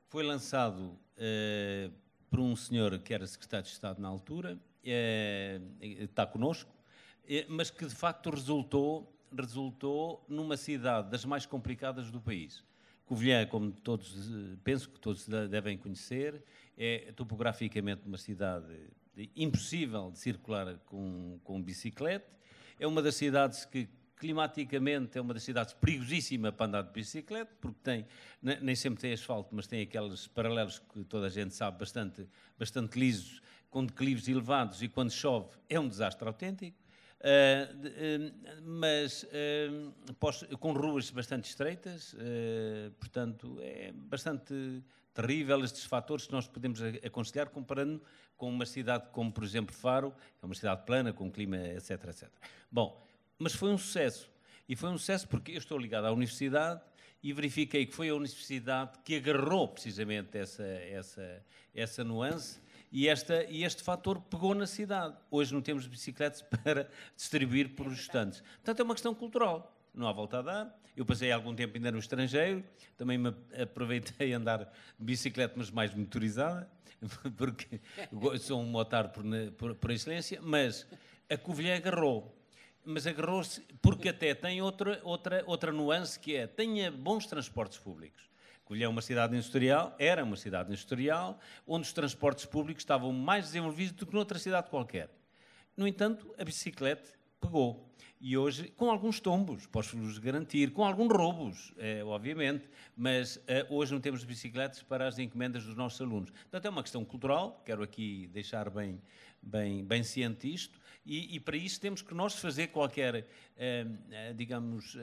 [0.08, 1.94] Foi lançado uh,
[2.32, 6.72] por um senhor que era secretário de Estado na altura, é, está connosco,
[7.28, 12.64] é, mas que de facto resultou, resultou numa cidade das mais complicadas do país.
[13.06, 14.14] Covilhã, como todos,
[14.64, 16.44] penso que todos devem conhecer,
[16.78, 18.68] é topograficamente uma cidade
[19.36, 22.30] impossível de circular com, com bicicleta.
[22.80, 27.52] É uma das cidades que climaticamente é uma das cidades perigosíssima para andar de bicicleta,
[27.62, 28.06] porque tem,
[28.42, 32.28] nem sempre tem asfalto, mas tem aqueles paralelos que toda a gente sabe, bastante,
[32.58, 36.78] bastante lisos, com declives elevados e quando chove é um desastre autêntico.
[37.18, 42.16] Uh, uh, mas uh, com ruas bastante estreitas,
[43.00, 44.84] portanto, é bastante
[45.14, 48.00] terrível estes fatores que nós podemos aconselhar comparando
[48.38, 51.92] com uma cidade como, por exemplo, Faro, que é uma cidade plana, com clima, etc,
[52.06, 52.30] etc.
[52.72, 53.04] Bom,
[53.40, 54.30] mas foi um sucesso.
[54.70, 56.82] E foi um sucesso porque eu estou ligado à universidade
[57.24, 62.60] e verifiquei que foi a universidade que agarrou precisamente essa, essa, essa nuance
[62.92, 65.16] e, esta, e este fator pegou na cidade.
[65.30, 68.42] Hoje não temos bicicletas para distribuir por os estantes.
[68.42, 69.76] Portanto, é uma questão cultural.
[69.94, 70.80] Não há volta a dar.
[70.96, 72.64] Eu passei algum tempo ainda no estrangeiro,
[72.98, 73.32] também me
[73.62, 74.64] aproveitei a andar
[74.98, 76.68] de bicicleta, mas mais motorizada,
[77.38, 77.80] porque
[78.40, 79.24] sou um motar por,
[79.58, 80.88] por, por excelência, mas
[81.30, 82.36] a Covilhã agarrou
[82.90, 88.27] mas agarrou-se porque até tem outra, outra, outra nuance que é, tenha bons transportes públicos.
[88.68, 93.46] Covilhã é uma cidade industrial, era uma cidade industrial, onde os transportes públicos estavam mais
[93.46, 95.10] desenvolvidos do que noutra cidade qualquer.
[95.78, 97.90] No entanto, a bicicleta pegou.
[98.20, 103.94] E hoje, com alguns tombos, posso-vos garantir, com alguns roubos, é, obviamente, mas é, hoje
[103.94, 106.30] não temos bicicletas para as encomendas dos nossos alunos.
[106.32, 109.02] Portanto, é uma questão cultural, quero aqui deixar bem,
[109.42, 113.86] bem, bem ciente isto, e, e para isso temos que nós fazer qualquer, é,
[114.36, 114.98] digamos,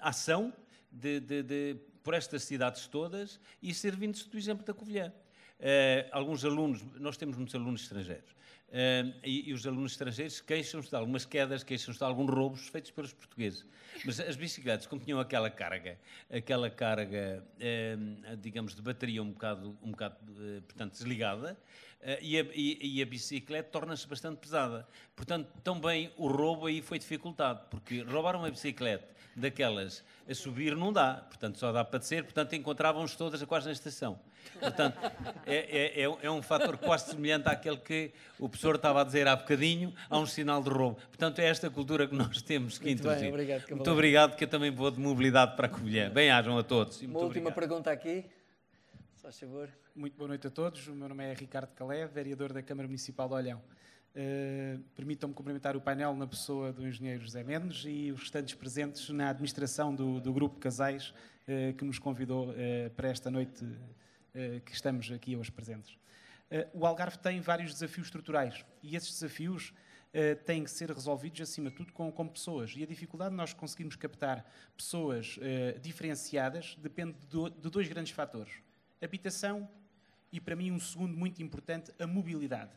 [0.00, 0.52] ação
[0.90, 5.12] de, de, de por estas cidades todas e servindo-se do exemplo da Covilhã.
[5.58, 8.34] Uh, alguns alunos, nós temos muitos alunos estrangeiros,
[8.72, 12.90] uh, e, e, os alunos estrangeiros queixam-se de algumas quedas, queixam-se de alguns roubos feitos
[12.90, 13.64] pelos portugueses.
[14.04, 15.98] Mas as bicicletas, como tinham aquela carga,
[16.30, 20.16] aquela carga, uh, digamos, de bateria um bocado, um bocado
[20.66, 21.56] portanto, desligada,
[22.20, 24.88] e a, e, e, a, bicicleta torna-se bastante pesada.
[25.14, 30.92] Portanto, também o roubo aí foi dificultado, porque roubar uma bicicleta daquelas a subir não
[30.92, 34.18] dá, portanto só dá para descer, portanto encontravam-nos todas quase na estação.
[34.58, 34.98] Portanto,
[35.46, 39.26] é, é, é, é, um fator quase semelhante àquele que o professor estava a dizer
[39.26, 40.96] há bocadinho, há um sinal de roubo.
[41.08, 43.24] Portanto, é esta cultura que nós temos que Muito introduzir.
[43.24, 46.10] Bem, obrigado, Muito obrigado, que eu também vou de mobilidade para a Covilhã.
[46.10, 47.00] Bem-ajam a todos.
[47.02, 47.54] Uma última obrigado.
[47.54, 48.24] pergunta aqui.
[49.16, 49.68] Só favor.
[49.94, 50.86] Muito boa noite a todos.
[50.88, 53.62] O meu nome é Ricardo Calé, vereador da Câmara Municipal de Olhão.
[54.14, 59.08] Uh, Permitam-me cumprimentar o painel na pessoa do engenheiro José Mendes e os restantes presentes
[59.10, 61.14] na administração do, do Grupo Casais,
[61.48, 63.64] uh, que nos convidou uh, para esta noite
[64.64, 65.98] que estamos aqui hoje presentes.
[66.72, 69.72] o Algarve tem vários desafios estruturais e esses desafios
[70.44, 72.74] têm que ser resolvidos, acima de tudo, com, com, pessoas.
[72.76, 74.44] E a dificuldade de nós conseguirmos captar
[74.76, 75.38] pessoas
[75.80, 78.52] diferenciadas depende de, dois grandes fatores:
[79.00, 79.68] habitação
[80.32, 82.72] e, para mim, um segundo muito importante, a mobilidade.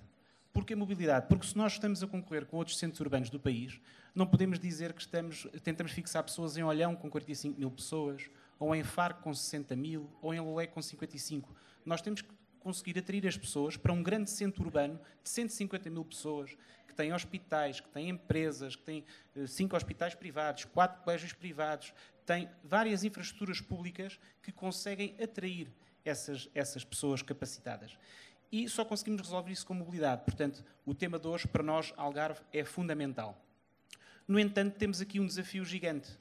[0.56, 1.28] Porquê a mobilidade?
[1.28, 3.80] Porque se nós estamos a concorrer com outros centros urbanos do país,
[4.14, 8.30] não podemos dizer que estamos, tentamos fixar pessoas em Olhão com 45 mil pessoas,
[8.60, 11.56] ou em Faro com 60 mil, ou em Lolé com 55.
[11.86, 12.30] Nós temos que
[12.60, 16.56] conseguir atrair as pessoas para um grande centro urbano de 150 mil pessoas,
[16.88, 19.06] que tem hospitais, que tem empresas, que tem
[19.36, 21.94] eh, cinco hospitais privados, quatro colégios privados,
[22.26, 25.72] tem várias infraestruturas públicas que conseguem atrair
[26.04, 27.98] essas, essas pessoas capacitadas
[28.52, 30.24] e só conseguimos resolver isso com mobilidade.
[30.24, 33.38] Portanto, o tema de hoje, para nós, Algarve, é fundamental.
[34.28, 36.18] No entanto, temos aqui um desafio gigante.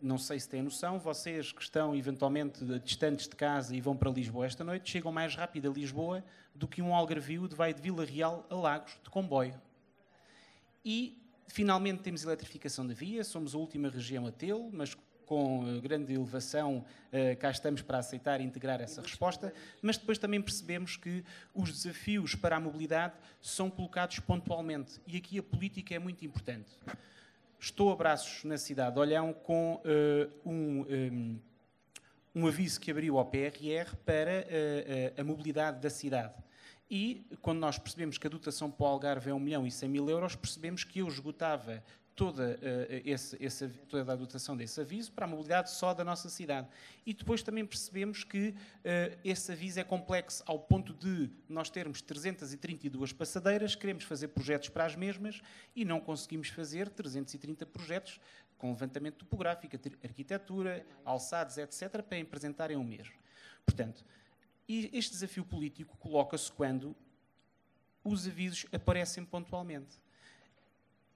[0.00, 4.10] Não sei se têm noção, vocês que estão eventualmente distantes de casa e vão para
[4.10, 6.22] Lisboa esta noite, chegam mais rápido a Lisboa
[6.54, 9.54] do que um algarvio de vai de Vila Real a Lagos, de comboio.
[10.84, 11.18] E,
[11.48, 14.94] finalmente, temos eletrificação da via, somos a última região a tê-lo, mas
[15.26, 19.52] com eh, grande elevação, eh, cá estamos para aceitar e integrar essa resposta,
[19.82, 25.38] mas depois também percebemos que os desafios para a mobilidade são colocados pontualmente e aqui
[25.38, 26.70] a política é muito importante.
[27.58, 31.40] Estou a braços na cidade de Olhão com uh, um, um,
[32.34, 36.34] um, aviso que abriu ao PRR para uh, a mobilidade da cidade.
[36.90, 39.88] E quando nós percebemos que a dotação para o Algarve é 1 milhão e 100
[39.88, 41.82] mil euros, percebemos que eu esgotava
[42.16, 46.30] toda, uh, esse, esse, toda a dotação desse aviso para a mobilidade só da nossa
[46.30, 46.66] cidade.
[47.04, 52.00] E depois também percebemos que uh, esse aviso é complexo ao ponto de nós termos
[52.00, 55.42] 332 passadeiras, queremos fazer projetos para as mesmas
[55.76, 58.18] e não conseguimos fazer 330 projetos
[58.56, 63.06] com levantamento topográfico, arquitetura, alçados, etc., para apresentarem um mês.
[63.66, 64.02] Portanto,
[64.66, 66.96] este desafio político coloca-se quando
[68.02, 69.98] os avisos aparecem pontualmente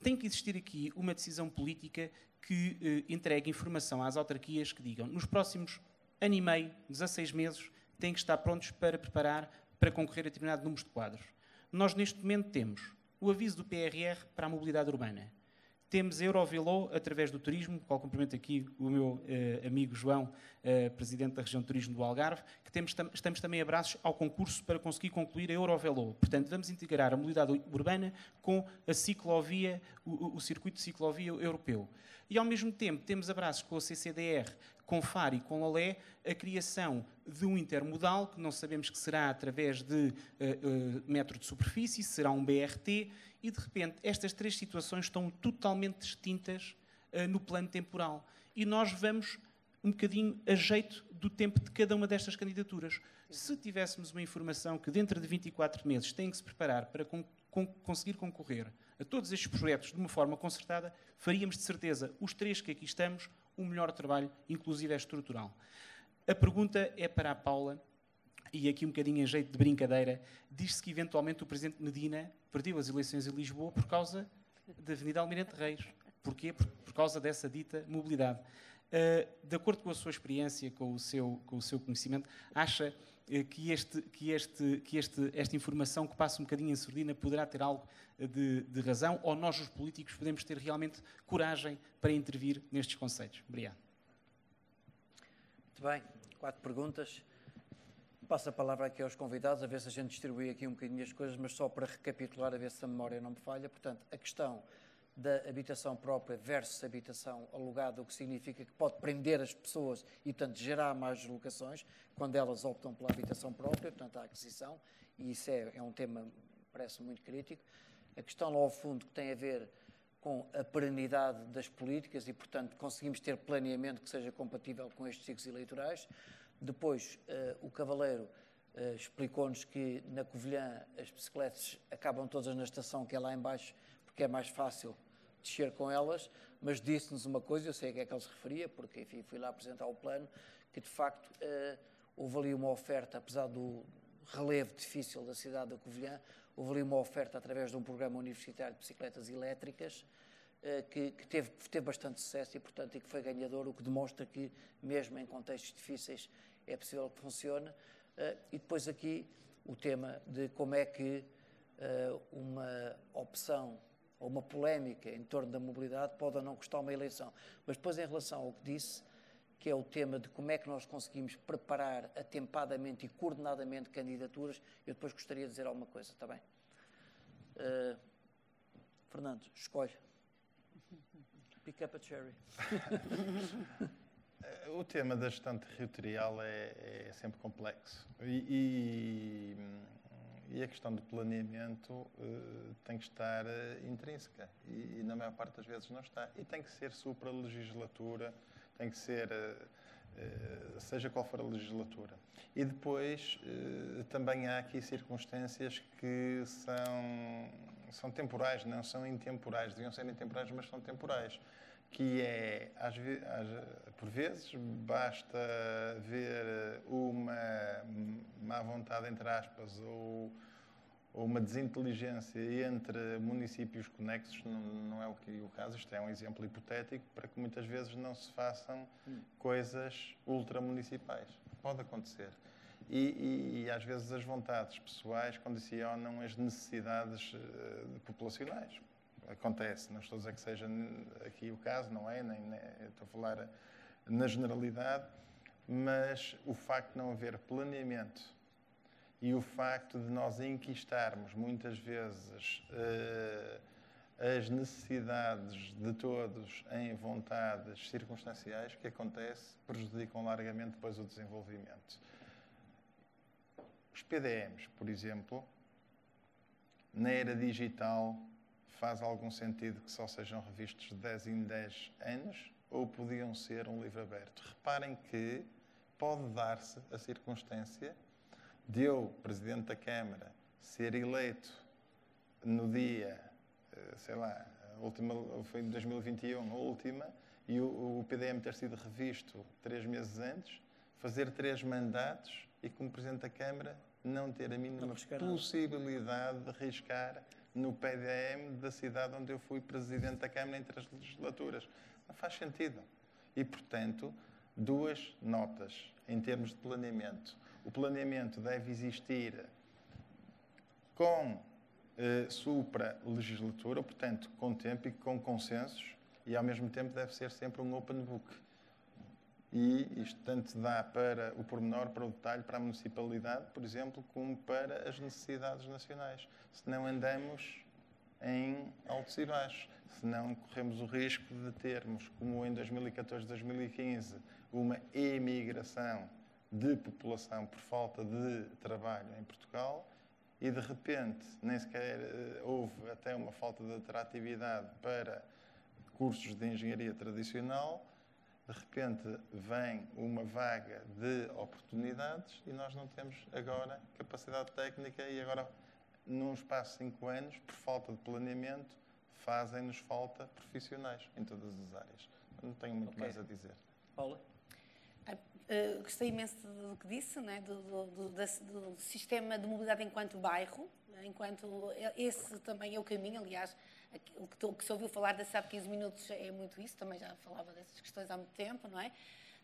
[0.02, 2.10] tem que existir aqui uma decisão política
[2.42, 5.80] que eh, entregue informação às autarquias que digam nos próximos
[6.20, 10.62] ano e meio, 16 meses, têm que estar prontos para preparar para concorrer a determinado
[10.62, 11.24] número de quadros.
[11.72, 15.32] Nós, neste momento, temos o aviso do PRR para a mobilidade urbana.
[15.90, 20.88] Temos a Eurovelo através do turismo, qual cumprimento aqui o meu eh, amigo João, eh,
[20.88, 24.62] presidente da região de turismo do Algarve, que temos, tam estamos também abraços ao concurso
[24.62, 26.14] para conseguir concluir a Eurovelo.
[26.14, 31.88] Portanto, vamos integrar a mobilidade urbana com a ciclovia, o, o circuito de ciclovia europeu.
[32.30, 34.48] E, ao mesmo tempo, temos abraços com a CCDR,
[34.86, 39.28] com FAR e com Lolé, a criação de um intermodal, que não sabemos que será
[39.28, 43.10] através de uh, uh, metro de superfície, será um BRT,
[43.42, 46.76] e de repente estas três situações estão totalmente distintas
[47.12, 48.24] uh, no plano temporal.
[48.54, 49.36] E nós vamos
[49.82, 53.00] um bocadinho a jeito do tempo de cada uma destas candidaturas.
[53.28, 57.24] Se tivéssemos uma informação que dentro de 24 meses tem que se preparar para con
[57.50, 62.34] con conseguir concorrer a todos estes projetos de uma forma concertada, faríamos de certeza, os
[62.34, 65.56] três que aqui estamos, um melhor trabalho, inclusive é estrutural.
[66.28, 67.82] A pergunta é para a Paula
[68.52, 72.76] e aqui um bocadinho em jeito de brincadeira, diz-se que eventualmente o Presidente Medina perdeu
[72.78, 74.28] as eleições em Lisboa por causa
[74.78, 75.80] da Avenida Almirante Reis.
[76.22, 76.52] Porquê?
[76.52, 78.38] Por, por causa dessa dita mobilidade.
[78.38, 82.94] Uh, de acordo com a sua experiência, com o seu, com o seu conhecimento, acha
[83.48, 87.46] que, este, que, este, que este, esta informação que passa um bocadinho em surdina poderá
[87.46, 87.86] ter algo
[88.18, 93.42] de, de razão ou nós, os políticos, podemos ter realmente coragem para intervir nestes conceitos?
[93.48, 93.76] Obrigado.
[95.66, 96.02] Muito bem,
[96.38, 97.22] quatro perguntas.
[98.26, 101.02] Passo a palavra aqui aos convidados, a ver se a gente distribui aqui um bocadinho
[101.02, 103.68] as coisas, mas só para recapitular, a ver se a memória não me falha.
[103.68, 104.62] Portanto, a questão
[105.20, 110.32] da habitação própria versus habitação alugada, o que significa que pode prender as pessoas e,
[110.32, 111.84] portanto, gerar mais deslocações
[112.16, 114.80] quando elas optam pela habitação própria, portanto, a aquisição,
[115.18, 116.26] e isso é, é um tema,
[116.72, 117.62] parece muito crítico.
[118.16, 119.68] A questão lá ao fundo que tem a ver
[120.22, 125.24] com a perenidade das políticas e, portanto, conseguimos ter planeamento que seja compatível com estes
[125.26, 126.08] ciclos eleitorais.
[126.60, 128.28] Depois, uh, o Cavaleiro
[128.74, 133.74] uh, explicou-nos que na Covilhã as bicicletas acabam todas na estação que é lá embaixo,
[134.04, 134.94] porque é mais fácil
[135.42, 136.30] descer com elas,
[136.60, 139.22] mas disse-nos uma coisa, eu sei a que é que ele se referia, porque enfim,
[139.22, 140.28] fui lá apresentar o plano,
[140.72, 141.78] que de facto uh,
[142.16, 143.84] houve ali uma oferta, apesar do
[144.26, 146.20] relevo difícil da cidade da Covilhã,
[146.56, 150.04] houve ali uma oferta através de um programa universitário de bicicletas elétricas,
[150.90, 154.26] que, que teve, teve, bastante sucesso e, portanto, e que foi ganhador, o que demonstra
[154.26, 154.52] que,
[154.82, 156.28] mesmo em contextos difíceis,
[156.66, 157.70] é possível que funcione.
[157.70, 159.26] Uh, e depois aqui
[159.64, 161.24] o tema de como é que
[162.30, 163.78] uma opção
[164.20, 167.32] ou uma polémica em torno da mobilidade pode ou não custar uma eleição.
[167.66, 169.02] Mas depois, em relação ao que disse,
[169.58, 174.62] que é o tema de como é que nós conseguimos preparar atempadamente e coordenadamente candidaturas,
[174.86, 176.40] eu depois gostaria de dizer alguma coisa, está bem?
[177.56, 177.98] Uh,
[179.10, 179.92] Fernando, escolhe.
[181.64, 182.34] Pick up a cherry.
[184.74, 186.72] o tema da gestão territorial é,
[187.08, 188.08] é sempre complexo.
[188.22, 189.56] E, e,
[190.52, 194.48] e, a questão do planeamento uh, tem que estar uh, intrínseca.
[194.66, 196.28] E, e, na maior parte das vezes não está.
[196.36, 198.34] E tem que ser supra-legislatura,
[198.76, 202.14] tem que ser, uh, seja qual for a legislatura.
[202.54, 203.38] E depois
[204.08, 207.48] também há aqui circunstâncias que são,
[207.92, 209.72] são temporais, não são intemporais.
[209.72, 211.38] Deviam ser intemporais, mas são temporais
[211.90, 213.24] que é, às vezes,
[213.98, 215.38] por vezes, basta
[216.06, 217.36] ver uma
[218.40, 220.32] má vontade, entre aspas, ou,
[221.12, 226.00] ou uma desinteligência entre municípios conexos, não, não, é o que o caso, isto é
[226.00, 228.86] um exemplo hipotético, para que muitas vezes não se façam
[229.38, 231.28] coisas ultramunicipais.
[231.60, 232.30] Pode acontecer.
[232.88, 238.80] E, e, e, às vezes as vontades pessoais condicionam as necessidades uh, populacionais
[239.28, 239.92] acontece.
[239.92, 240.66] Não estou a dizer que seja
[241.26, 242.22] aqui o caso, não é?
[242.22, 243.48] Nem, nem, estou a falar
[244.06, 245.06] na generalidade,
[245.68, 248.22] mas o facto de não haver planeamento
[249.22, 253.60] e o facto de nós enquistarmos muitas vezes uh,
[254.18, 261.98] as necessidades de todos em vontades circunstanciais que acontece prejudicam largamente depois o desenvolvimento.
[263.94, 265.44] Os PDMs, por exemplo,
[266.92, 268.16] na era digital
[268.80, 273.68] faz algum sentido que só sejam revistos de 10 em 10 anos ou podiam ser
[273.68, 274.40] um livro aberto?
[274.40, 275.44] Reparem que
[275.98, 277.94] pode dar-se a circunstância
[278.66, 280.32] de eu, Presidente da Câmara,
[280.62, 281.50] ser eleito
[282.42, 283.20] no dia,
[283.76, 284.46] eh, sei lá,
[284.80, 287.06] última, foi em 2021, a última,
[287.46, 290.58] e o, o PDM ter sido revisto três meses antes,
[291.00, 297.22] fazer três mandatos e, como Presidente da Câmara, não ter a mínima possibilidade de arriscar
[297.54, 301.68] no PDM da cidade onde eu fui presidente da Câmara entre as legislaturas.
[302.08, 302.80] Não faz sentido.
[303.36, 304.12] E, portanto,
[304.56, 307.36] duas notas em termos de planeamento.
[307.64, 309.46] O planeamento deve existir
[310.94, 311.38] com
[311.96, 315.94] eh, supra-legislatura, portanto, com tempo e com consensos,
[316.26, 318.24] e ao mesmo tempo deve ser sempre um open book
[319.52, 324.04] e isto tanto dá para o pormenor, para o detalhe, para a municipalidade, por exemplo,
[324.14, 326.28] como para as necessidades nacionais.
[326.52, 327.64] Se não andamos
[328.22, 329.68] em altos e baixos,
[329.98, 334.16] se não corremos o risco de termos, como em 2014, 2015,
[334.52, 336.08] uma emigração
[336.50, 339.88] de população por falta de trabalho em Portugal
[340.40, 345.22] e de repente nem sequer eh, houve até uma falta de atratividade para
[345.94, 347.86] cursos de engenharia tradicional
[348.50, 355.20] de repente vem uma vaga de oportunidades e nós não temos agora capacidade técnica e
[355.20, 355.48] agora,
[356.04, 358.76] num espaço de cinco anos, por falta de planeamento,
[359.18, 362.08] fazem-nos falta profissionais em todas as áreas.
[362.42, 363.04] Não tenho muito okay.
[363.04, 363.54] mais a dizer.
[363.94, 364.20] Paula?
[365.08, 367.40] Uh, gostei imenso do que disse, né?
[367.40, 371.06] do, do, do, do, sistema de mobilidade enquanto bairro, né?
[371.06, 371.46] enquanto
[371.96, 373.56] esse também é o caminho, aliás,
[374.16, 377.14] o que, que se ouviu falar da de 15 minutos é muito isso, também já
[377.16, 378.92] falava dessas questões há muito tempo, não é?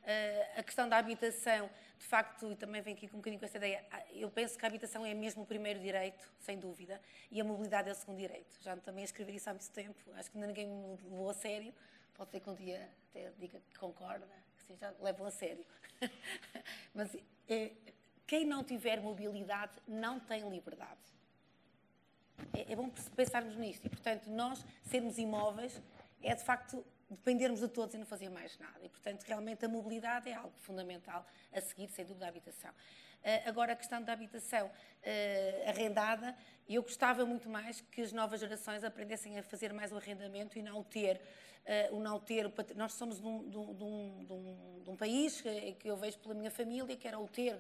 [0.07, 1.69] Uh, a questão da habitação,
[1.99, 4.65] de facto, e também vem aqui um bocadinho com essa ideia, ah, eu penso que
[4.65, 8.19] a habitação é mesmo o primeiro direito, sem dúvida, e a mobilidade é o segundo
[8.19, 8.57] direito.
[8.61, 11.75] Já também escrevi isso há muito tempo, acho que ainda ninguém me levou a sério,
[12.15, 15.67] pode ser que um dia até diga que concorda, que sim, já levam a sério.
[16.95, 17.17] Mas
[17.49, 17.73] é,
[18.29, 21.16] quem não tiver mobilidade não tem liberdade.
[22.53, 23.87] É, é bom pensarmos nisto.
[23.87, 25.81] E, portanto, nós sermos imóveis
[26.23, 28.81] é, de facto, dependermos de todos e não fazer mais nada.
[28.83, 32.71] E, portanto, realmente a mobilidade é algo fundamental a seguir, sem dúvida, a habitação.
[32.71, 36.37] Uh, agora, a questão da habitação uh, arrendada,
[36.69, 40.63] eu gostava muito mais que as novas gerações aprendessem a fazer mais o arrendamento e
[40.63, 41.21] não ter.
[41.91, 45.41] Uh, o não ter nós somos de um, de, um, de, um, de um, país
[45.41, 47.59] que, eu vejo pela minha família que era o ter,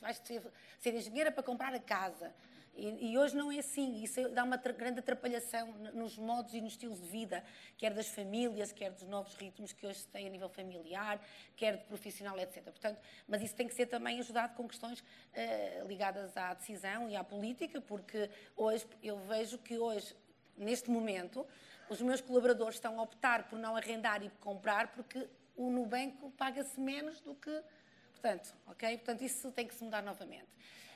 [0.00, 0.42] vais ser,
[0.80, 2.34] ser engenheira para comprar a casa.
[2.78, 4.02] E, e, hoje não é assim.
[4.02, 7.42] Isso dá uma grande atrapalhação nos modos e nos estilos de vida,
[7.76, 11.20] quer das famílias, quer dos novos ritmos que hoje se têm a nível familiar,
[11.56, 12.62] quer de profissional, etc.
[12.62, 17.16] Portanto, mas isso tem que ser também ajudado com questões uh, ligadas à decisão e
[17.16, 20.14] à política, porque hoje eu vejo que hoje,
[20.56, 21.44] neste momento,
[21.90, 26.78] os meus colaboradores estão a optar por não arrendar e comprar porque o Nubanco paga-se
[26.78, 27.62] menos do que
[28.20, 28.96] Portanto, ok?
[28.96, 30.48] Portanto, isso tem que se mudar novamente.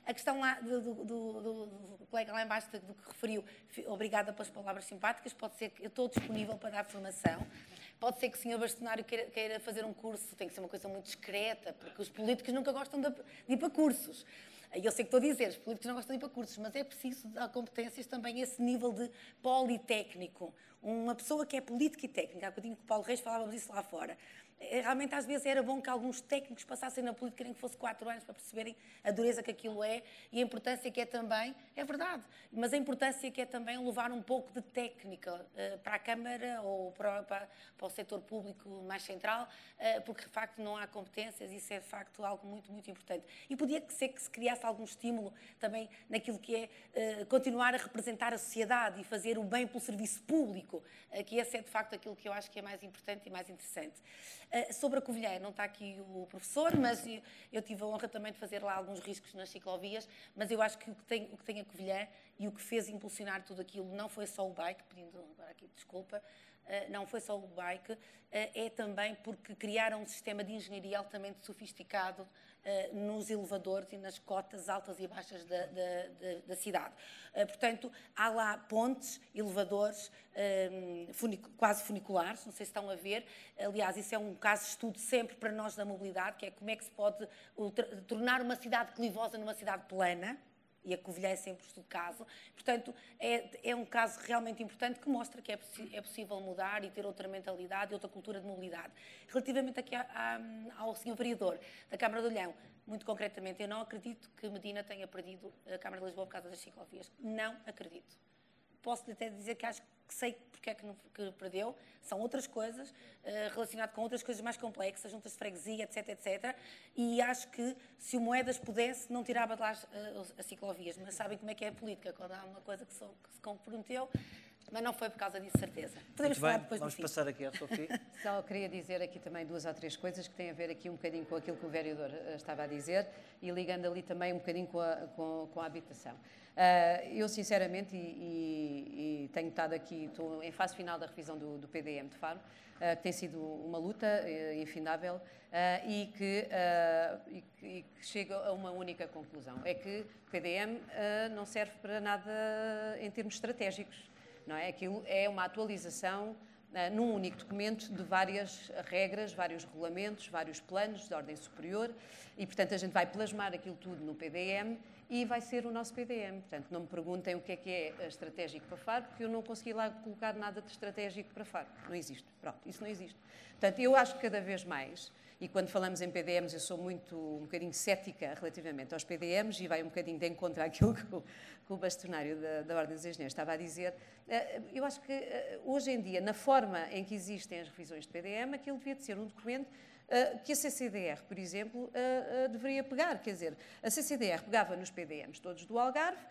[0.05, 1.67] A questão lá do, do, do,
[1.97, 3.45] do colega lá embaixo do que referiu,
[3.87, 7.47] obrigada pelas palavras simpáticas, pode ser que eu estou disponível para dar formação.
[8.01, 10.69] Pode ser que o senhor bastonário queira, queira, fazer um curso, tem que ser uma
[10.69, 14.27] coisa muito discreta, porque os políticos nunca gostam de, de ir para cursos.
[14.75, 16.75] Eu sei que estou a dizer, os políticos não gostam de ir para cursos, mas
[16.75, 19.09] é preciso dar competências também esse nível de
[19.41, 20.53] politécnico.
[20.83, 23.73] Uma pessoa que é política e técnica, há bocadinho que o Paulo Reis falávamos isso
[23.73, 24.19] lá fora.
[24.61, 27.77] É, realmente às vezes era bom que alguns técnicos passassem na política nem que fosse
[27.77, 31.55] quatro anos para perceberem a dureza que aquilo é e a importância que é também,
[31.75, 32.23] é verdade,
[32.53, 36.63] mas a importância que é também levar um pouco de técnica uh, para a Câmara
[36.63, 39.49] ou para, para, para, o setor público mais central,
[39.79, 43.25] uh, porque de facto não há competências isso é de facto algo muito, muito importante.
[43.51, 46.69] E podia ser que se criasse algum estímulo também naquilo que é
[47.21, 50.83] uh, continuar a representar a sociedade e fazer o bem pelo serviço público,
[51.27, 53.51] que esse é de facto aquilo que eu acho que é mais importante e mais
[53.51, 54.01] interessante.
[54.53, 58.07] Eh, sobre a Covilhã, não está aqui o professor, mas eu, eu, tive a honra
[58.07, 60.07] também de fazer lá alguns riscos nas ciclovias,
[60.37, 62.07] mas eu acho que o que tem, o que tem a Covilhã
[62.39, 65.67] e o que fez impulsionar tudo aquilo não foi só o bike, pedindo agora aqui
[65.75, 66.23] desculpa,
[66.63, 67.99] Uh, não foi só o bike, uh,
[68.31, 72.25] é também porque criaram um sistema de engenharia altamente sofisticado
[72.65, 76.95] uh, nos elevadores e nas cotas altas e baixas da, da, da, da cidade.
[77.35, 80.11] Uh, portanto, há lá pontes, elevadores
[81.13, 83.27] funic quase funiculares, não sei se estão a ver.
[83.59, 86.71] Aliás, isso é um caso de estudo sempre para nós da mobilidade, que é como
[86.71, 87.29] é que se pode
[88.07, 90.39] tornar uma cidade clivosa numa cidade plana
[90.85, 92.27] e a Covilhã é sempre o caso.
[92.55, 95.59] Portanto, é, é um caso realmente importante que mostra que é,
[95.93, 98.93] é, possível mudar e ter outra mentalidade e outra cultura de mobilidade.
[99.29, 101.59] Relativamente aqui a, a, ao senhor vereador
[101.91, 102.55] da Câmara do Olhão,
[102.87, 106.51] muito concretamente, eu não acredito que Medina tenha perdido a Câmara de Lisboa por causa
[106.51, 107.13] das ciclovias.
[107.21, 108.19] Não acredito.
[108.83, 112.47] Posso-lhe até dizer que acho que sei porque é que, não, que perdeu, são outras
[112.47, 112.95] coisas, uh,
[113.53, 116.57] relacionado com outras coisas mais complexas, juntas de freguesia, etc, etc.
[116.97, 120.97] E acho que se o Moedas pudesse, não tirava de lá as, uh, as ciclovias.
[120.99, 123.41] Mas sabem como é que é a política, quando há uma coisa que, que se
[123.41, 124.09] comprometeu,
[124.71, 125.99] mas não foi por causa disso, certeza.
[126.17, 127.89] Podemos falar depois Vamos passar aqui à Sofia.
[128.23, 130.95] Só queria dizer aqui também duas ou três coisas que têm a ver aqui um
[130.95, 133.07] bocadinho com aquilo que o vereador eh, estava a dizer
[133.41, 136.15] e ligando ali também um bocadinho com a, com, com a habitação.
[136.53, 141.39] Uh, eu, sinceramente, e, e, e, tenho estado aqui, estou em fase final da revisão
[141.39, 145.21] do, do PDM de Faro, uh, que tem sido uma luta uh, infindável
[145.87, 146.49] e que,
[147.31, 150.81] e, e, que, chega a uma única conclusão: é que o PDM
[151.35, 152.33] não serve para nada
[152.99, 154.11] em termos estratégicos.
[154.47, 154.69] Não é?
[154.69, 156.37] Aquilo é uma atualização
[156.91, 161.91] num único documento de várias regras, vários regulamentos, vários planos de ordem superior
[162.37, 164.79] e, portanto, a gente vai plasmar aquilo tudo no PDM
[165.13, 166.41] e vai ser o nosso PDM.
[166.41, 169.43] Portanto, não me perguntem o que é que é estratégico para Faro, porque eu não
[169.43, 171.67] consegui lá colocar nada de estratégico para Faro.
[171.87, 172.27] Não existe.
[172.41, 173.19] Pronto, isso não existe.
[173.51, 177.15] Portanto, eu acho que cada vez mais, e quando falamos em PDMs, eu sou muito,
[177.15, 181.21] um bocadinho cética relativamente aos PDMs, e vai um bocadinho de encontro àquilo que o,
[181.21, 183.93] que o bastonário da, da Ordem dos Engenheiros estava a dizer.
[184.27, 188.07] Eh, eu acho que eh, hoje em dia, na forma em que existem as revisões
[188.07, 189.69] de PDM, aquilo devia de ser um documento
[190.45, 193.23] que a CCDR, por exemplo, uh, uh, deveria pegar.
[193.23, 196.23] Quer dizer, a CCDR pegava nos PDMs todos do Algarve,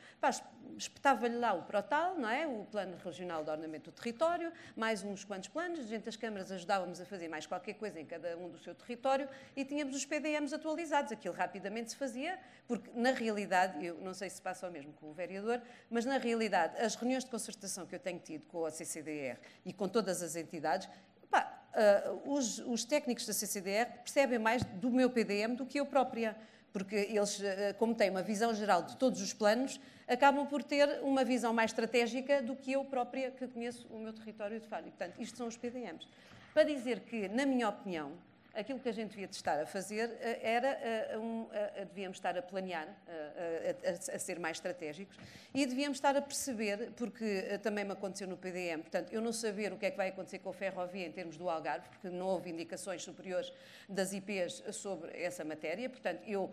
[0.78, 2.46] espetava-lhe lá o PROTAL, não é?
[2.46, 6.52] o Plano Regional de Ordenamento do Território, mais uns quantos planos, a gente das câmaras
[6.52, 10.06] ajudávamos a fazer mais qualquer coisa em cada um do seu território e tínhamos os
[10.06, 11.12] PDMs atualizados.
[11.12, 15.10] Aquilo rapidamente se fazia, porque na realidade, eu não sei se passa o mesmo com
[15.10, 18.72] o vereador, mas na realidade, as reuniões de concertação que eu tenho tido com a
[18.72, 20.88] CCDR e com todas as entidades,
[21.30, 25.86] pá, uh, os, os, técnicos da CCDR percebem mais do meu PDM do que eu
[25.86, 26.36] própria,
[26.74, 27.44] porque eles, uh,
[27.78, 31.72] como têm uma visão geral de todos os planos, acabam por ter uma visão mais
[31.72, 34.86] estratégica do que eu própria, que conheço o meu território de falho.
[34.86, 36.08] Portanto, isto são os PDMs.
[36.54, 38.12] Para dizer que, na minha opinião,
[38.54, 41.48] aquilo que a gente devia estar a fazer eh, era, eh, um,
[41.88, 45.18] devíamos estar a planear, a, a, a, ser mais estratégicos
[45.54, 49.32] e devíamos estar a perceber, porque eh, também me aconteceu no PDM, portanto, eu não
[49.32, 52.10] saber o que é que vai acontecer com a ferrovia em termos do Algarve, porque
[52.10, 53.52] não houve indicações superiores
[53.88, 56.52] das IPs sobre essa matéria, portanto, eu uh,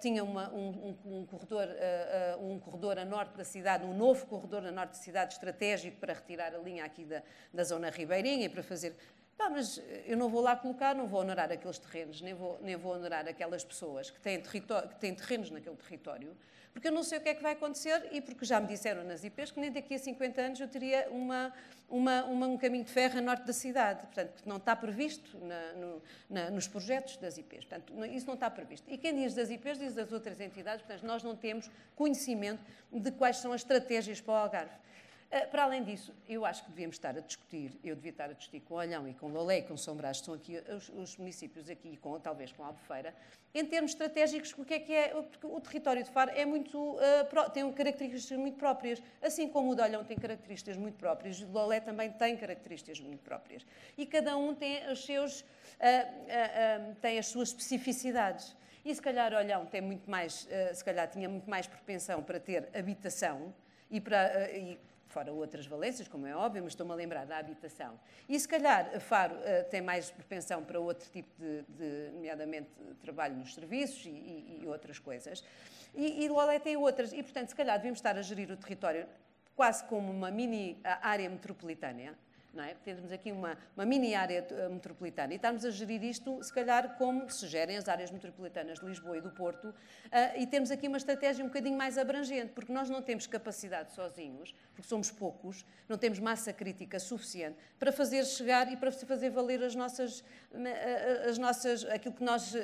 [0.00, 3.94] tinha uma, um, um, um, corredor, uh, uh, um corredor a norte da cidade, um
[3.94, 7.90] novo corredor a norte da cidade estratégico para retirar a linha aqui da, da zona
[7.90, 8.94] ribeirinha e para fazer
[9.38, 12.74] Pá, mas eu não vou lá colocar, não vou honorar aqueles terrenos, nem vou, nem
[12.74, 14.60] vou honorar aquelas pessoas que têm, que
[14.98, 16.36] têm terrenos naquele território,
[16.72, 19.04] porque eu não sei o que é que vai acontecer e porque já me disseram
[19.04, 21.52] nas IPs que nem daqui a 50 anos eu teria uma,
[21.88, 25.38] uma, uma um caminho de ferro a norte da cidade, portanto, que não está previsto
[25.38, 27.64] na, no, na, nos projetos das IPs.
[27.64, 28.90] Portanto, isso não está previsto.
[28.90, 32.62] E quem diz das IPs diz das outras entidades, portanto, nós não temos conhecimento
[32.92, 34.74] de quais são as estratégias para o Algarve.
[35.30, 38.32] Uh, para além disso, eu acho que devíamos estar a discutir, eu devia estar a
[38.32, 41.68] discutir com Olhão e com Lolé e com São Brás, estão aqui os, os, municípios
[41.68, 43.14] aqui, com, talvez com Albufeira,
[43.54, 46.78] em termos estratégicos, o que é que é, porque o território de Faro é muito,
[46.78, 51.42] uh, pro, tem características muito próprias, assim como o de Olhão tem características muito próprias,
[51.42, 53.66] o de Lolé também tem características muito próprias.
[53.98, 58.56] E cada um tem os seus, uh, tem as suas especificidades.
[58.82, 62.70] E se calhar Olhão tem muito mais, se calhar tinha muito mais propensão para ter
[62.74, 63.52] habitação,
[63.90, 64.78] e, para, e
[65.08, 67.98] fora outras valências, como é óbvio, mas estou-me a lembrar da habitação.
[68.28, 72.70] E se calhar Faro uh, tem mais propensão para outro tipo de, de nomeadamente,
[73.00, 75.42] trabalho nos serviços e, e, e outras coisas.
[75.94, 77.12] E, e Lolé tem outras.
[77.12, 79.06] E, portanto, se calhar devíamos estar a gerir o território
[79.56, 82.16] quase como uma mini área metropolitana,
[82.54, 82.74] não é?
[82.84, 86.96] Temos aqui uma, uma mini área eh, metropolitana e estamos a gerir isto, se calhar,
[86.96, 89.74] como se gerem as áreas metropolitanas de Lisboa e do Porto, uh,
[90.36, 94.54] e temos aqui uma estratégia um bocadinho mais abrangente, porque nós não temos capacidade sozinhos,
[94.78, 99.60] porque somos poucos, não temos massa crítica suficiente para fazer chegar e para fazer valer
[99.64, 100.22] as nossas,
[100.54, 102.54] eh, as nossas, aquilo que nós,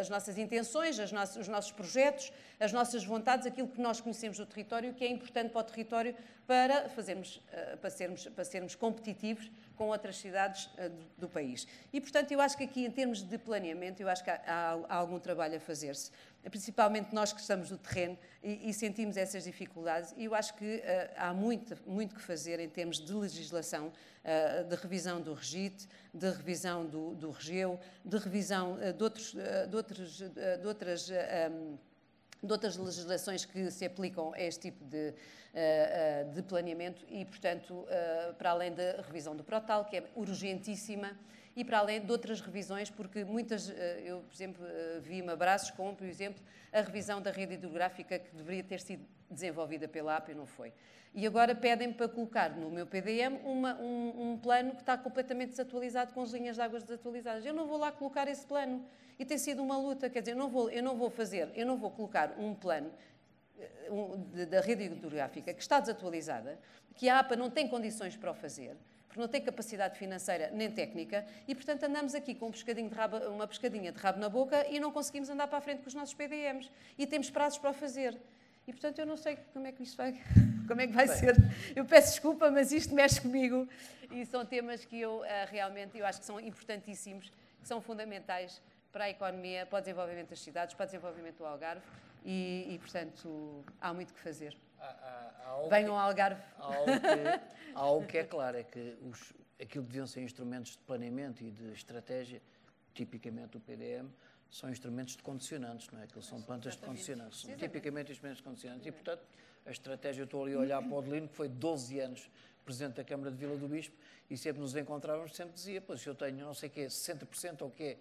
[0.00, 4.36] as nossas intenções, as nossas, os nossos projetos, as nossas vontades, aquilo que nós conhecemos
[4.36, 7.40] do território, que é importante para o território para, fazermos,
[7.80, 11.66] para, sermos, para sermos competitivos com outras cidades uh, do, país.
[11.92, 14.40] E, portanto, eu acho que aqui, em termos de planeamento, eu acho que há,
[14.88, 16.10] há, algum trabalho a fazer-se,
[16.50, 20.76] principalmente nós que estamos no terreno e, e, sentimos essas dificuldades, e eu acho que
[20.76, 25.88] uh, há muito, muito que fazer em termos de legislação, uh, de revisão do REGIT,
[26.12, 31.10] de revisão do, do REGEU, de revisão de, outros, de, outros, de outras...
[31.10, 31.76] Um,
[32.44, 35.14] de outras legislações que se aplicam a este tipo de, eh,
[35.54, 41.16] eh, de planeamento e, portanto, eh, para além da revisão do Protal, que é urgentíssima,
[41.56, 43.72] e para além de outras revisões, porque muitas,
[44.04, 44.66] eu, por exemplo,
[45.02, 46.42] vi-me abraços com, por exemplo,
[46.72, 50.72] a revisão da rede hidrográfica que deveria ter sido desenvolvida pela AP e não foi.
[51.14, 55.50] E agora pedem-me para colocar no meu PDM uma, um, um, plano que está completamente
[55.50, 57.46] desatualizado, com as linhas de águas desatualizadas.
[57.46, 58.84] Eu não vou lá colocar esse plano.
[59.16, 61.64] E tem sido uma luta, quer dizer, eu não vou, eu não vou fazer, eu
[61.64, 62.90] não vou colocar um plano
[63.56, 66.58] eh, um, da rede hidrográfica que está desatualizada,
[66.96, 70.68] que a APA não tem condições para o fazer, porque não tem capacidade financeira nem
[70.68, 74.28] técnica, e portanto andamos aqui com um pescadinho de rabo, uma pescadinha de rabo na
[74.28, 76.68] boca e não conseguimos andar para a frente com os nossos PDMs.
[76.98, 78.20] E temos prazos para o fazer.
[78.66, 80.12] E portanto eu não sei como é que isto vai,
[80.66, 81.34] como é que vai ser.
[81.76, 83.68] Eu peço desculpa, mas isto mexe comigo
[84.10, 87.30] e são temas que eu uh, realmente eu acho que são importantíssimos,
[87.60, 91.46] que são fundamentais para a economia, para o desenvolvimento das cidades, para o desenvolvimento do
[91.46, 91.82] Algarve
[92.24, 94.56] e, e portanto, há muito que fazer.
[94.78, 96.40] Há, há, há Venham ao Algarve.
[96.58, 97.40] Há algo, que,
[97.74, 101.72] algo que é claro, é que os, aquilo deviam ser instrumentos de planeamento e de
[101.72, 102.40] estratégia,
[102.94, 104.08] tipicamente o PDM,
[104.54, 106.04] são instrumentos de condicionantes, não é?
[106.04, 107.40] Aquilo são plantas de condicionantes.
[107.40, 108.86] São tipicamente instrumentos de condicionantes.
[108.86, 109.22] E, portanto,
[109.66, 112.30] a estratégia, eu estou ali a olhar para o Adelino, que foi 12 anos
[112.64, 113.94] Presidente da Câmara de Vila do Bispo,
[114.30, 117.62] e sempre nos encontrávamos, sempre dizia, pois se eu tenho não sei o quê, 60%
[117.62, 117.98] ou o quê,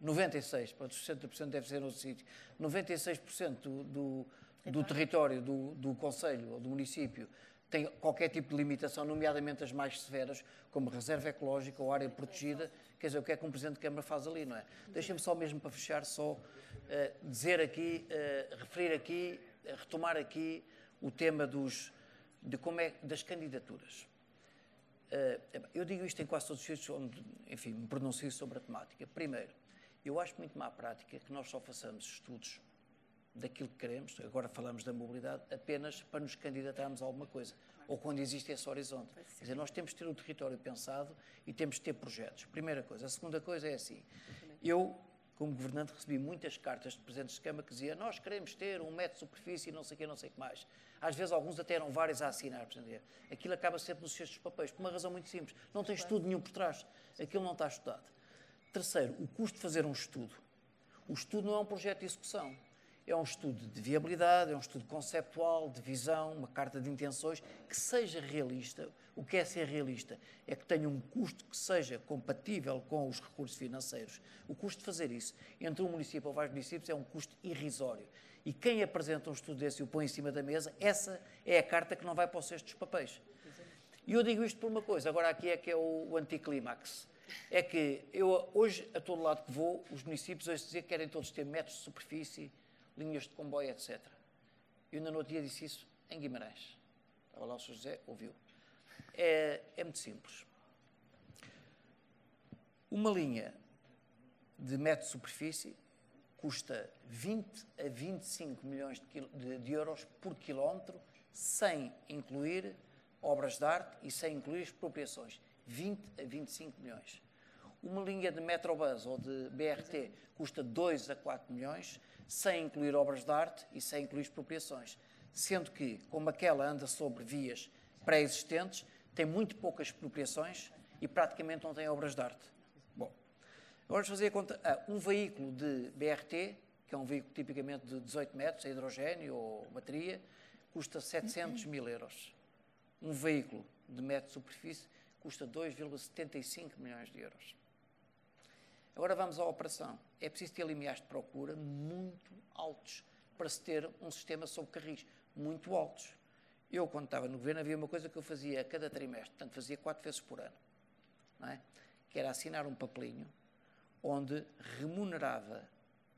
[0.00, 2.26] 96, pronto, 60% deve ser no sítio,
[2.60, 4.26] 96% do, do,
[4.66, 7.26] do território do, do Conselho ou do município
[7.70, 12.70] tem qualquer tipo de limitação, nomeadamente as mais severas, como reserva ecológica ou área protegida,
[13.04, 14.64] quer dizer, o que é que um Presidente de Câmara faz ali, não é?
[14.88, 16.40] Deixem-me só mesmo para fechar, só uh,
[17.22, 20.64] dizer aqui, uh, referir aqui, uh, retomar aqui
[21.02, 21.92] o tema dos,
[22.40, 24.08] de como é, das candidaturas.
[25.74, 29.06] eu digo isto em quase todos os sítios onde, enfim, me pronuncio sobre a temática.
[29.08, 29.52] Primeiro,
[30.02, 32.58] eu acho muito má prática que nós só façamos estudos
[33.34, 37.54] daquilo que queremos, agora falamos da mobilidade, apenas para nos candidatarmos a alguma coisa,
[37.88, 39.12] ou quando existe esse horizonte.
[39.14, 41.16] Quer dizer, nós temos de ter o território pensado
[41.46, 42.44] e temos de ter projetos.
[42.46, 43.06] Primeira coisa.
[43.06, 44.02] A segunda coisa é assim,
[44.62, 44.96] eu,
[45.36, 48.90] como governante, recebi muitas cartas de presidentes de Câmara que diziam nós queremos ter um
[48.90, 50.66] metro de superfície e não sei o que, não sei o que mais.
[51.00, 52.66] Às vezes alguns até eram vários a assinar.
[53.30, 55.54] Aquilo acaba sempre nos cestos de papéis, por uma razão muito simples.
[55.74, 56.86] Não tem estudo nenhum por trás.
[57.20, 58.04] Aquilo não está estudado.
[58.72, 60.34] Terceiro, o custo de fazer um estudo.
[61.06, 62.56] O estudo não é um projeto de execução.
[63.06, 67.42] É um estudo de viabilidade, é um estudo conceptual, de visão, uma carta de intenções
[67.68, 68.88] que seja realista.
[69.14, 70.18] O que é ser realista?
[70.46, 74.20] É que tenha um custo que seja compatível com os recursos financeiros.
[74.48, 78.08] O custo de fazer isso entre um município ou vários municípios é um custo irrisório.
[78.44, 81.58] E quem apresenta um estudo desse e o põe em cima da mesa, essa é
[81.58, 83.20] a carta que não vai para o cesto dos papéis.
[84.06, 87.08] E eu digo isto por uma coisa, agora aqui é que é o, anticlímax
[87.50, 91.08] é que eu hoje, a todo lado que vou, os municípios hoje dizer que querem
[91.08, 92.52] todos ter metros de superfície,
[92.96, 94.00] linhas de comboio, etc.
[94.92, 96.78] Eu ainda no outro dia disse isso em Guimarães.
[97.26, 97.74] Estava lá o Sr.
[97.74, 98.32] José, ouviu.
[99.14, 100.46] É, é muito simples.
[102.90, 103.52] Uma linha
[104.58, 105.76] de metro de superfície
[106.36, 111.00] custa 20 a 25 milhões de, de, de euros por quilómetro,
[111.32, 112.76] sem incluir
[113.20, 117.22] obras de arte e sem incluir expropriações, 20 a 25 milhões.
[117.82, 123.24] Uma linha de Metrobus ou de BRT custa 2 a 4 milhões, sem incluir obras
[123.24, 124.98] de arte e sem incluir expropriações.
[125.32, 127.70] Sendo que, como aquela anda sobre vias
[128.04, 132.50] pré-existentes, tem muito poucas expropriações e praticamente não tem obras de arte.
[132.96, 133.12] Bom,
[133.84, 134.60] agora vamos fazer a conta.
[134.62, 136.56] Ah, um veículo de BRT,
[136.86, 140.20] que é um veículo tipicamente de 18 metros, a hidrogênio ou bateria,
[140.72, 142.34] custa 700 mil euros.
[143.02, 144.88] Um veículo de metro de superfície
[145.20, 147.56] custa 2,75 milhões de euros.
[148.96, 149.98] Agora vamos à operação.
[150.20, 153.04] É preciso ter limiares de procura muito altos
[153.36, 155.04] para se ter um sistema sob carris
[155.34, 156.14] muito altos.
[156.70, 159.52] Eu, quando estava no governo, havia uma coisa que eu fazia a cada trimestre, portanto,
[159.52, 160.54] fazia quatro vezes por ano,
[161.42, 161.60] é?
[162.10, 163.26] que era assinar um papelinho
[164.02, 164.44] onde
[164.78, 165.66] remunerava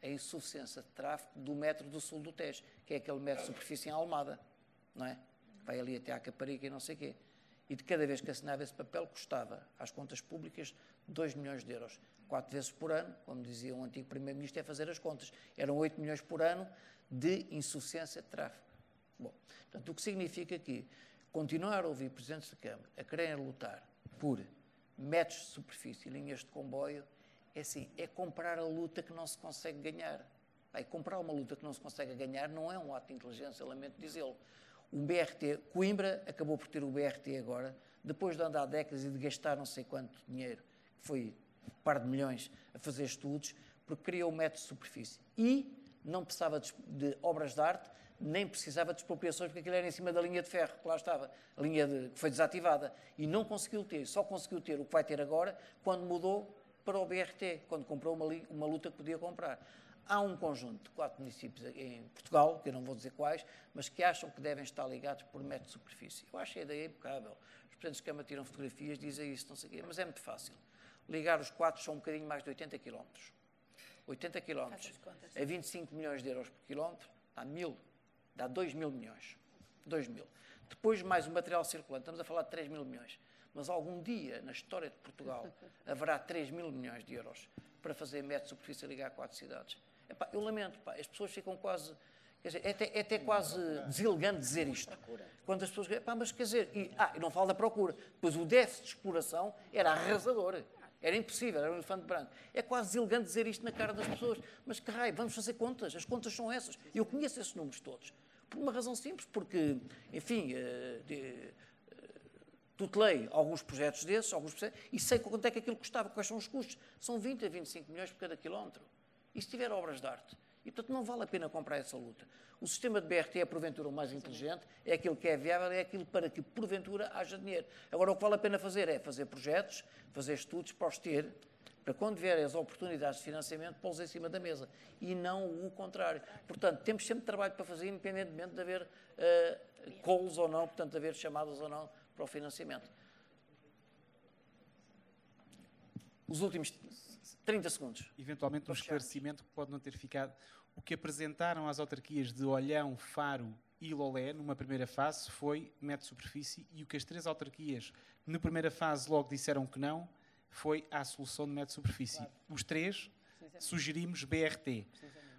[0.03, 3.47] a insuficiência de tráfego do metro do sul do Tejo, que é aquele metro de
[3.47, 4.39] superfície em Almada,
[4.95, 5.19] não é?
[5.65, 7.17] Vai ali até à Caparica e não sei o quê.
[7.69, 10.75] E de cada vez que assinava esse papel, custava às contas públicas
[11.09, 11.99] 2 milhões de euros.
[12.29, 15.33] Quatro vezes por ano, como dizia um antigo Primeiro-Ministro, é fazer as contas.
[15.57, 16.69] Eram 8 milhões por ano
[17.11, 18.65] de insuficiência de tráfego.
[19.19, 19.33] Bom,
[19.63, 20.87] portanto, o que significa que
[21.33, 23.87] continuar a ouvir Presidentes da Câmara a quererem lutar
[24.19, 24.41] por
[24.97, 27.05] metros de superfície e linhas de comboio
[27.55, 30.25] é assim, é comprar a luta que não se consegue ganhar.
[30.73, 33.65] Aí, comprar uma luta que não se consegue ganhar não é um ato de inteligência,
[33.65, 34.37] lamento dizê-lo.
[34.93, 39.19] O BRT, Coimbra acabou por ter o BRT agora, depois de andar décadas e de
[39.19, 40.63] gastar não sei quanto dinheiro,
[41.01, 41.35] que foi
[41.67, 43.55] um par de milhões, a fazer estudos,
[43.85, 45.21] porque criou um metro de superfície.
[45.37, 47.91] E não precisava de obras de arte,
[48.21, 50.97] nem precisava de expropriações, porque aquilo era em cima da linha de ferro, que lá
[50.97, 52.93] estava, a linha de, que foi desativada.
[53.19, 56.55] E não conseguiu ter, só conseguiu ter o que vai ter agora, quando mudou
[56.85, 59.59] para o BRT, quando comprou uma, uma luta que podia comprar.
[60.09, 63.89] Há um conjunto de quatro municípios em Portugal, que eu não vou dizer quais, mas
[63.89, 66.25] que acham que devem estar ligados por metro de superfície.
[66.33, 67.37] Eu acho a ideia impecável.
[67.69, 70.21] Os presidentes de Câmara tiram fotografias, dizem isso, não sei o quê, mas é muito
[70.21, 70.55] fácil.
[71.09, 73.03] Ligar os quatro são um bocadinho mais de 80 km.
[74.07, 74.73] 80 km
[75.35, 77.77] a 25 milhões de euros por quilómetro, dá mil,
[78.37, 79.37] dá 2 mil milhões.
[79.85, 80.27] 2 mil.
[80.69, 83.19] Depois mais o material circulante, estamos a falar de 3 mil milhões
[83.57, 85.51] mas algum dia na história de Portugal
[85.87, 87.49] haverá 3 mil milhões de euros
[87.81, 89.79] para fazer metro de superfície ligar quatro cidades.
[90.09, 91.95] Epá, eu lamento, pá, as pessoas ficam quase.
[92.43, 94.97] Quer dizer, é, até, é até quase deselegante dizer isto.
[95.45, 95.89] Quando as pessoas.
[96.01, 96.71] Pá, mas quer dizer.
[96.75, 97.97] E, ah, e não falo da procura.
[98.21, 100.63] Pois o déficit de exploração era arrasador.
[101.03, 102.31] Era impossível, era um elefante branco.
[102.55, 104.39] É quase deselegante dizer isto na cara das pessoas.
[104.65, 105.95] Mas que raio, vamos fazer contas.
[105.95, 106.79] As contas são essas.
[106.95, 108.13] Eu conheço esses números todos.
[108.49, 109.77] Por uma razão simples, porque,
[110.13, 111.53] enfim, uh, de,
[112.77, 116.37] tutelei alguns projetos desses, alguns projetos, e sei quanto é que aquilo custava, quais são
[116.37, 116.79] os custos.
[117.01, 118.83] São 20 a 25 milhões por cada quilómetro.
[119.37, 120.35] E se tiver obras de arte?
[120.65, 122.27] E, portanto, não vale a pena comprar essa luta.
[122.59, 125.81] O sistema de BRT é, porventura, o mais inteligente, é aquilo que é viável, é
[125.81, 127.67] aquilo para que, porventura, haja dinheiro.
[127.93, 131.31] Agora, o que vale a pena fazer é fazer projetos, fazer estudos para os ter,
[131.85, 134.69] para quando vierem as oportunidades de financiamento, pô-los em cima da mesa.
[135.03, 136.23] E não o contrário.
[136.49, 140.97] Portanto, temos sempre trabalho para fazer, independentemente de haver uh, calls ou não, portanto, de
[140.97, 142.91] haver chamadas ou não para o financiamento.
[146.27, 146.73] Os últimos
[147.45, 148.13] 30 segundos.
[148.19, 150.35] Eventualmente um esclarecimento que pode não ter ficado.
[150.75, 156.05] O que apresentaram às autarquias de Olhão, Faro e Lolé, numa primeira fase, foi metro
[156.05, 157.93] de superfície e o que as três autarquias,
[158.27, 160.09] na primeira fase, logo disseram que não,
[160.49, 162.19] foi a solução de metro de superfície.
[162.19, 162.33] Claro.
[162.49, 163.11] Os três
[163.59, 164.87] sugerimos BRT.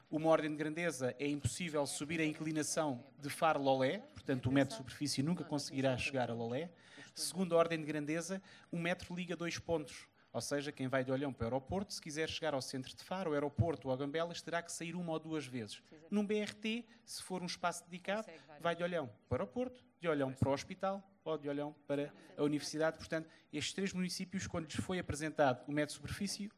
[0.10, 4.78] Uma ordem de grandeza é impossível subir a inclinação de Faro-Lolé, portanto o metro de
[4.78, 6.70] superfície nunca conseguirá chegar a Lolé.
[7.14, 8.42] Segunda ordem de grandeza,
[8.72, 10.08] um metro liga dois pontos.
[10.38, 13.04] Ou seja, quem vai de Olhão para o aeroporto, se quiser chegar ao centro de
[13.04, 15.82] Faro, ao aeroporto ou a Gambelas, terá que sair uma ou duas vezes.
[16.12, 18.28] Num BRT, se for um espaço dedicado,
[18.60, 22.14] vai de Olhão para o aeroporto, de Olhão para o hospital ou de Olhão para
[22.38, 23.00] a universidade.
[23.00, 26.52] Portanto, estes três municípios, quando lhes foi apresentado o metro de superfície,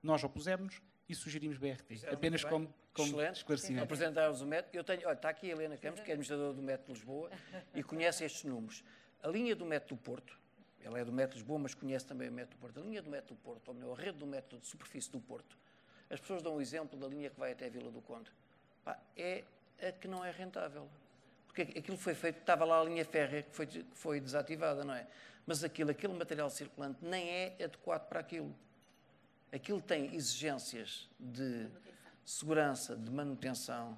[0.00, 2.06] nós opusemos e sugerimos BRT.
[2.12, 3.82] Apenas como, como esclarecimento.
[3.82, 4.76] Apresentar-vos o método.
[4.76, 7.32] Eu tenho, olha, está aqui a Helena Campos, que é administradora do método de Lisboa,
[7.74, 8.84] e conhece estes números.
[9.20, 10.38] A linha do método do Porto,
[10.84, 12.80] ela é do método de Lisboa, mas conhece também o método do Porto.
[12.80, 15.20] A linha do método do Porto, ou melhor, a rede do método de superfície do
[15.20, 15.56] Porto,
[16.10, 18.30] as pessoas dão o exemplo da linha que vai até a Vila do Conde.
[18.84, 19.44] Pá, é
[19.80, 20.88] a que não é rentável.
[21.46, 24.94] Porque aquilo foi feito, estava lá a linha férrea que foi, que foi desativada, não
[24.94, 25.06] é?
[25.46, 28.54] Mas aquilo, aquele material circulante nem é adequado para aquilo
[29.54, 31.68] aquilo tem exigências de
[32.24, 33.96] segurança, de manutenção,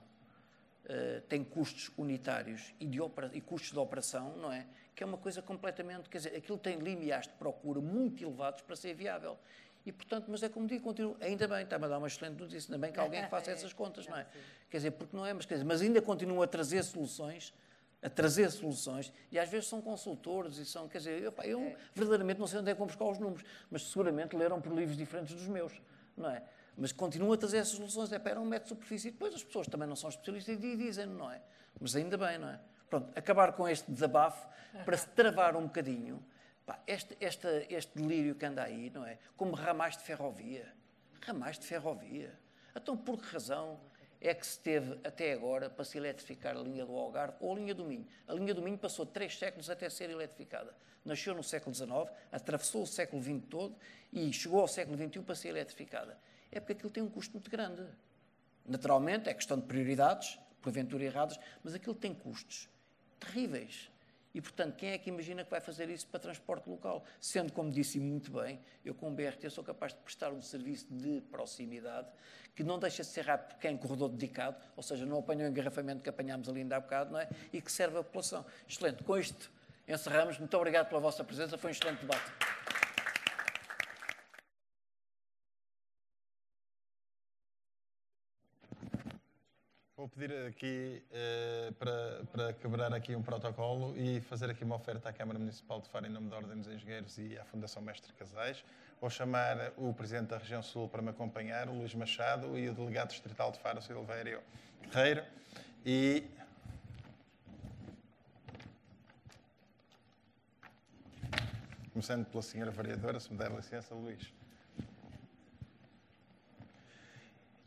[0.86, 2.98] uh, tem custos unitários e, de
[3.32, 4.66] e custos de operação, não é?
[4.94, 8.74] Que é uma coisa completamente, quer dizer, aquilo tem limiares de procura muito elevados para
[8.74, 9.38] ser viável.
[9.84, 12.72] E, portanto, mas é como digo, continuo, ainda bem, está-me a dar uma excelente notícia,
[12.72, 14.26] ainda bem que alguém faça essas contas, não é?
[14.68, 17.52] Quer dizer, porque não é, mas, quer dizer, mas ainda continuam a trazer soluções
[18.02, 21.60] a trazer soluções e às vezes são consultores e são, quer dizer, eu, pá, eu
[21.60, 21.76] é.
[21.94, 24.96] verdadeiramente não sei onde é que vão buscar os números, mas seguramente leram por livros
[24.96, 25.72] diferentes dos meus,
[26.16, 26.42] não é?
[26.76, 29.42] Mas continuam a trazer essas soluções, é para era um método de superfície depois as
[29.42, 31.40] pessoas também não são especialistas e dizem, não é?
[31.80, 32.60] Mas ainda bem, não é?
[32.90, 34.46] Pronto, acabar com este desabafo
[34.84, 36.22] para se travar um bocadinho
[36.66, 39.18] pá, este, este, este delírio que anda aí, não é?
[39.36, 40.72] Como ramais de ferrovia.
[41.22, 42.38] Ramais de ferrovia.
[42.74, 43.80] Então, por que razão
[44.20, 47.54] é que se teve até agora para se eletrificar a linha do Algarve ou a
[47.56, 48.06] linha do Minho?
[48.26, 50.74] A linha do Minho passou três séculos até ser eletrificada.
[51.04, 51.90] Nasceu no século XIX,
[52.32, 53.76] atravessou o século XX todo
[54.12, 56.18] e chegou ao século XXI para ser eletrificada.
[56.56, 57.84] É porque aquilo tem um custo muito grande.
[58.64, 62.68] Naturalmente, é questão de prioridades, porventura erradas, mas aquilo tem custos
[63.20, 63.90] terríveis.
[64.34, 67.04] E, portanto, quem é que imagina que vai fazer isso para transporte local?
[67.20, 70.86] Sendo, como disse muito bem, eu com o BRT sou capaz de prestar um serviço
[70.90, 72.08] de proximidade
[72.54, 75.44] que não deixa de ser rápido porque é em corredor dedicado, ou seja, não apanha
[75.44, 77.28] o engarrafamento que apanhámos ali ainda há bocado, não é?
[77.52, 78.46] E que serve a população.
[78.66, 79.04] Excelente.
[79.04, 79.50] Com isto
[79.86, 80.38] encerramos.
[80.38, 81.58] Muito obrigado pela vossa presença.
[81.58, 82.75] Foi um excelente debate.
[90.06, 95.08] Vou pedir aqui uh, para, para quebrar aqui um protocolo e fazer aqui uma oferta
[95.08, 98.12] à Câmara Municipal de Faro em nome da Ordem dos Engenheiros e à Fundação Mestre
[98.12, 98.64] Casais.
[99.00, 102.72] Vou chamar o Presidente da Região Sul para me acompanhar, o Luís Machado, e o
[102.72, 104.40] Delegado Distrital de Faro, Silvério
[104.80, 105.24] Guerreiro.
[105.84, 106.22] E
[111.92, 114.32] começando pela Senhora Vereadora, se me der licença, Luís.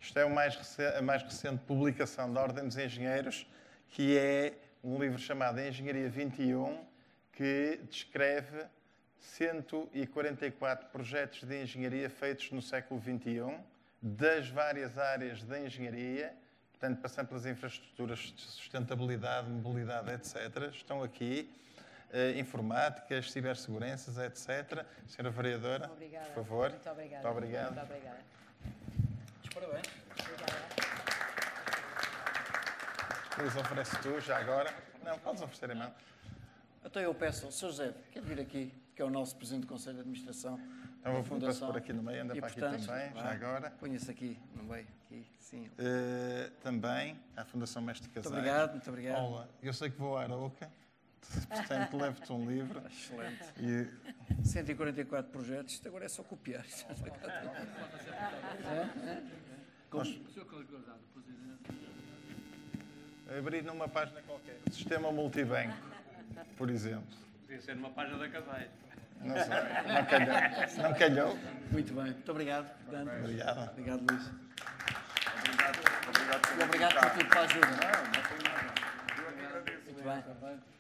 [0.09, 3.45] Isto é mais a mais recente publicação da Ordem dos Engenheiros,
[3.89, 4.53] que é
[4.83, 6.83] um livro chamado Engenharia 21,
[7.31, 8.65] que descreve
[9.19, 13.55] 144 projetos de engenharia feitos no século XXI,
[14.01, 16.33] das várias áreas da engenharia,
[16.71, 20.73] portanto, passando pelas infraestruturas de sustentabilidade, mobilidade, etc.
[20.73, 21.47] Estão aqui.
[22.11, 24.83] Uh, informáticas, ciberseguranças, etc.
[25.05, 26.71] Senhora Vereadora, por favor.
[26.71, 27.23] Muito obrigada.
[27.23, 27.75] Muito obrigado.
[27.75, 28.19] Muito obrigada.
[29.53, 29.98] Parabéns.
[33.39, 34.73] Luís, oferece tu já agora.
[35.03, 35.93] Não, podes oferecer a mão.
[36.83, 37.67] Então eu peço, Sr.
[37.67, 40.59] José, quer vir aqui, que é o nosso Presidente do Conselho de Administração.
[40.99, 41.69] Então vou Fundação.
[41.69, 43.71] por aqui no meio, anda e, para portanto, aqui também, já agora.
[43.79, 45.67] Ponha-se aqui no meio, aqui, sim.
[45.67, 48.29] Uh, também à Fundação Mestre Casais.
[48.31, 49.23] Muito obrigado, muito obrigado.
[49.23, 50.69] Olá, eu sei que vou à Aroca,
[51.47, 52.81] portanto levo-te um livro.
[52.87, 53.45] Excelente.
[53.57, 53.87] E...
[54.45, 56.65] 144 projetos, isto agora é só copiar.
[58.65, 59.09] é?
[59.09, 59.48] É?
[59.89, 60.03] Como...
[60.03, 60.29] Nós...
[63.37, 64.57] Abrir numa página qualquer.
[64.71, 65.77] Sistema multibanco,
[66.57, 67.15] por exemplo.
[67.41, 68.69] Podia ser numa página da Casais.
[69.21, 69.93] Não sei.
[69.93, 70.83] Não calhou.
[70.83, 71.37] Não calhou.
[71.71, 72.03] Muito bem.
[72.05, 72.69] Muito obrigado.
[72.89, 73.15] Dante.
[73.19, 73.71] Obrigado.
[73.71, 74.31] Obrigado, Luís.
[75.37, 75.79] Obrigado,
[76.09, 77.67] obrigado, obrigado por tudo, para a ajuda.
[77.67, 78.73] Não, não foi nada.
[79.85, 80.03] Muito
[80.39, 80.78] bem.